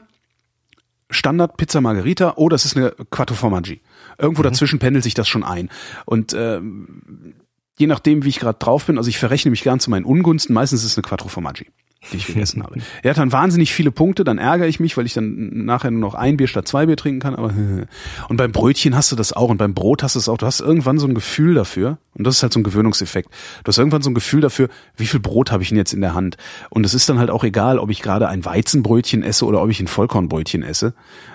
Standard 1.11 1.57
Pizza 1.57 1.81
Margherita, 1.81 2.33
oder 2.35 2.55
es 2.55 2.65
ist 2.65 2.75
eine 2.75 2.91
Quattro 3.11 3.35
Formaggi. 3.35 3.81
Irgendwo 4.17 4.41
dazwischen 4.41 4.79
pendelt 4.79 5.03
sich 5.03 5.13
das 5.13 5.27
schon 5.27 5.43
ein. 5.43 5.69
Und 6.05 6.33
ähm, 6.33 7.35
je 7.77 7.87
nachdem, 7.87 8.23
wie 8.23 8.29
ich 8.29 8.39
gerade 8.39 8.57
drauf 8.57 8.85
bin, 8.85 8.97
also 8.97 9.09
ich 9.09 9.19
verrechne 9.19 9.51
mich 9.51 9.63
gern 9.63 9.79
zu 9.79 9.89
meinen 9.89 10.05
Ungunsten. 10.05 10.53
Meistens 10.53 10.83
ist 10.83 10.91
es 10.91 10.97
eine 10.97 11.03
Quattro 11.03 11.27
Formaggi. 11.27 11.67
Die 12.11 12.17
ich 12.17 12.25
gegessen 12.25 12.63
habe. 12.63 12.79
Er 13.03 13.11
hat 13.11 13.17
dann 13.17 13.31
wahnsinnig 13.31 13.73
viele 13.73 13.91
Punkte, 13.91 14.23
dann 14.23 14.37
ärgere 14.37 14.67
ich 14.67 14.79
mich, 14.79 14.97
weil 14.97 15.05
ich 15.05 15.13
dann 15.13 15.65
nachher 15.65 15.91
nur 15.91 16.01
noch 16.01 16.15
ein 16.15 16.37
Bier 16.37 16.47
statt 16.47 16.67
zwei 16.67 16.85
Bier 16.85 16.97
trinken 16.97 17.19
kann. 17.19 17.35
Aber 17.35 17.53
und 18.29 18.37
beim 18.37 18.51
Brötchen 18.51 18.95
hast 18.95 19.11
du 19.11 19.15
das 19.15 19.33
auch 19.33 19.49
und 19.49 19.57
beim 19.57 19.73
Brot 19.73 20.03
hast 20.03 20.15
du 20.15 20.19
es 20.19 20.27
auch. 20.27 20.37
Du 20.37 20.45
hast 20.45 20.61
irgendwann 20.61 20.97
so 20.97 21.07
ein 21.07 21.13
Gefühl 21.13 21.53
dafür 21.53 21.99
und 22.15 22.25
das 22.25 22.37
ist 22.37 22.43
halt 22.43 22.53
so 22.53 22.59
ein 22.59 22.63
Gewöhnungseffekt. 22.63 23.29
Du 23.63 23.67
hast 23.67 23.77
irgendwann 23.77 24.01
so 24.01 24.09
ein 24.09 24.15
Gefühl 24.15 24.41
dafür, 24.41 24.69
wie 24.97 25.05
viel 25.05 25.19
Brot 25.19 25.51
habe 25.51 25.63
ich 25.63 25.69
denn 25.69 25.77
jetzt 25.77 25.93
in 25.93 26.01
der 26.01 26.13
Hand? 26.13 26.37
Und 26.69 26.85
es 26.85 26.93
ist 26.93 27.07
dann 27.07 27.19
halt 27.19 27.29
auch 27.29 27.43
egal, 27.43 27.77
ob 27.77 27.89
ich 27.89 28.01
gerade 28.01 28.27
ein 28.27 28.43
Weizenbrötchen 28.43 29.23
esse 29.23 29.45
oder 29.45 29.61
ob 29.61 29.69
ich 29.69 29.79
ein 29.79 29.87
Vollkornbrötchen 29.87 30.63
esse. 30.63 30.93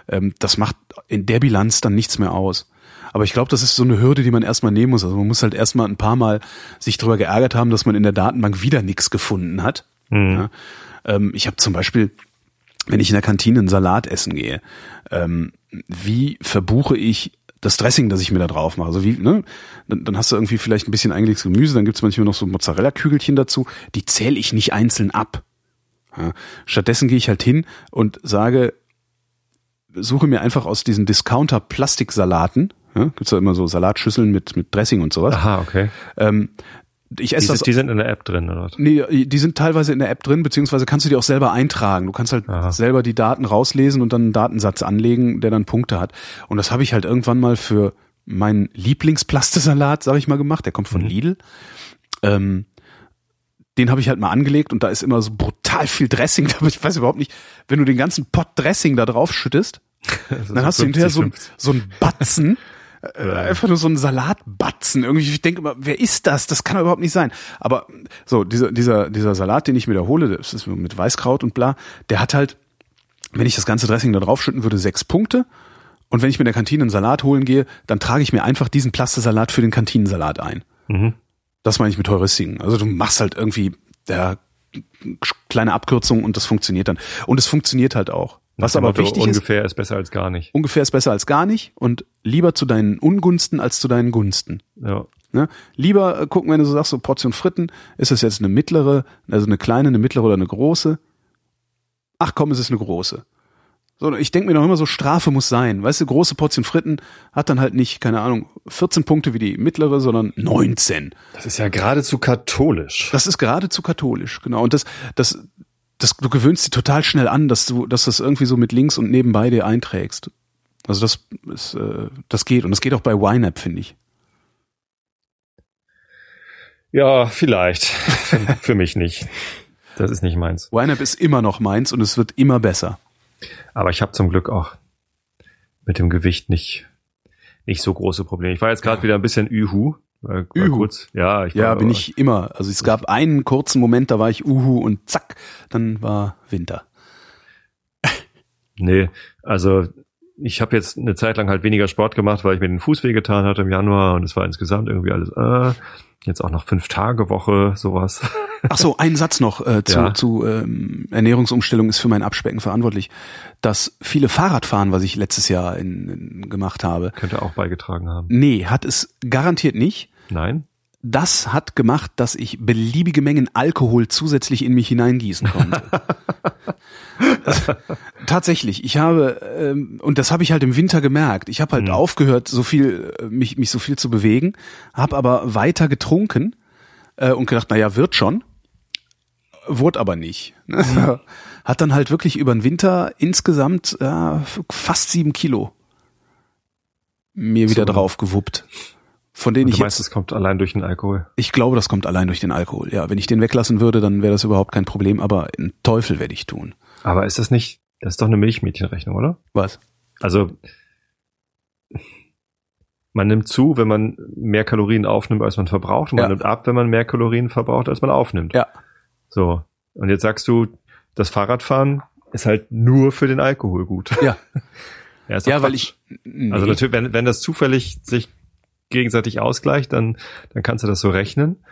Ähm, 0.08 0.34
das 0.38 0.58
macht 0.58 0.76
in 1.08 1.26
der 1.26 1.40
Bilanz 1.40 1.80
dann 1.80 1.94
nichts 1.94 2.18
mehr 2.18 2.32
aus. 2.32 2.68
Aber 3.12 3.24
ich 3.24 3.32
glaube, 3.32 3.48
das 3.48 3.62
ist 3.62 3.76
so 3.76 3.82
eine 3.82 4.00
Hürde, 4.00 4.22
die 4.22 4.30
man 4.30 4.42
erstmal 4.42 4.72
nehmen 4.72 4.90
muss. 4.90 5.04
Also 5.04 5.16
man 5.16 5.28
muss 5.28 5.42
halt 5.42 5.54
erstmal 5.54 5.88
ein 5.88 5.96
paar 5.96 6.16
Mal 6.16 6.40
sich 6.78 6.98
darüber 6.98 7.16
geärgert 7.16 7.54
haben, 7.54 7.70
dass 7.70 7.86
man 7.86 7.94
in 7.94 8.02
der 8.02 8.12
Datenbank 8.12 8.62
wieder 8.62 8.82
nichts 8.82 9.10
gefunden 9.10 9.62
hat. 9.62 9.86
Mhm. 10.10 10.32
Ja. 10.32 10.50
Ähm, 11.04 11.32
ich 11.34 11.46
habe 11.46 11.56
zum 11.56 11.72
Beispiel, 11.72 12.10
wenn 12.86 13.00
ich 13.00 13.10
in 13.10 13.14
der 13.14 13.22
Kantine 13.22 13.58
einen 13.58 13.68
Salat 13.68 14.06
essen 14.06 14.34
gehe, 14.34 14.60
ähm, 15.10 15.52
wie 15.88 16.38
verbuche 16.40 16.96
ich 16.96 17.32
das 17.60 17.76
Dressing, 17.76 18.08
das 18.08 18.20
ich 18.20 18.30
mir 18.30 18.38
da 18.38 18.46
drauf 18.46 18.76
mache. 18.76 18.88
Also 18.88 19.02
wie, 19.02 19.12
ne? 19.12 19.42
Dann, 19.88 20.04
dann 20.04 20.16
hast 20.16 20.30
du 20.30 20.36
irgendwie 20.36 20.58
vielleicht 20.58 20.86
ein 20.88 20.90
bisschen 20.90 21.12
eingelegtes 21.12 21.44
Gemüse, 21.44 21.74
dann 21.74 21.84
gibt's 21.84 22.02
manchmal 22.02 22.24
noch 22.24 22.34
so 22.34 22.46
Mozzarella-Kügelchen 22.46 23.34
dazu. 23.34 23.66
Die 23.94 24.04
zähle 24.04 24.38
ich 24.38 24.52
nicht 24.52 24.72
einzeln 24.72 25.10
ab. 25.10 25.42
Ja. 26.16 26.32
Stattdessen 26.64 27.08
gehe 27.08 27.16
ich 27.16 27.28
halt 27.28 27.42
hin 27.42 27.66
und 27.90 28.20
sage, 28.22 28.74
suche 29.94 30.26
mir 30.26 30.40
einfach 30.42 30.66
aus 30.66 30.84
diesen 30.84 31.06
Discounter-Plastiksalaten, 31.06 32.72
ja, 32.94 33.04
gibt's 33.04 33.30
da 33.30 33.38
immer 33.38 33.54
so 33.54 33.66
Salatschüsseln 33.66 34.30
mit, 34.30 34.56
mit 34.56 34.74
Dressing 34.74 35.02
und 35.02 35.12
sowas. 35.12 35.34
Aha, 35.34 35.58
okay. 35.58 35.90
Ähm, 36.16 36.50
ich 37.18 37.34
esse 37.36 37.46
die, 37.46 37.52
das. 37.52 37.60
Die 37.60 37.72
sind 37.72 37.88
in 37.88 37.98
der 37.98 38.08
App 38.08 38.24
drin, 38.24 38.50
oder? 38.50 38.68
Nee, 38.76 39.26
die 39.26 39.38
sind 39.38 39.56
teilweise 39.56 39.92
in 39.92 39.98
der 40.00 40.10
App 40.10 40.22
drin, 40.22 40.42
beziehungsweise 40.42 40.86
kannst 40.86 41.06
du 41.06 41.10
die 41.10 41.16
auch 41.16 41.22
selber 41.22 41.52
eintragen. 41.52 42.06
Du 42.06 42.12
kannst 42.12 42.32
halt 42.32 42.48
Aha. 42.48 42.72
selber 42.72 43.02
die 43.02 43.14
Daten 43.14 43.44
rauslesen 43.44 44.02
und 44.02 44.12
dann 44.12 44.22
einen 44.22 44.32
Datensatz 44.32 44.82
anlegen, 44.82 45.40
der 45.40 45.50
dann 45.50 45.64
Punkte 45.64 46.00
hat. 46.00 46.12
Und 46.48 46.56
das 46.56 46.70
habe 46.70 46.82
ich 46.82 46.92
halt 46.92 47.04
irgendwann 47.04 47.38
mal 47.38 47.56
für 47.56 47.94
meinen 48.24 48.68
Lieblingsplastesalat, 48.74 50.02
sag 50.02 50.16
ich 50.16 50.26
mal, 50.28 50.36
gemacht. 50.38 50.64
Der 50.64 50.72
kommt 50.72 50.88
von 50.88 51.02
Mhm. 51.02 51.06
Lidl. 51.08 51.36
Ähm, 52.22 52.64
den 53.78 53.90
habe 53.90 54.00
ich 54.00 54.08
halt 54.08 54.18
mal 54.18 54.30
angelegt 54.30 54.72
und 54.72 54.82
da 54.82 54.88
ist 54.88 55.02
immer 55.02 55.20
so 55.22 55.30
brutal 55.36 55.86
viel 55.86 56.08
Dressing. 56.08 56.48
Aber 56.58 56.66
ich 56.66 56.82
weiß 56.82 56.96
überhaupt 56.96 57.18
nicht, 57.18 57.32
wenn 57.68 57.78
du 57.78 57.84
den 57.84 57.96
ganzen 57.96 58.26
Pot 58.26 58.48
Dressing 58.56 58.96
da 58.96 59.06
drauf 59.06 59.32
schüttest, 59.32 59.80
dann 60.52 60.64
hast 60.64 60.78
du 60.78 60.84
hinterher 60.84 61.10
so, 61.10 61.24
so 61.56 61.72
ein 61.72 61.84
Batzen, 62.00 62.58
äh, 63.14 63.48
einfach 63.48 63.68
nur 63.68 63.76
so 63.76 63.88
ein 63.88 63.96
Salatbatzen. 63.96 65.04
Irgendwie, 65.04 65.28
ich 65.28 65.42
denke 65.42 65.60
immer, 65.60 65.74
wer 65.78 66.00
ist 66.00 66.26
das? 66.26 66.46
Das 66.46 66.64
kann 66.64 66.76
doch 66.76 66.82
überhaupt 66.82 67.00
nicht 67.00 67.12
sein. 67.12 67.32
Aber 67.60 67.86
so, 68.24 68.44
dieser, 68.44 68.72
dieser, 68.72 69.10
dieser 69.10 69.34
Salat, 69.34 69.66
den 69.66 69.76
ich 69.76 69.86
mir 69.86 69.94
da 69.94 70.00
hole, 70.00 70.36
das 70.36 70.54
ist 70.54 70.66
mit 70.66 70.96
Weißkraut 70.96 71.44
und 71.44 71.54
bla, 71.54 71.76
der 72.10 72.20
hat 72.20 72.34
halt, 72.34 72.56
wenn 73.32 73.46
ich 73.46 73.56
das 73.56 73.66
ganze 73.66 73.86
Dressing 73.86 74.12
da 74.12 74.20
drauf 74.20 74.42
schütten 74.42 74.62
würde, 74.62 74.78
sechs 74.78 75.04
Punkte. 75.04 75.46
Und 76.08 76.22
wenn 76.22 76.30
ich 76.30 76.38
mir 76.38 76.42
in 76.42 76.46
der 76.46 76.54
Kantine 76.54 76.82
einen 76.82 76.90
Salat 76.90 77.24
holen 77.24 77.44
gehe, 77.44 77.66
dann 77.86 77.98
trage 77.98 78.22
ich 78.22 78.32
mir 78.32 78.44
einfach 78.44 78.68
diesen 78.68 78.92
Plastesalat 78.92 79.50
für 79.50 79.60
den 79.60 79.70
Kantinensalat 79.70 80.40
ein. 80.40 80.64
Mhm. 80.88 81.14
Das 81.62 81.78
meine 81.78 81.90
ich 81.90 81.98
mit 81.98 82.08
Heuristiken. 82.08 82.60
Also 82.60 82.76
du 82.76 82.86
machst 82.86 83.20
halt 83.20 83.34
irgendwie 83.34 83.72
ja, 84.08 84.36
kleine 85.48 85.72
Abkürzungen 85.72 86.24
und 86.24 86.36
das 86.36 86.46
funktioniert 86.46 86.88
dann. 86.88 86.98
Und 87.26 87.38
es 87.38 87.46
funktioniert 87.46 87.96
halt 87.96 88.10
auch. 88.10 88.38
Was 88.56 88.74
aber 88.74 88.88
Motto, 88.88 89.02
wichtig 89.02 89.26
ist, 89.26 89.36
ungefähr 89.36 89.64
ist 89.64 89.74
besser 89.74 89.96
als 89.96 90.10
gar 90.10 90.30
nicht. 90.30 90.54
ungefähr 90.54 90.82
ist 90.82 90.90
besser 90.90 91.10
als 91.10 91.26
gar 91.26 91.44
nicht 91.44 91.72
und 91.74 92.06
lieber 92.22 92.54
zu 92.54 92.64
deinen 92.64 92.98
Ungunsten 92.98 93.60
als 93.60 93.80
zu 93.80 93.88
deinen 93.88 94.10
Gunsten. 94.10 94.62
Ja. 94.76 95.06
Ne? 95.32 95.48
Lieber 95.74 96.22
äh, 96.22 96.26
gucken, 96.26 96.50
wenn 96.50 96.60
du 96.60 96.64
so 96.64 96.72
sagst, 96.72 96.90
so 96.90 96.98
Portion 96.98 97.32
Fritten, 97.32 97.70
ist 97.98 98.12
es 98.12 98.22
jetzt 98.22 98.40
eine 98.40 98.48
mittlere, 98.48 99.04
also 99.30 99.46
eine 99.46 99.58
kleine, 99.58 99.88
eine 99.88 99.98
mittlere 99.98 100.24
oder 100.24 100.34
eine 100.34 100.46
große? 100.46 100.98
Ach 102.18 102.34
komm, 102.34 102.50
es 102.50 102.58
ist 102.58 102.70
eine 102.70 102.78
große. 102.78 103.26
So, 103.98 104.14
ich 104.14 104.30
denke 104.30 104.48
mir 104.48 104.54
doch 104.54 104.64
immer 104.64 104.76
so, 104.76 104.84
Strafe 104.84 105.30
muss 105.30 105.48
sein. 105.48 105.82
Weißt 105.82 106.02
du, 106.02 106.06
große 106.06 106.34
Portion 106.34 106.64
Fritten 106.64 106.98
hat 107.32 107.48
dann 107.48 107.60
halt 107.60 107.72
nicht, 107.72 108.00
keine 108.00 108.20
Ahnung, 108.20 108.48
14 108.68 109.04
Punkte 109.04 109.32
wie 109.32 109.38
die 109.38 109.56
mittlere, 109.56 110.00
sondern 110.00 110.34
19. 110.36 111.14
Das 111.32 111.46
ist 111.46 111.56
ja 111.58 111.68
geradezu 111.68 112.18
katholisch. 112.18 113.08
Das 113.12 113.26
ist 113.26 113.38
geradezu 113.38 113.80
katholisch, 113.80 114.42
genau. 114.42 114.62
Und 114.62 114.74
das, 114.74 114.84
das, 115.14 115.38
das, 115.98 116.16
du 116.16 116.28
gewöhnst 116.28 116.66
dir 116.66 116.70
total 116.70 117.02
schnell 117.02 117.28
an, 117.28 117.48
dass 117.48 117.66
du, 117.66 117.86
dass 117.86 118.04
das 118.04 118.20
irgendwie 118.20 118.46
so 118.46 118.56
mit 118.56 118.72
links 118.72 118.98
und 118.98 119.10
nebenbei 119.10 119.50
dir 119.50 119.66
einträgst. 119.66 120.30
Also 120.86 121.00
das 121.00 121.26
ist, 121.52 121.74
äh, 121.74 122.08
das 122.28 122.44
geht 122.44 122.64
und 122.64 122.70
das 122.70 122.80
geht 122.80 122.94
auch 122.94 123.00
bei 123.00 123.12
YNAB, 123.12 123.58
finde 123.58 123.80
ich. 123.80 123.96
Ja, 126.92 127.26
vielleicht. 127.26 127.84
Für 127.84 128.74
mich 128.74 128.96
nicht. 128.96 129.26
Das 129.96 130.10
ist 130.10 130.22
nicht 130.22 130.36
meins. 130.36 130.70
YNAB 130.72 131.00
ist 131.00 131.20
immer 131.20 131.42
noch 131.42 131.60
meins 131.60 131.92
und 131.92 132.00
es 132.00 132.16
wird 132.16 132.32
immer 132.36 132.60
besser. 132.60 132.98
Aber 133.74 133.90
ich 133.90 134.02
habe 134.02 134.12
zum 134.12 134.28
Glück 134.28 134.48
auch 134.48 134.76
mit 135.84 135.98
dem 135.98 136.10
Gewicht 136.10 136.48
nicht, 136.50 136.86
nicht 137.64 137.82
so 137.82 137.92
große 137.92 138.24
Probleme. 138.24 138.54
Ich 138.54 138.60
war 138.60 138.70
jetzt 138.70 138.82
gerade 138.82 139.02
wieder 139.02 139.14
ein 139.14 139.22
bisschen 139.22 139.46
Ühu. 139.46 139.96
War, 140.28 140.36
war 140.36 140.46
Ühu? 140.54 140.76
kurz. 140.76 141.08
Ja, 141.12 141.46
ich 141.46 141.54
war, 141.54 141.62
Ja, 141.62 141.74
bin 141.74 141.90
ich 141.90 142.16
immer. 142.18 142.50
Also 142.54 142.70
es 142.70 142.82
gab 142.84 143.06
einen 143.08 143.44
kurzen 143.44 143.80
Moment, 143.80 144.10
da 144.10 144.18
war 144.18 144.30
ich 144.30 144.44
Uhu 144.46 144.78
und 144.78 145.08
zack, 145.08 145.36
dann 145.70 146.00
war 146.02 146.36
Winter. 146.50 146.82
Nee, 148.78 149.08
also 149.42 149.84
ich 150.38 150.60
habe 150.60 150.76
jetzt 150.76 150.98
eine 150.98 151.14
Zeit 151.14 151.38
lang 151.38 151.48
halt 151.48 151.62
weniger 151.62 151.88
Sport 151.88 152.14
gemacht, 152.14 152.44
weil 152.44 152.54
ich 152.56 152.60
mir 152.60 152.68
den 152.68 152.80
Fuß 152.80 153.02
wehgetan 153.04 153.46
hatte 153.46 153.62
im 153.62 153.70
Januar 153.70 154.14
und 154.14 154.22
es 154.22 154.36
war 154.36 154.44
insgesamt 154.44 154.88
irgendwie 154.88 155.12
alles, 155.12 155.30
äh, 155.30 155.72
jetzt 156.24 156.42
auch 156.44 156.50
noch 156.50 156.66
fünf 156.66 156.88
Tage 156.88 157.30
Woche, 157.30 157.72
sowas. 157.76 158.20
Ach 158.68 158.76
so, 158.76 158.96
ein 158.98 159.16
Satz 159.16 159.40
noch 159.40 159.66
äh, 159.66 159.82
zu, 159.84 159.98
Ja. 159.98 160.12
zu 160.14 160.44
ähm, 160.44 161.06
Ernährungsumstellung 161.10 161.88
ist 161.88 161.98
für 162.00 162.08
mein 162.08 162.22
Abspecken 162.22 162.60
verantwortlich. 162.60 163.08
Das 163.62 163.96
viele 164.02 164.28
Fahrradfahren, 164.28 164.92
was 164.92 165.04
ich 165.04 165.16
letztes 165.16 165.48
Jahr 165.48 165.78
in, 165.78 166.08
in, 166.08 166.50
gemacht 166.50 166.84
habe, 166.84 167.12
Könnte 167.16 167.40
auch 167.40 167.52
beigetragen 167.54 168.08
haben. 168.10 168.26
nee, 168.28 168.66
hat 168.66 168.84
es 168.84 169.14
garantiert 169.30 169.74
nicht. 169.74 170.10
Nein? 170.30 170.64
Das 171.02 171.52
hat 171.52 171.76
gemacht, 171.76 172.10
dass 172.16 172.34
ich 172.34 172.58
beliebige 172.60 173.22
Mengen 173.22 173.48
Alkohol 173.54 174.08
zusätzlich 174.08 174.64
in 174.64 174.72
mich 174.74 174.88
hineingießen 174.88 175.48
konnte. 175.48 175.82
Tatsächlich, 178.26 178.84
ich 178.84 178.96
habe 178.98 179.40
ähm, 179.58 180.00
und 180.02 180.18
das 180.18 180.30
habe 180.30 180.42
ich 180.42 180.52
halt 180.52 180.62
im 180.62 180.74
Winter 180.76 181.00
gemerkt. 181.00 181.48
Ich 181.48 181.60
habe 181.60 181.72
halt 181.72 181.84
Mhm. 181.84 181.90
aufgehört, 181.92 182.48
so 182.48 182.62
viel 182.62 183.12
äh, 183.20 183.24
mich 183.26 183.56
mich 183.56 183.70
so 183.70 183.78
viel 183.78 183.96
zu 183.96 184.10
bewegen, 184.10 184.54
habe 184.94 185.16
aber 185.16 185.54
weiter 185.54 185.88
getrunken 185.88 186.56
äh, 187.16 187.30
und 187.32 187.46
gedacht, 187.46 187.68
na 187.70 187.76
ja, 187.76 187.94
wird 187.94 188.14
schon. 188.14 188.42
Wurde 189.68 190.00
aber 190.00 190.16
nicht. 190.16 190.54
Mhm. 190.66 191.20
Hat 191.64 191.80
dann 191.80 191.94
halt 191.94 192.10
wirklich 192.10 192.36
über 192.36 192.52
den 192.52 192.64
Winter 192.64 193.12
insgesamt 193.18 193.96
ja, 194.00 194.44
fast 194.70 195.10
sieben 195.10 195.32
Kilo 195.32 195.72
mir 197.34 197.68
wieder 197.68 197.86
So. 197.86 197.92
drauf 197.92 198.16
gewuppt. 198.16 198.64
Von 199.38 199.52
denen 199.52 199.68
ich 199.68 199.74
du 199.74 199.78
jetzt 199.78 199.84
meinst, 199.84 200.00
es 200.00 200.10
kommt 200.10 200.32
allein 200.32 200.56
durch 200.58 200.72
den 200.72 200.82
Alkohol. 200.82 201.26
ich 201.36 201.52
glaube, 201.52 201.76
das 201.76 201.90
kommt 201.90 202.06
allein 202.06 202.26
durch 202.26 202.40
den 202.40 202.52
Alkohol. 202.52 202.88
Ja, 202.92 203.10
wenn 203.10 203.18
ich 203.18 203.26
den 203.26 203.42
weglassen 203.42 203.80
würde, 203.80 204.00
dann 204.00 204.22
wäre 204.22 204.32
das 204.32 204.44
überhaupt 204.44 204.72
kein 204.72 204.86
Problem, 204.86 205.20
aber 205.20 205.48
einen 205.58 205.74
Teufel 205.82 206.18
werde 206.18 206.32
ich 206.32 206.46
tun. 206.46 206.74
Aber 207.02 207.26
ist 207.26 207.38
das 207.38 207.50
nicht, 207.50 207.80
das 208.00 208.14
ist 208.14 208.22
doch 208.22 208.26
eine 208.28 208.38
Milchmädchenrechnung, 208.38 209.14
oder? 209.14 209.36
Was? 209.52 209.78
Also 210.20 210.50
man 213.12 213.26
nimmt 213.28 213.48
zu, 213.48 213.76
wenn 213.76 213.88
man 213.88 214.16
mehr 214.34 214.64
Kalorien 214.64 215.06
aufnimmt, 215.06 215.42
als 215.42 215.56
man 215.56 215.66
verbraucht, 215.66 216.12
und 216.12 216.16
man 216.16 216.24
Ja. 216.24 216.28
nimmt 216.30 216.44
ab, 216.44 216.66
wenn 216.66 216.74
man 216.74 216.88
mehr 216.88 217.04
Kalorien 217.04 217.48
verbraucht, 217.48 217.88
als 217.88 218.00
man 218.02 218.10
aufnimmt. 218.10 218.54
Ja. 218.54 218.66
So. 219.28 219.62
Und 219.94 220.08
jetzt 220.10 220.22
sagst 220.22 220.46
du, 220.48 220.66
das 221.14 221.30
Fahrradfahren 221.30 222.02
ist 222.32 222.46
halt 222.46 222.70
nur 222.70 223.12
für 223.12 223.26
den 223.26 223.40
Alkohol 223.40 223.86
gut. 223.86 224.10
Ja. 224.22 224.36
ja, 225.28 225.38
Ja, 225.38 225.62
weil 225.62 225.74
ich 225.74 225.94
nee. 226.24 226.52
Also 226.52 226.66
natürlich, 226.66 226.92
wenn, 226.92 227.12
wenn 227.12 227.24
das 227.24 227.40
zufällig 227.40 228.00
sich 228.02 228.28
gegenseitig 228.90 229.40
ausgleicht, 229.40 229.92
dann, 229.92 230.16
dann 230.52 230.62
kannst 230.62 230.84
du 230.84 230.88
das 230.88 231.00
so 231.00 231.10
rechnen. 231.10 231.64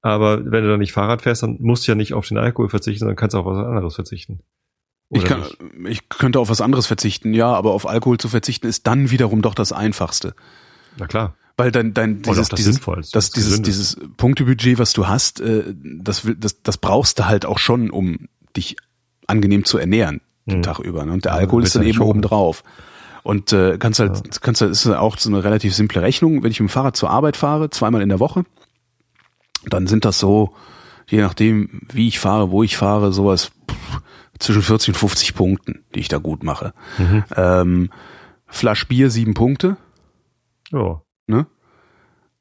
Aber 0.00 0.44
wenn 0.44 0.62
du 0.64 0.70
dann 0.70 0.80
nicht 0.80 0.92
Fahrrad 0.92 1.22
fährst, 1.22 1.42
dann 1.42 1.56
musst 1.60 1.86
du 1.86 1.92
ja 1.92 1.96
nicht 1.96 2.14
auf 2.14 2.26
den 2.26 2.38
Alkohol 2.38 2.68
verzichten, 2.68 3.00
sondern 3.00 3.16
kannst 3.16 3.34
auch 3.34 3.46
auf 3.46 3.56
was 3.56 3.66
anderes 3.66 3.94
verzichten. 3.94 4.40
ich, 5.10 5.24
kann, 5.24 5.40
nicht? 5.40 5.58
ich 5.88 6.08
könnte 6.08 6.40
auf 6.40 6.50
was 6.50 6.60
anderes 6.60 6.86
verzichten, 6.86 7.34
ja, 7.34 7.52
aber 7.52 7.72
auf 7.72 7.88
Alkohol 7.88 8.18
zu 8.18 8.28
verzichten 8.28 8.66
ist 8.66 8.86
dann 8.86 9.10
wiederum 9.10 9.42
doch 9.42 9.54
das 9.54 9.72
einfachste. 9.72 10.34
Na 10.98 11.06
klar. 11.06 11.34
Weil 11.56 11.72
dein, 11.72 11.92
dein 11.92 12.22
dieses, 12.22 12.48
das 12.48 12.56
dieses, 12.56 12.80
das, 12.80 13.10
das 13.10 13.30
dieses, 13.30 13.62
dieses 13.62 13.96
Punktebudget, 14.16 14.78
was 14.78 14.92
du 14.92 15.08
hast, 15.08 15.40
äh, 15.40 15.74
das, 15.74 16.28
das, 16.38 16.62
das 16.62 16.78
brauchst 16.78 17.18
du 17.18 17.26
halt 17.26 17.46
auch 17.46 17.58
schon, 17.58 17.90
um 17.90 18.28
dich 18.56 18.76
angenehm 19.26 19.64
zu 19.64 19.78
ernähren 19.78 20.20
den 20.48 20.58
Mhm. 20.58 20.62
Tag 20.62 20.78
über. 20.80 21.04
Ne? 21.04 21.12
Und 21.12 21.24
der 21.24 21.32
Ja, 21.32 21.38
Alkohol 21.38 21.62
willst 21.62 21.74
ist 21.74 21.76
dann 21.76 21.82
ja 21.82 21.90
eben 21.90 22.00
oben 22.00 22.22
drauf. 22.22 22.64
Und 23.28 23.52
äh, 23.52 23.76
kannst 23.76 24.00
halt, 24.00 24.40
kannst 24.40 24.62
halt, 24.62 24.70
ist 24.72 24.86
auch 24.86 25.18
so 25.18 25.28
eine 25.28 25.44
relativ 25.44 25.74
simple 25.74 26.00
Rechnung. 26.00 26.42
Wenn 26.42 26.50
ich 26.50 26.60
mit 26.60 26.70
dem 26.70 26.72
Fahrrad 26.72 26.96
zur 26.96 27.10
Arbeit 27.10 27.36
fahre, 27.36 27.68
zweimal 27.68 28.00
in 28.00 28.08
der 28.08 28.20
Woche, 28.20 28.44
dann 29.66 29.86
sind 29.86 30.06
das 30.06 30.18
so, 30.18 30.54
je 31.08 31.20
nachdem, 31.20 31.82
wie 31.92 32.08
ich 32.08 32.20
fahre, 32.20 32.50
wo 32.50 32.62
ich 32.62 32.78
fahre, 32.78 33.12
sowas 33.12 33.50
pff, 33.70 34.00
zwischen 34.38 34.62
40 34.62 34.88
und 34.88 34.94
50 34.94 35.34
Punkten, 35.34 35.84
die 35.94 36.00
ich 36.00 36.08
da 36.08 36.16
gut 36.16 36.42
mache. 36.42 36.72
Mhm. 36.96 37.24
Ähm, 37.36 37.90
Flasch 38.46 38.88
Bier 38.88 39.10
sieben 39.10 39.34
Punkte, 39.34 39.76
Ja. 40.72 41.02
ne? 41.26 41.46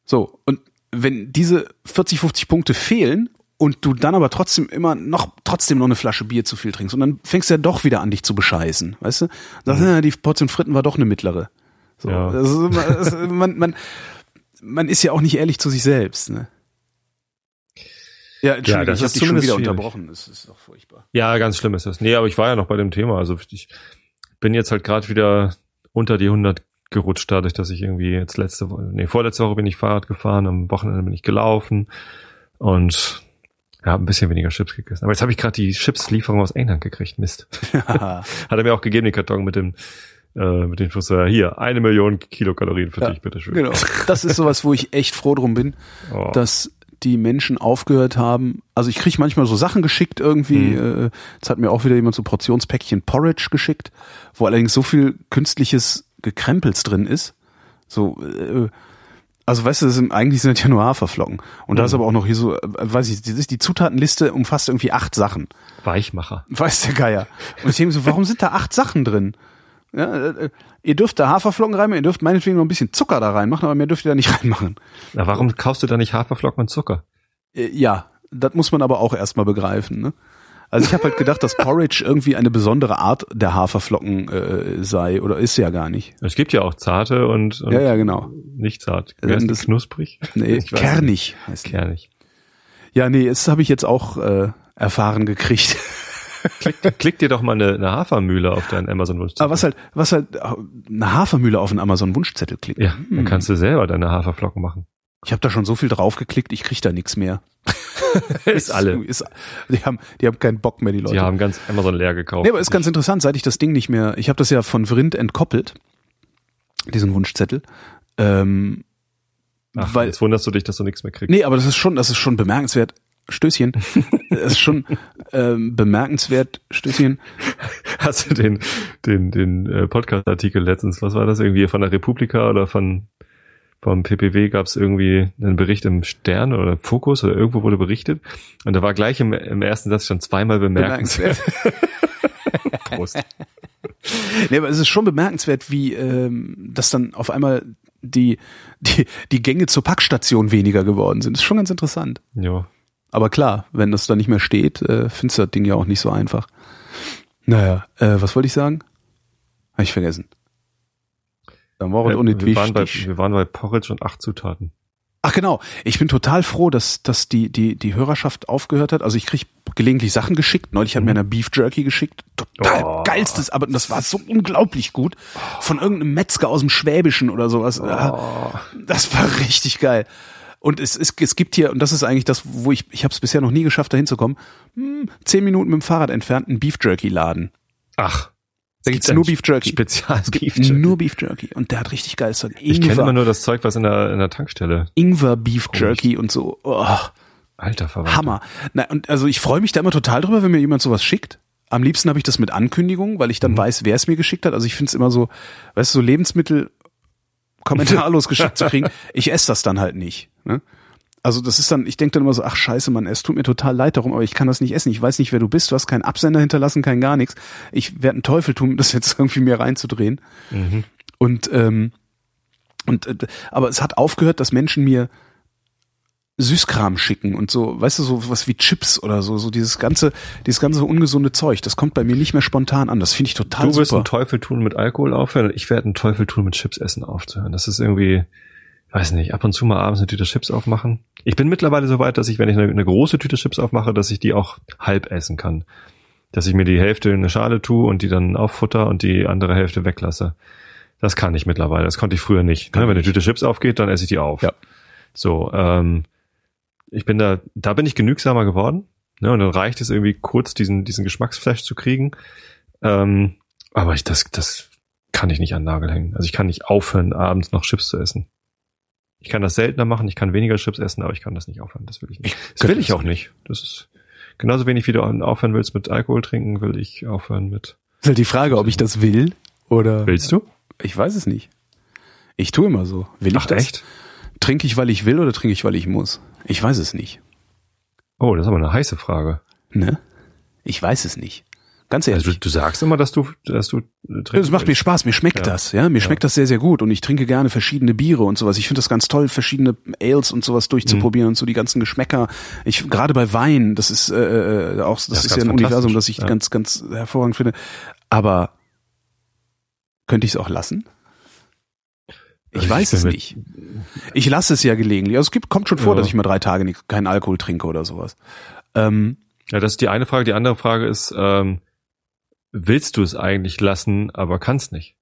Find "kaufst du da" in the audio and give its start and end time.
75.56-75.98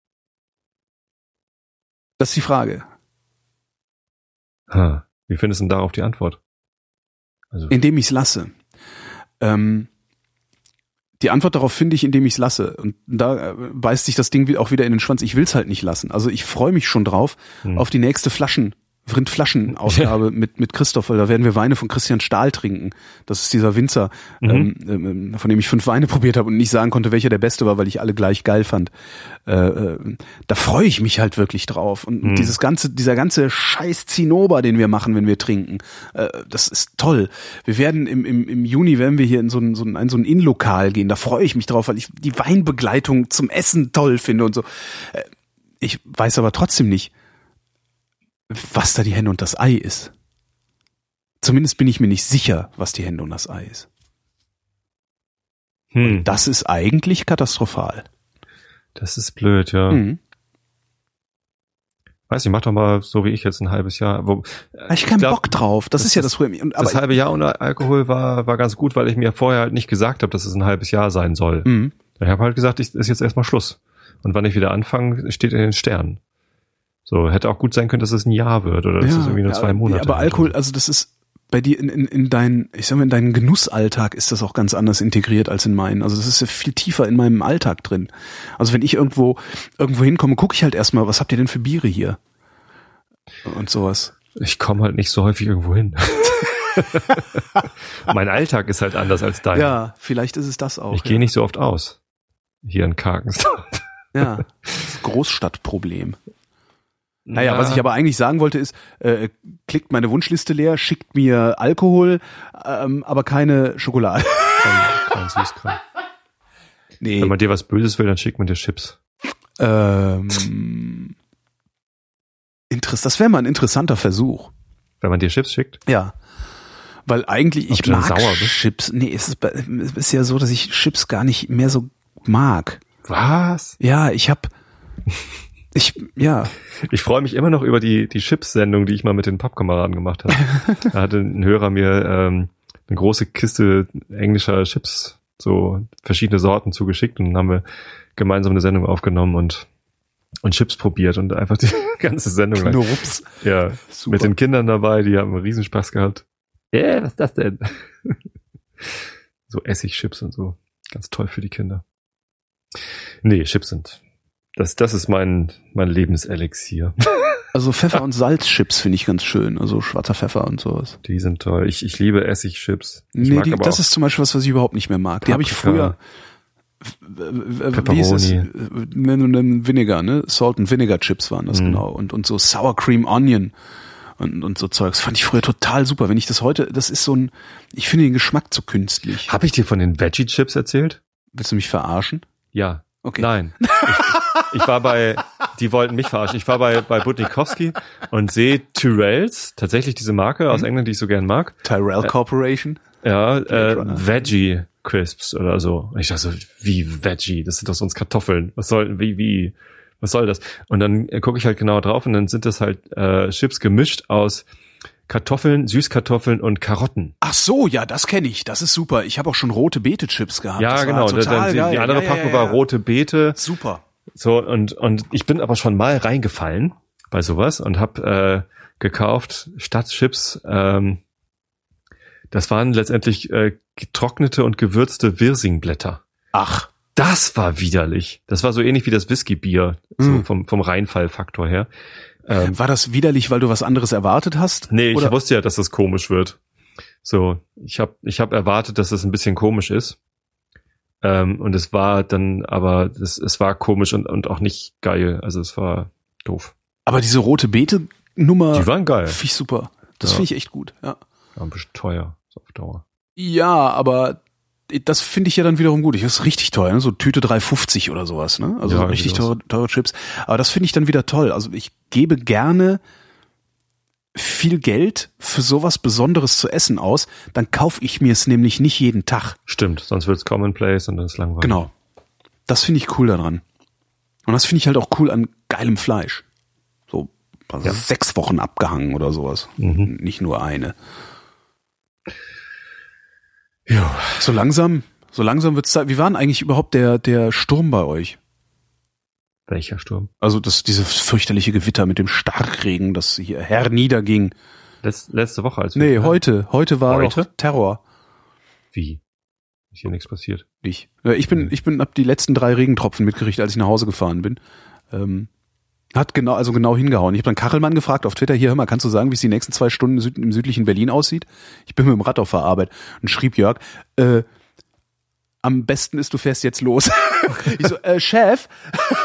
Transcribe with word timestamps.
das 2.18 2.30
ist 2.30 2.36
die 2.38 2.42
Frage. 2.42 2.86
Ha. 4.70 5.08
Wie 5.28 5.38
findest 5.38 5.60
du 5.60 5.64
denn 5.66 5.70
darauf 5.70 5.92
die 5.92 6.02
Antwort? 6.02 6.42
Also, 7.50 7.68
Indem 7.68 7.98
ich 7.98 8.06
es 8.06 8.12
lasse. 8.12 8.52
Ähm, 9.42 9.88
die 11.22 11.30
Antwort 11.30 11.56
darauf 11.56 11.74
finde 11.74 11.96
ich, 11.96 12.04
indem 12.04 12.26
ich 12.26 12.34
es 12.34 12.38
lasse. 12.38 12.76
Und 12.78 12.96
da 13.06 13.52
äh, 13.52 13.56
beißt 13.74 14.06
sich 14.06 14.16
das 14.16 14.30
Ding 14.30 14.56
auch 14.58 14.72
wieder 14.72 14.86
in 14.86 14.92
den 14.94 15.00
Schwanz. 15.00 15.22
Ich 15.22 15.36
will 15.36 15.44
es 15.44 15.56
halt 15.56 15.68
nicht 15.68 15.82
lassen. 15.82 16.12
Also 16.12 16.30
ich 16.30 16.46
freue 16.46 16.72
mich 16.72 16.88
schon 16.88 17.06
drauf 17.06 17.38
Hm. 17.64 17.78
auf 17.78 17.90
die 17.90 18.00
nächste 18.00 18.30
Flaschen. 18.30 18.76
Rindflaschenausgabe 19.14 20.32
mit, 20.32 20.60
mit 20.60 20.74
Christoph, 20.74 21.10
weil 21.10 21.18
da 21.18 21.30
werden 21.30 21.44
wir 21.44 21.56
Weine 21.56 21.76
von 21.76 21.88
Christian 21.88 22.20
Stahl 22.20 22.52
trinken. 22.52 22.90
Das 23.26 23.44
ist 23.44 23.54
dieser 23.54 23.76
Winzer, 23.76 24.10
Mhm. 24.42 24.50
ähm, 24.50 24.76
ähm, 24.88 25.34
von 25.38 25.50
dem 25.50 25.60
ich 25.60 25.68
fünf 25.68 25.86
Weine 25.88 26.08
probiert 26.08 26.38
habe 26.38 26.48
und 26.48 26.58
nicht 26.58 26.70
sagen 26.70 26.90
konnte, 26.92 27.12
welcher 27.12 27.30
der 27.30 27.38
beste 27.38 27.66
war, 27.66 27.78
weil 27.78 27.88
ich 27.88 28.02
alle 28.02 28.14
gleich 28.14 28.44
geil 28.44 28.64
fand. 28.64 28.92
Äh, 29.46 29.54
äh, 29.54 29.98
da 30.48 30.56
freue 30.56 30.86
ich 30.88 31.02
mich 31.02 31.20
halt 31.20 31.38
wirklich 31.38 31.66
drauf. 31.68 32.06
Und 32.06 32.24
Mhm. 32.24 32.36
dieses 32.36 32.58
ganze, 32.60 32.90
dieser 32.90 33.16
ganze 33.16 33.50
Scheiß 33.50 34.06
Zinnober, 34.08 34.62
den 34.62 34.78
wir 34.78 34.88
machen, 34.88 35.16
wenn 35.16 35.28
wir 35.28 35.38
trinken, 35.38 35.78
äh, 36.14 36.28
das 36.50 36.68
ist 36.68 36.92
toll. 36.98 37.30
Wir 37.64 37.78
werden 37.78 38.08
im, 38.08 38.26
im, 38.26 38.48
im 38.48 38.66
Juni 38.66 38.98
werden 38.98 39.18
wir 39.18 39.26
hier 39.26 39.40
in 39.40 39.50
so 39.50 39.60
ein, 39.60 39.76
so 39.76 39.84
ein, 39.86 39.96
in 39.96 40.10
so 40.10 40.18
ein 40.18 40.26
Innenlokal 40.26 40.92
gehen. 40.92 41.10
Da 41.10 41.16
freue 41.16 41.44
ich 41.46 41.56
mich 41.56 41.68
drauf, 41.68 41.88
weil 41.88 41.98
ich 41.98 42.08
die 42.20 42.38
Weinbegleitung 42.38 43.30
zum 43.30 43.50
Essen 43.50 43.92
toll 43.92 44.18
finde 44.18 44.46
und 44.46 44.56
so. 44.56 44.62
Äh, 45.14 45.22
Ich 45.80 46.00
weiß 46.06 46.40
aber 46.40 46.52
trotzdem 46.52 46.90
nicht, 46.90 47.12
was 48.50 48.94
da 48.94 49.04
die 49.04 49.14
Hände 49.14 49.30
und 49.32 49.42
das 49.42 49.60
Ei 49.60 49.74
ist. 49.74 50.12
Zumindest 51.42 51.78
bin 51.78 51.88
ich 51.88 52.00
mir 52.00 52.08
nicht 52.08 52.24
sicher, 52.24 52.72
was 52.78 52.92
die 52.92 53.04
Hände 53.04 53.24
und 53.24 53.30
das 53.30 53.50
Ei 53.50 53.66
ist. 53.66 53.90
hm, 55.90 56.24
Das 56.24 56.48
ist 56.48 56.64
eigentlich 56.70 57.26
katastrophal. 57.26 58.04
das 58.94 59.18
ist 59.18 59.32
blöd, 59.34 59.72
ja. 59.72 59.92
Mhm. 59.92 60.20
Weiß 62.28 62.44
nicht, 62.44 62.52
mach 62.52 62.62
doch 62.62 62.72
mal 62.72 63.04
so 63.04 63.24
wie 63.24 63.30
ich 63.30 63.44
jetzt 63.44 63.62
ein 63.62 63.70
halbes 63.70 64.00
Jahr. 64.00 64.26
Wo, 64.26 64.42
Da 64.74 64.86
hab 64.86 64.94
ich 64.94 65.06
keinen 65.06 65.20
glaub, 65.20 65.36
Bock 65.36 65.52
drauf. 65.52 65.90
Das, 65.90 66.02
das 66.02 66.08
ist 66.08 66.16
ja 66.16 66.24
das 66.24 66.36
Problem. 66.36 66.60
Und, 66.60 66.76
das 66.76 66.96
halbe 66.96 67.14
Jahr 67.14 67.32
ohne 67.32 67.62
Alkohol 67.62 68.08
war, 68.08 68.48
war 68.48 68.58
ganz 68.58 68.76
gut, 68.76 68.96
weil 68.96 69.08
ich 69.08 69.16
mir 69.16 69.32
vorher 69.32 69.62
halt 69.62 69.74
nicht 69.74 69.88
gesagt 69.88 70.24
habe, 70.24 70.32
dass 70.32 70.46
es 70.46 70.56
ein 70.56 70.66
halbes 70.66 70.90
Jahr 70.90 71.12
sein 71.12 71.36
soll. 71.36 71.62
Mhm. 71.66 71.92
Ich 72.20 72.28
habe 72.28 72.42
halt 72.44 72.56
gesagt, 72.56 72.80
ich 72.80 72.96
ist 72.96 73.08
jetzt 73.10 73.22
erstmal 73.22 73.44
Schluss. 73.46 73.80
Und 74.24 74.34
wann 74.34 74.46
ich 74.46 74.56
wieder 74.56 74.72
anfange, 74.72 75.32
steht 75.32 75.54
in 75.54 75.60
den 75.60 75.74
Sternen. 75.74 76.20
So, 77.08 77.30
hätte 77.30 77.50
auch 77.50 77.60
gut 77.60 77.74
sein 77.76 77.88
können, 77.88 78.00
dass 78.00 78.12
es 78.12 78.26
ein 78.26 78.32
Jahr 78.32 78.64
wird 78.64 78.86
oder 78.86 79.00
dass 79.00 79.12
es 79.12 79.26
irgendwie 79.26 79.44
nur 79.44 79.54
zwei 79.54 79.74
Monate. 79.74 80.02
aber. 80.02 80.18
Alkohol, 80.18 80.54
also 80.54 80.72
das 80.72 80.90
ist 80.90 81.14
bei 81.52 81.62
dir 81.62 81.80
in, 81.80 81.88
in, 81.88 82.06
in 82.06 82.30
dein, 82.30 82.70
ich 82.74 82.88
sag 82.88 82.98
mal, 82.98 83.04
in 83.04 83.12
deinen 83.12 83.32
Genussalltag 83.32 84.16
ist 84.16 84.32
das 84.32 84.42
auch 84.42 84.54
ganz 84.54 84.74
anders 84.74 85.02
integriert 85.02 85.48
als 85.48 85.68
in 85.68 85.76
meinen. 85.76 86.02
Also 86.02 86.16
das 86.16 86.26
ist 86.26 86.42
ja 86.42 86.48
viel 86.48 86.74
tiefer 86.74 87.08
in 87.08 87.16
meinem 87.16 87.44
Alltag 87.44 87.84
drin. 87.84 88.08
Also 88.58 88.74
wenn 88.74 88.82
ich 88.82 88.96
irgendwo 88.96 89.38
irgendwo 89.78 90.04
hinkomme, 90.04 90.36
gucke 90.36 90.56
ich 90.56 90.64
halt 90.64 90.74
erstmal, 90.74 91.06
was 91.06 91.20
habt 91.20 91.32
ihr 91.32 91.38
denn 91.38 91.48
für 91.48 91.60
Biere 91.60 91.88
hier? 91.88 92.18
Und 93.56 93.70
sowas. 93.70 94.14
Ich 94.34 94.58
komme 94.58 94.84
halt 94.84 94.96
nicht 94.96 95.12
so 95.12 95.24
häufig 95.24 95.48
irgendwo 95.48 95.76
hin. 95.76 95.96
mein 98.14 98.28
Alltag 98.28 98.68
ist 98.68 98.82
halt 98.82 98.96
anders 98.96 99.22
als 99.22 99.44
dein. 99.44 99.60
Ja, 99.60 99.94
vielleicht 99.98 100.38
ist 100.38 100.48
es 100.48 100.58
das 100.58 100.80
auch. 100.80 100.94
ich 100.94 101.04
ja. 101.04 101.10
gehe 101.10 101.20
nicht 101.20 101.32
so 101.32 101.44
oft 101.44 101.58
aus. 101.58 102.02
Hier 102.68 102.84
in 102.84 102.96
Karkensdorf. 102.96 103.66
Ja, 104.16 104.40
Großstadtproblem. 105.04 106.16
Naja, 107.26 107.58
was 107.58 107.72
ich 107.72 107.80
aber 107.80 107.92
eigentlich 107.92 108.18
sagen 108.18 108.40
wollte 108.40 108.60
ist, 108.60 108.76
äh, 109.00 109.30
klickt 109.68 109.92
meine 109.92 110.12
Wunschliste 110.12 110.54
leer, 110.54 110.78
schickt 110.78 111.16
mir 111.16 111.60
Alkohol, 111.60 112.20
ähm, 112.64 113.04
aber 113.04 113.24
keine 113.24 113.80
Schokolade. 113.80 114.24
Kein, 114.62 115.10
kein 115.10 115.30
Süßkram. 115.30 115.80
Nee. 117.00 117.22
Wenn 117.22 117.28
man 117.28 117.40
dir 117.40 117.50
was 117.50 117.64
Böses 117.64 117.98
will, 117.98 118.06
dann 118.06 118.18
schickt 118.18 118.38
man 118.38 118.48
dir 118.48 118.54
Chips. 118.54 119.00
Ähm, 119.60 121.16
Interess 122.70 123.02
das 123.02 123.20
wäre 123.20 123.30
mal 123.30 123.40
ein 123.40 123.46
interessanter 123.46 123.96
Versuch. 123.96 124.52
Wenn 125.02 125.10
man 125.10 125.20
dir 125.20 125.30
Chips 125.30 125.52
schickt. 125.52 125.80
Ja. 125.88 126.14
Weil 127.06 127.26
eigentlich, 127.26 127.70
ich 127.70 127.82
du 127.82 127.92
dann 127.92 128.02
mag 128.02 128.20
sauer 128.20 128.34
bist? 128.40 128.54
Chips. 128.54 128.92
Nee, 128.92 129.14
es 129.14 129.28
ist, 129.30 129.44
es 129.44 129.92
ist 129.94 130.12
ja 130.12 130.24
so, 130.24 130.40
dass 130.40 130.50
ich 130.50 130.72
Chips 130.72 131.08
gar 131.08 131.24
nicht 131.24 131.50
mehr 131.50 131.70
so 131.70 131.90
mag. 132.24 132.80
Was? 133.04 133.78
Ja, 133.80 134.12
ich 134.12 134.30
hab, 134.30 134.48
ich, 135.76 135.94
ja, 136.16 136.46
Ich 136.92 137.04
freue 137.04 137.22
mich 137.22 137.34
immer 137.36 137.50
noch 137.50 137.62
über 137.62 137.82
die, 137.82 138.08
die 138.08 138.20
Chips-Sendung, 138.20 138.86
die 138.86 138.94
ich 138.94 139.04
mal 139.04 139.14
mit 139.14 139.26
den 139.26 139.38
Pappkameraden 139.38 139.94
gemacht 139.94 140.24
habe. 140.24 140.34
da 140.92 141.02
hatte 141.02 141.18
ein 141.18 141.44
Hörer 141.44 141.70
mir 141.70 142.06
ähm, 142.06 142.50
eine 142.88 142.96
große 142.96 143.26
Kiste 143.26 143.88
englischer 144.10 144.64
Chips, 144.64 145.20
so 145.38 145.86
verschiedene 146.02 146.40
Sorten 146.40 146.72
zugeschickt 146.72 147.20
und 147.20 147.26
dann 147.26 147.38
haben 147.38 147.50
wir 147.50 147.64
gemeinsam 148.16 148.52
eine 148.52 148.62
Sendung 148.62 148.86
aufgenommen 148.86 149.36
und 149.36 149.68
und 150.42 150.54
Chips 150.54 150.76
probiert 150.76 151.18
und 151.18 151.34
einfach 151.34 151.58
die 151.58 151.70
ganze 152.00 152.30
Sendung 152.30 152.64
lang. 152.64 152.86
Ja, 153.44 153.72
Super. 153.90 154.16
mit 154.16 154.24
den 154.24 154.36
Kindern 154.36 154.68
dabei, 154.68 155.02
die 155.02 155.18
haben 155.18 155.34
einen 155.34 155.42
Riesenspaß 155.42 155.92
gehabt. 155.92 156.26
Ja, 156.74 157.02
was 157.02 157.12
ist 157.12 157.20
das 157.20 157.34
denn? 157.34 157.60
so 159.48 159.64
Essigchips 159.64 160.22
und 160.22 160.34
so. 160.34 160.58
Ganz 160.92 161.10
toll 161.10 161.28
für 161.28 161.42
die 161.42 161.50
Kinder. 161.50 161.86
Nee, 163.24 163.44
Chips 163.44 163.70
sind. 163.70 164.02
Das, 164.56 164.76
das 164.76 164.94
ist 164.94 165.08
mein, 165.08 165.52
mein 165.74 165.90
Lebenselixier. 165.90 166.94
Also 167.54 167.72
Pfeffer- 167.72 168.02
und 168.02 168.12
Salzchips 168.12 168.82
finde 168.82 168.98
ich 168.98 169.06
ganz 169.06 169.24
schön. 169.24 169.58
Also 169.58 169.80
schwarzer 169.80 170.14
Pfeffer 170.14 170.46
und 170.46 170.60
sowas. 170.60 171.00
Die 171.08 171.22
sind 171.22 171.42
toll. 171.42 171.70
Ich, 171.70 171.86
ich 171.86 172.00
liebe 172.00 172.28
Essigchips. 172.28 173.06
Ich 173.14 173.30
Nee, 173.30 173.42
die, 173.44 173.52
das 173.52 173.80
ist 173.80 173.92
zum 173.92 174.02
Beispiel 174.02 174.24
was, 174.24 174.36
was 174.36 174.44
ich 174.44 174.50
überhaupt 174.50 174.74
nicht 174.76 174.90
mehr 174.90 174.98
mag. 174.98 175.24
Die 175.24 175.32
habe 175.32 175.42
ich 175.42 175.54
früher. 175.54 175.96
Paprika. 177.08 177.94
Wie 177.94 178.02
ist 178.02 178.12
es? 178.12 178.30
Pepperoni. 178.30 178.90
Nennen 178.94 179.66
Vinegar, 179.66 180.04
ne? 180.04 180.24
Salt 180.28 180.60
and 180.60 180.70
Vinegar 180.70 181.00
Chips 181.00 181.32
waren 181.32 181.46
das 181.46 181.62
Mhm. 181.62 181.66
genau. 181.68 181.88
Und, 181.88 182.12
und 182.12 182.26
so 182.26 182.38
Sour 182.38 182.76
Cream 182.76 183.06
Onion 183.06 183.54
und, 184.18 184.44
und 184.44 184.58
so 184.58 184.68
Zeugs. 184.68 185.00
Fand 185.00 185.16
ich 185.16 185.24
früher 185.24 185.42
total 185.42 185.86
super. 185.86 186.10
Wenn 186.10 186.18
ich 186.18 186.26
das 186.26 186.42
heute, 186.42 186.66
das 186.68 186.90
ist 186.90 187.06
so 187.06 187.16
ein, 187.16 187.32
ich 187.74 187.88
finde 187.88 188.04
den 188.04 188.12
Geschmack 188.12 188.54
zu 188.54 188.64
künstlich. 188.64 189.32
Habe 189.32 189.46
ich 189.46 189.54
dir 189.54 189.64
von 189.64 189.80
den 189.80 189.98
Veggie-Chips 189.98 190.58
erzählt? 190.58 191.02
Willst 191.32 191.54
du 191.54 191.56
mich 191.56 191.70
verarschen? 191.70 192.20
Ja. 192.52 192.84
Okay. 193.02 193.22
Nein. 193.22 193.54
Ich, 194.54 194.68
war 194.68 194.82
bei, 194.82 195.16
die 195.60 195.72
wollten 195.72 195.96
mich 195.96 196.08
verarschen. 196.08 196.38
Ich 196.38 196.48
war 196.48 196.60
bei, 196.60 196.82
bei 196.82 197.00
Butnikowski 197.00 197.72
und 198.12 198.32
sehe 198.32 198.62
Tyrells, 198.74 199.54
tatsächlich 199.56 199.96
diese 199.96 200.14
Marke 200.14 200.52
aus 200.52 200.62
Mhm. 200.62 200.68
England, 200.68 200.88
die 200.88 200.92
ich 200.92 201.00
so 201.00 201.08
gern 201.08 201.26
mag. 201.26 201.54
Tyrell 201.64 202.04
Corporation. 202.08 202.80
Ja, 203.04 203.38
äh. 203.38 203.76
Veggie 203.78 204.62
Crisps 204.84 205.34
oder 205.36 205.60
so. 205.60 205.90
Und 205.94 206.00
ich 206.00 206.08
dachte 206.08 206.22
so, 206.22 206.34
wie 206.62 207.04
Veggie? 207.04 207.44
Das 207.44 207.58
sind 207.58 207.68
doch 207.70 207.74
sonst 207.74 207.96
Kartoffeln. 207.96 208.52
Was 208.56 208.68
soll, 208.68 209.00
wie, 209.00 209.18
wie, 209.18 209.54
was 210.00 210.12
soll 210.12 210.26
das? 210.28 210.40
Und 210.68 210.80
dann 210.80 211.10
äh, 211.10 211.20
gucke 211.22 211.38
ich 211.38 211.46
halt 211.46 211.58
genau 211.58 211.82
drauf 211.82 212.06
und 212.06 212.14
dann 212.14 212.28
sind 212.28 212.46
das 212.46 212.62
halt 212.62 212.80
äh, 212.96 213.30
Chips 213.30 213.60
gemischt 213.60 214.04
aus 214.10 214.46
Kartoffeln, 215.08 215.68
Süßkartoffeln 215.68 216.42
und 216.42 216.62
Karotten. 216.62 217.14
Ach 217.20 217.34
so, 217.34 217.68
ja, 217.68 217.86
das 217.86 218.08
kenne 218.08 218.28
ich. 218.28 218.44
Das 218.44 218.62
ist 218.64 218.74
super. 218.74 219.06
Ich 219.06 219.20
habe 219.20 219.30
auch 219.30 219.36
schon 219.36 219.52
rote 219.52 219.80
Beete 219.80 220.08
Chips 220.08 220.42
gehabt. 220.42 220.62
ja, 220.62 220.72
das 220.72 220.80
war 220.80 220.86
genau. 220.88 221.08
Dann, 221.08 221.16
Total 221.20 221.52
die, 221.52 221.58
geil. 221.58 221.72
die 221.72 221.80
andere 221.80 222.04
ja, 222.04 222.10
Packung 222.10 222.28
ja, 222.30 222.34
war 222.34 222.46
ja. 222.46 222.52
rote 222.52 222.80
Beete. 222.80 223.34
Super. 223.36 223.82
So, 224.14 224.38
und, 224.46 224.74
und 224.74 225.04
ich 225.12 225.26
bin 225.26 225.42
aber 225.42 225.56
schon 225.56 225.76
mal 225.76 225.98
reingefallen 225.98 226.74
bei 227.10 227.22
sowas 227.22 227.60
und 227.60 227.80
habe 227.80 228.46
äh, 228.48 228.54
gekauft 228.80 229.50
statt 229.58 229.88
Chips, 229.88 230.42
ähm, 230.48 231.00
das 232.32 232.52
waren 232.52 232.74
letztendlich 232.74 233.30
äh, 233.32 233.58
getrocknete 233.76 234.44
und 234.44 234.58
gewürzte 234.58 235.20
Wirsingblätter. 235.20 236.04
Ach, 236.32 236.70
Das 236.96 237.36
war 237.38 237.60
widerlich. 237.60 238.22
Das 238.28 238.44
war 238.44 238.54
so 238.54 238.62
ähnlich 238.62 238.86
wie 238.86 238.92
das 238.92 239.10
Whisky-Bier, 239.10 239.78
so 239.98 240.10
Mm. 240.12 240.24
vom, 240.26 240.46
vom 240.46 240.62
Reinfallfaktor 240.62 241.48
her. 241.48 241.68
Ähm, 242.28 242.58
war 242.58 242.68
das 242.68 242.94
widerlich, 242.94 243.30
weil 243.30 243.40
du 243.40 243.50
was 243.50 243.64
anderes 243.64 243.92
erwartet 243.92 244.38
hast? 244.38 244.72
nee, 244.72 244.92
ich 244.92 244.98
Oder- 244.98 245.12
wusste 245.12 245.36
ja, 245.36 245.42
dass 245.42 245.56
das 245.56 245.72
komisch 245.72 246.10
wird. 246.10 246.40
So, 247.04 247.40
ich 247.56 247.80
habe 247.80 247.96
ich 248.02 248.20
hab 248.20 248.34
erwartet, 248.34 248.78
dass 248.80 248.92
es 248.92 249.04
ein 249.06 249.12
bisschen 249.12 249.36
komisch 249.36 249.70
ist. 249.72 250.00
Ähm, 251.06 251.40
und 251.42 251.54
es 251.56 251.72
war 251.74 252.04
dann, 252.04 252.46
aber 252.46 252.90
das, 252.90 253.18
es 253.18 253.40
war 253.40 253.54
komisch 253.56 253.94
und, 253.94 254.08
und 254.08 254.28
auch 254.28 254.40
nicht 254.40 254.74
geil. 254.82 255.20
Also 255.22 255.40
es 255.40 255.56
war 255.58 255.92
doof. 256.24 256.56
Aber 256.86 257.02
diese 257.02 257.20
rote 257.20 257.48
Beete-Nummer 257.48 258.60
Die 258.60 258.68
waren 258.68 258.86
geil. 258.86 259.08
finde 259.08 259.26
ich 259.26 259.34
super. 259.34 259.72
Das 260.00 260.12
Ja. 260.12 260.16
finde 260.18 260.24
ich 260.26 260.36
echt 260.38 260.52
gut. 260.52 260.74
Ja. 260.84 260.98
War 261.36 261.44
ein 261.44 261.50
bisschen 261.50 261.72
teuer, 261.74 262.16
so 262.30 262.42
auf 262.42 262.52
Dauer. 262.54 262.86
ja, 263.16 263.70
aber 263.70 264.22
das 264.86 265.00
finde 265.02 265.28
ich 265.28 265.36
ja 265.36 265.44
dann 265.44 265.60
wiederum 265.60 265.84
gut. 265.84 265.96
Ich 265.96 266.02
das 266.02 266.20
ist 266.20 266.26
richtig 266.26 266.50
teuer, 266.52 266.74
ne? 266.74 266.82
so 266.82 266.90
Tüte 266.92 267.20
3,50 267.20 267.92
oder 267.92 268.08
sowas, 268.08 268.40
ne? 268.40 268.58
Also 268.60 268.76
Ja, 268.76 268.82
so 268.82 268.88
richtig 268.88 269.12
irgendwie 269.12 269.22
teure, 269.22 269.38
teure 269.48 269.68
Chips. 269.68 269.94
Aber 270.26 270.38
das 270.40 270.50
finde 270.50 270.66
ich 270.66 270.72
dann 270.72 270.88
wieder 270.88 271.06
toll. 271.06 271.32
Also 271.32 271.52
ich 271.54 271.72
gebe 271.92 272.16
gerne 272.16 272.80
viel 274.16 274.60
Geld 274.60 275.10
für 275.20 275.42
sowas 275.42 275.78
Besonderes 275.78 276.38
zu 276.38 276.50
essen 276.50 276.80
aus, 276.80 277.08
dann 277.34 277.52
kaufe 277.52 277.84
ich 277.84 278.00
mir 278.02 278.12
es 278.14 278.28
nämlich 278.28 278.60
nicht 278.60 278.80
jeden 278.80 279.06
Tag. 279.06 279.36
Stimmt, 279.46 279.82
sonst 279.82 280.08
wird's 280.08 280.24
commonplace 280.26 280.88
und 280.88 280.98
dann 280.98 281.06
ist 281.08 281.18
langweilig. 281.18 281.42
Genau. 281.42 281.72
Das 282.48 282.64
finde 282.64 282.78
ich 282.78 282.98
cool 282.98 283.08
daran. 283.08 283.42
Und 284.26 284.34
das 284.34 284.46
finde 284.46 284.58
ich 284.60 284.68
halt 284.68 284.78
auch 284.78 284.90
cool 285.00 285.12
an 285.12 285.28
geilem 285.50 285.78
Fleisch. 285.78 286.24
So 286.90 287.10
also 287.52 287.68
Ja. 287.68 287.74
sechs 287.74 288.16
Wochen 288.16 288.40
abgehangen 288.40 288.96
oder 288.96 289.12
sowas. 289.12 289.50
Mhm. 289.58 289.98
Nicht 290.02 290.22
nur 290.22 290.42
eine. 290.44 290.76
Ja. 293.68 293.96
So 294.20 294.32
langsam, 294.32 294.84
so 295.12 295.24
langsam 295.24 295.56
wird's 295.56 295.72
Zeit. 295.72 295.90
Wie 295.90 295.98
war 295.98 296.10
denn 296.10 296.16
eigentlich 296.16 296.42
überhaupt 296.42 296.74
der, 296.74 297.00
der 297.00 297.32
Sturm 297.32 297.72
bei 297.72 297.84
euch? 297.84 298.18
Welcher 299.48 299.78
Sturm? 299.78 300.10
Also 300.20 300.40
das, 300.40 300.64
dieses 300.64 301.00
fürchterliche 301.00 301.52
Gewitter 301.52 301.86
mit 301.86 302.00
dem 302.00 302.08
Starkregen, 302.08 302.94
das 302.94 303.16
hier 303.18 303.42
herniederging. 303.42 304.34
Letz, 304.82 305.10
letzte 305.12 305.44
Woche 305.44 305.62
als 305.62 305.76
Nee, 305.76 306.00
heute. 306.00 306.48
Heute 306.52 306.82
war 306.82 306.96
Heute? 306.96 307.24
doch 307.24 307.32
Terror. 307.38 307.84
Wie? 308.72 309.02
Ist 309.72 309.82
hier 309.82 309.92
nichts 309.92 310.08
passiert. 310.08 310.46
Ich. 310.62 310.90
Ich 311.04 311.28
bin, 311.28 311.50
ich 311.52 311.64
bin, 311.64 311.80
hab 311.80 311.94
die 311.96 312.04
letzten 312.04 312.34
drei 312.34 312.54
Regentropfen 312.54 313.06
mitgerichtet, 313.06 313.44
als 313.44 313.52
ich 313.52 313.58
nach 313.58 313.68
Hause 313.68 313.86
gefahren 313.86 314.22
bin. 314.22 314.40
Ähm, 314.92 315.28
hat 315.94 316.14
genau, 316.14 316.34
also 316.34 316.52
genau 316.52 316.76
hingehauen. 316.76 317.16
Ich 317.16 317.20
habe 317.20 317.26
dann 317.26 317.36
Kachelmann 317.36 317.76
gefragt 317.76 318.06
auf 318.06 318.16
Twitter, 318.16 318.34
hier, 318.34 318.50
hör 318.50 318.56
mal, 318.56 318.66
kannst 318.66 318.86
du 318.86 318.90
sagen, 318.90 319.12
wie 319.12 319.16
es 319.16 319.22
die 319.22 319.30
nächsten 319.30 319.52
zwei 319.52 319.70
Stunden 319.70 319.98
im 320.22 320.32
südlichen 320.32 320.66
Berlin 320.66 320.90
aussieht? 320.90 321.26
Ich 321.66 321.76
bin 321.76 321.86
mit 321.86 321.94
dem 321.94 322.02
Rad 322.02 322.20
auf 322.20 322.32
der 322.32 322.42
Arbeit 322.42 322.70
und 323.02 323.10
schrieb 323.10 323.38
Jörg, 323.38 323.60
äh, 323.96 324.24
am 325.46 325.66
besten 325.66 325.98
ist, 326.00 326.14
du 326.14 326.18
fährst 326.18 326.44
jetzt 326.44 326.62
los. 326.62 326.90
ich 327.60 327.68
so, 327.68 327.76
äh, 327.78 328.00
Chef, 328.00 328.48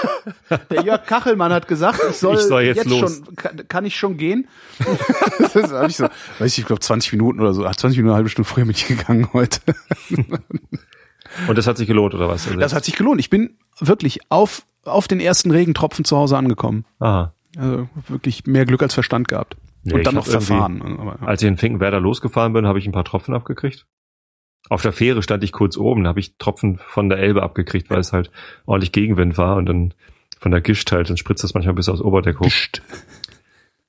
der 0.70 0.82
Jörg 0.82 1.04
Kachelmann 1.06 1.52
hat 1.52 1.68
gesagt, 1.68 2.00
ich 2.10 2.16
soll, 2.16 2.36
Ich 2.36 2.42
soll 2.42 2.62
jetzt 2.62 2.84
los. 2.86 2.98
schon, 3.24 3.36
kann, 3.36 3.68
kann 3.68 3.84
ich 3.84 3.96
schon 3.96 4.16
gehen? 4.16 4.48
das 5.54 5.70
hab 5.72 5.88
ich 5.88 5.96
so, 5.96 6.04
weiß 6.38 6.52
ich, 6.52 6.58
ich 6.60 6.66
glaube 6.66 6.80
20 6.80 7.12
Minuten 7.12 7.40
oder 7.40 7.52
so, 7.54 7.64
ach, 7.66 7.76
20 7.76 7.98
Minuten, 7.98 8.10
eine 8.10 8.16
halbe 8.16 8.28
Stunde 8.30 8.48
früher 8.48 8.64
bin 8.64 8.74
ich 8.74 8.86
gegangen 8.86 9.28
heute. 9.32 9.60
Und 11.46 11.56
das 11.58 11.66
hat 11.66 11.76
sich 11.76 11.86
gelohnt, 11.86 12.14
oder 12.14 12.28
was? 12.28 12.46
Also- 12.46 12.58
Das 12.58 12.74
hat 12.74 12.84
sich 12.84 12.96
gelohnt. 12.96 13.20
Ich 13.20 13.30
bin 13.30 13.56
wirklich 13.78 14.20
auf, 14.30 14.62
auf 14.84 15.06
den 15.08 15.20
ersten 15.20 15.50
Regentropfen 15.50 16.04
zu 16.04 16.16
Hause 16.16 16.36
angekommen. 16.36 16.84
Aha. 16.98 17.32
Also 17.56 17.88
wirklich 18.08 18.46
mehr 18.46 18.64
Glück 18.66 18.82
als 18.82 18.94
Verstand 18.94 19.28
gehabt. 19.28 19.56
Nee, 19.82 19.94
Und 19.94 20.06
dann 20.06 20.14
noch 20.14 20.26
verfahren. 20.26 20.82
Aber, 20.82 21.18
ja. 21.20 21.26
Als 21.26 21.42
ich 21.42 21.48
in 21.48 21.56
Finkenwerder 21.56 22.00
losgefahren 22.00 22.52
bin, 22.52 22.66
habe 22.66 22.78
ich 22.78 22.86
ein 22.86 22.92
paar 22.92 23.04
Tropfen 23.04 23.34
abgekriegt. 23.34 23.86
Auf 24.70 24.82
der 24.82 24.92
Fähre 24.92 25.20
stand 25.22 25.42
ich 25.42 25.50
kurz 25.50 25.76
oben, 25.76 26.04
da 26.04 26.08
habe 26.10 26.20
ich 26.20 26.36
Tropfen 26.38 26.78
von 26.78 27.08
der 27.08 27.18
Elbe 27.18 27.42
abgekriegt, 27.42 27.90
weil 27.90 27.98
es 27.98 28.12
halt 28.12 28.30
ordentlich 28.66 28.92
Gegenwind 28.92 29.36
war 29.36 29.56
und 29.56 29.66
dann 29.66 29.92
von 30.38 30.52
der 30.52 30.60
Gischt 30.60 30.90
halt, 30.92 31.10
dann 31.10 31.16
spritzt 31.16 31.42
das 31.42 31.54
manchmal 31.54 31.74
bis 31.74 31.88
aufs 31.88 32.00
Oberdeck 32.00 32.38
hoch. 32.38 32.46
Psst. 32.46 32.80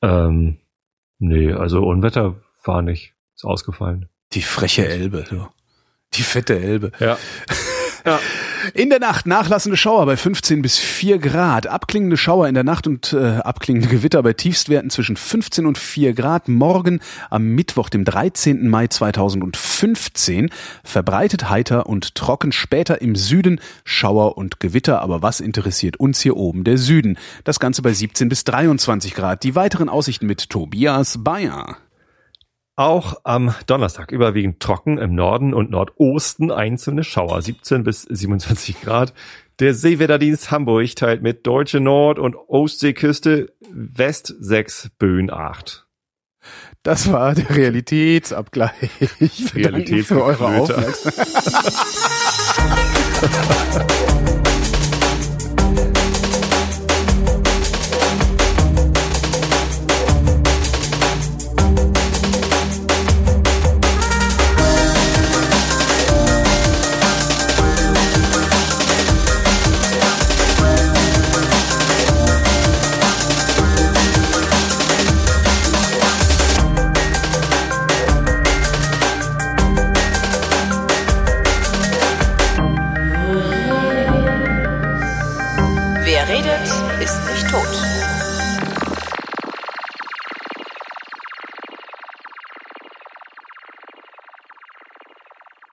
Ähm, 0.02 0.58
nee, 1.20 1.54
also 1.54 1.86
Unwetter 1.86 2.36
war 2.64 2.82
nicht. 2.82 3.14
Ist 3.36 3.46
ausgefallen. 3.46 4.10
Die 4.34 4.42
freche 4.42 4.88
Elbe. 4.88 5.24
Du. 5.30 5.48
Die 6.16 6.24
fette 6.24 6.60
Elbe. 6.60 6.92
Ja. 7.00 7.18
In 8.74 8.90
der 8.90 9.00
Nacht 9.00 9.26
nachlassende 9.26 9.78
Schauer 9.78 10.06
bei 10.06 10.18
15 10.18 10.62
bis 10.62 10.78
4 10.78 11.18
Grad, 11.20 11.68
abklingende 11.68 12.18
Schauer 12.18 12.48
in 12.48 12.54
der 12.54 12.64
Nacht 12.64 12.88
und 12.88 13.14
äh, 13.14 13.38
abklingende 13.38 13.88
Gewitter 13.90 14.22
bei 14.24 14.34
Tiefstwerten 14.34 14.90
zwischen 14.90 15.18
15 15.18 15.66
und 15.66 15.78
4 15.78 16.14
Grad. 16.14 16.48
Morgen 16.48 17.00
am 17.30 17.48
Mittwoch, 17.48 17.90
dem 17.90 18.06
13. 18.06 18.68
Mai 18.68 18.88
2015, 18.88 20.50
verbreitet 20.84 21.50
heiter 21.50 21.88
und 21.88 22.16
trocken. 22.16 22.52
Später 22.52 23.02
im 23.02 23.16
Süden 23.16 23.60
Schauer 23.84 24.38
und 24.38 24.60
Gewitter. 24.60 25.02
Aber 25.02 25.22
was 25.22 25.40
interessiert 25.40 25.98
uns 25.98 26.22
hier 26.22 26.38
oben? 26.38 26.64
Der 26.64 26.78
Süden. 26.78 27.18
Das 27.44 27.60
Ganze 27.60 27.82
bei 27.82 27.94
17 27.94 28.30
bis 28.30 28.44
23 28.44 29.14
Grad. 29.14 29.44
Die 29.44 29.56
weiteren 29.56 29.90
Aussichten 29.90 30.28
mit 30.28 30.50
Tobias 30.50 31.24
Bayer. 31.24 31.78
Auch 32.82 33.18
am 33.26 33.54
Donnerstag 33.68 34.12
überwiegend 34.12 34.60
trocken, 34.60 34.98
im 34.98 35.14
Norden 35.14 35.54
und 35.54 35.70
Nordosten 35.70 36.50
einzelne 36.50 37.04
Schauer, 37.04 37.40
17 37.40 37.84
bis 37.84 38.02
27 38.02 38.82
Grad. 38.82 39.14
Der 39.60 39.76
Seewetterdienst 39.76 40.50
Hamburg 40.50 40.96
teilt 40.96 41.22
mit 41.22 41.46
Deutsche 41.46 41.80
Nord- 41.80 42.18
und 42.18 42.36
Ostseeküste 42.36 43.54
West 43.70 44.34
6, 44.40 44.90
Böen 44.98 45.30
8. 45.30 45.86
Das 46.82 47.12
war 47.12 47.36
der 47.36 47.56
Realitätsabgleich. 47.56 48.90
Ich 49.20 49.54
bedanke 49.54 50.04
für 50.04 50.24
eure. 50.24 50.48
Aufmerksamkeit. 50.48 51.14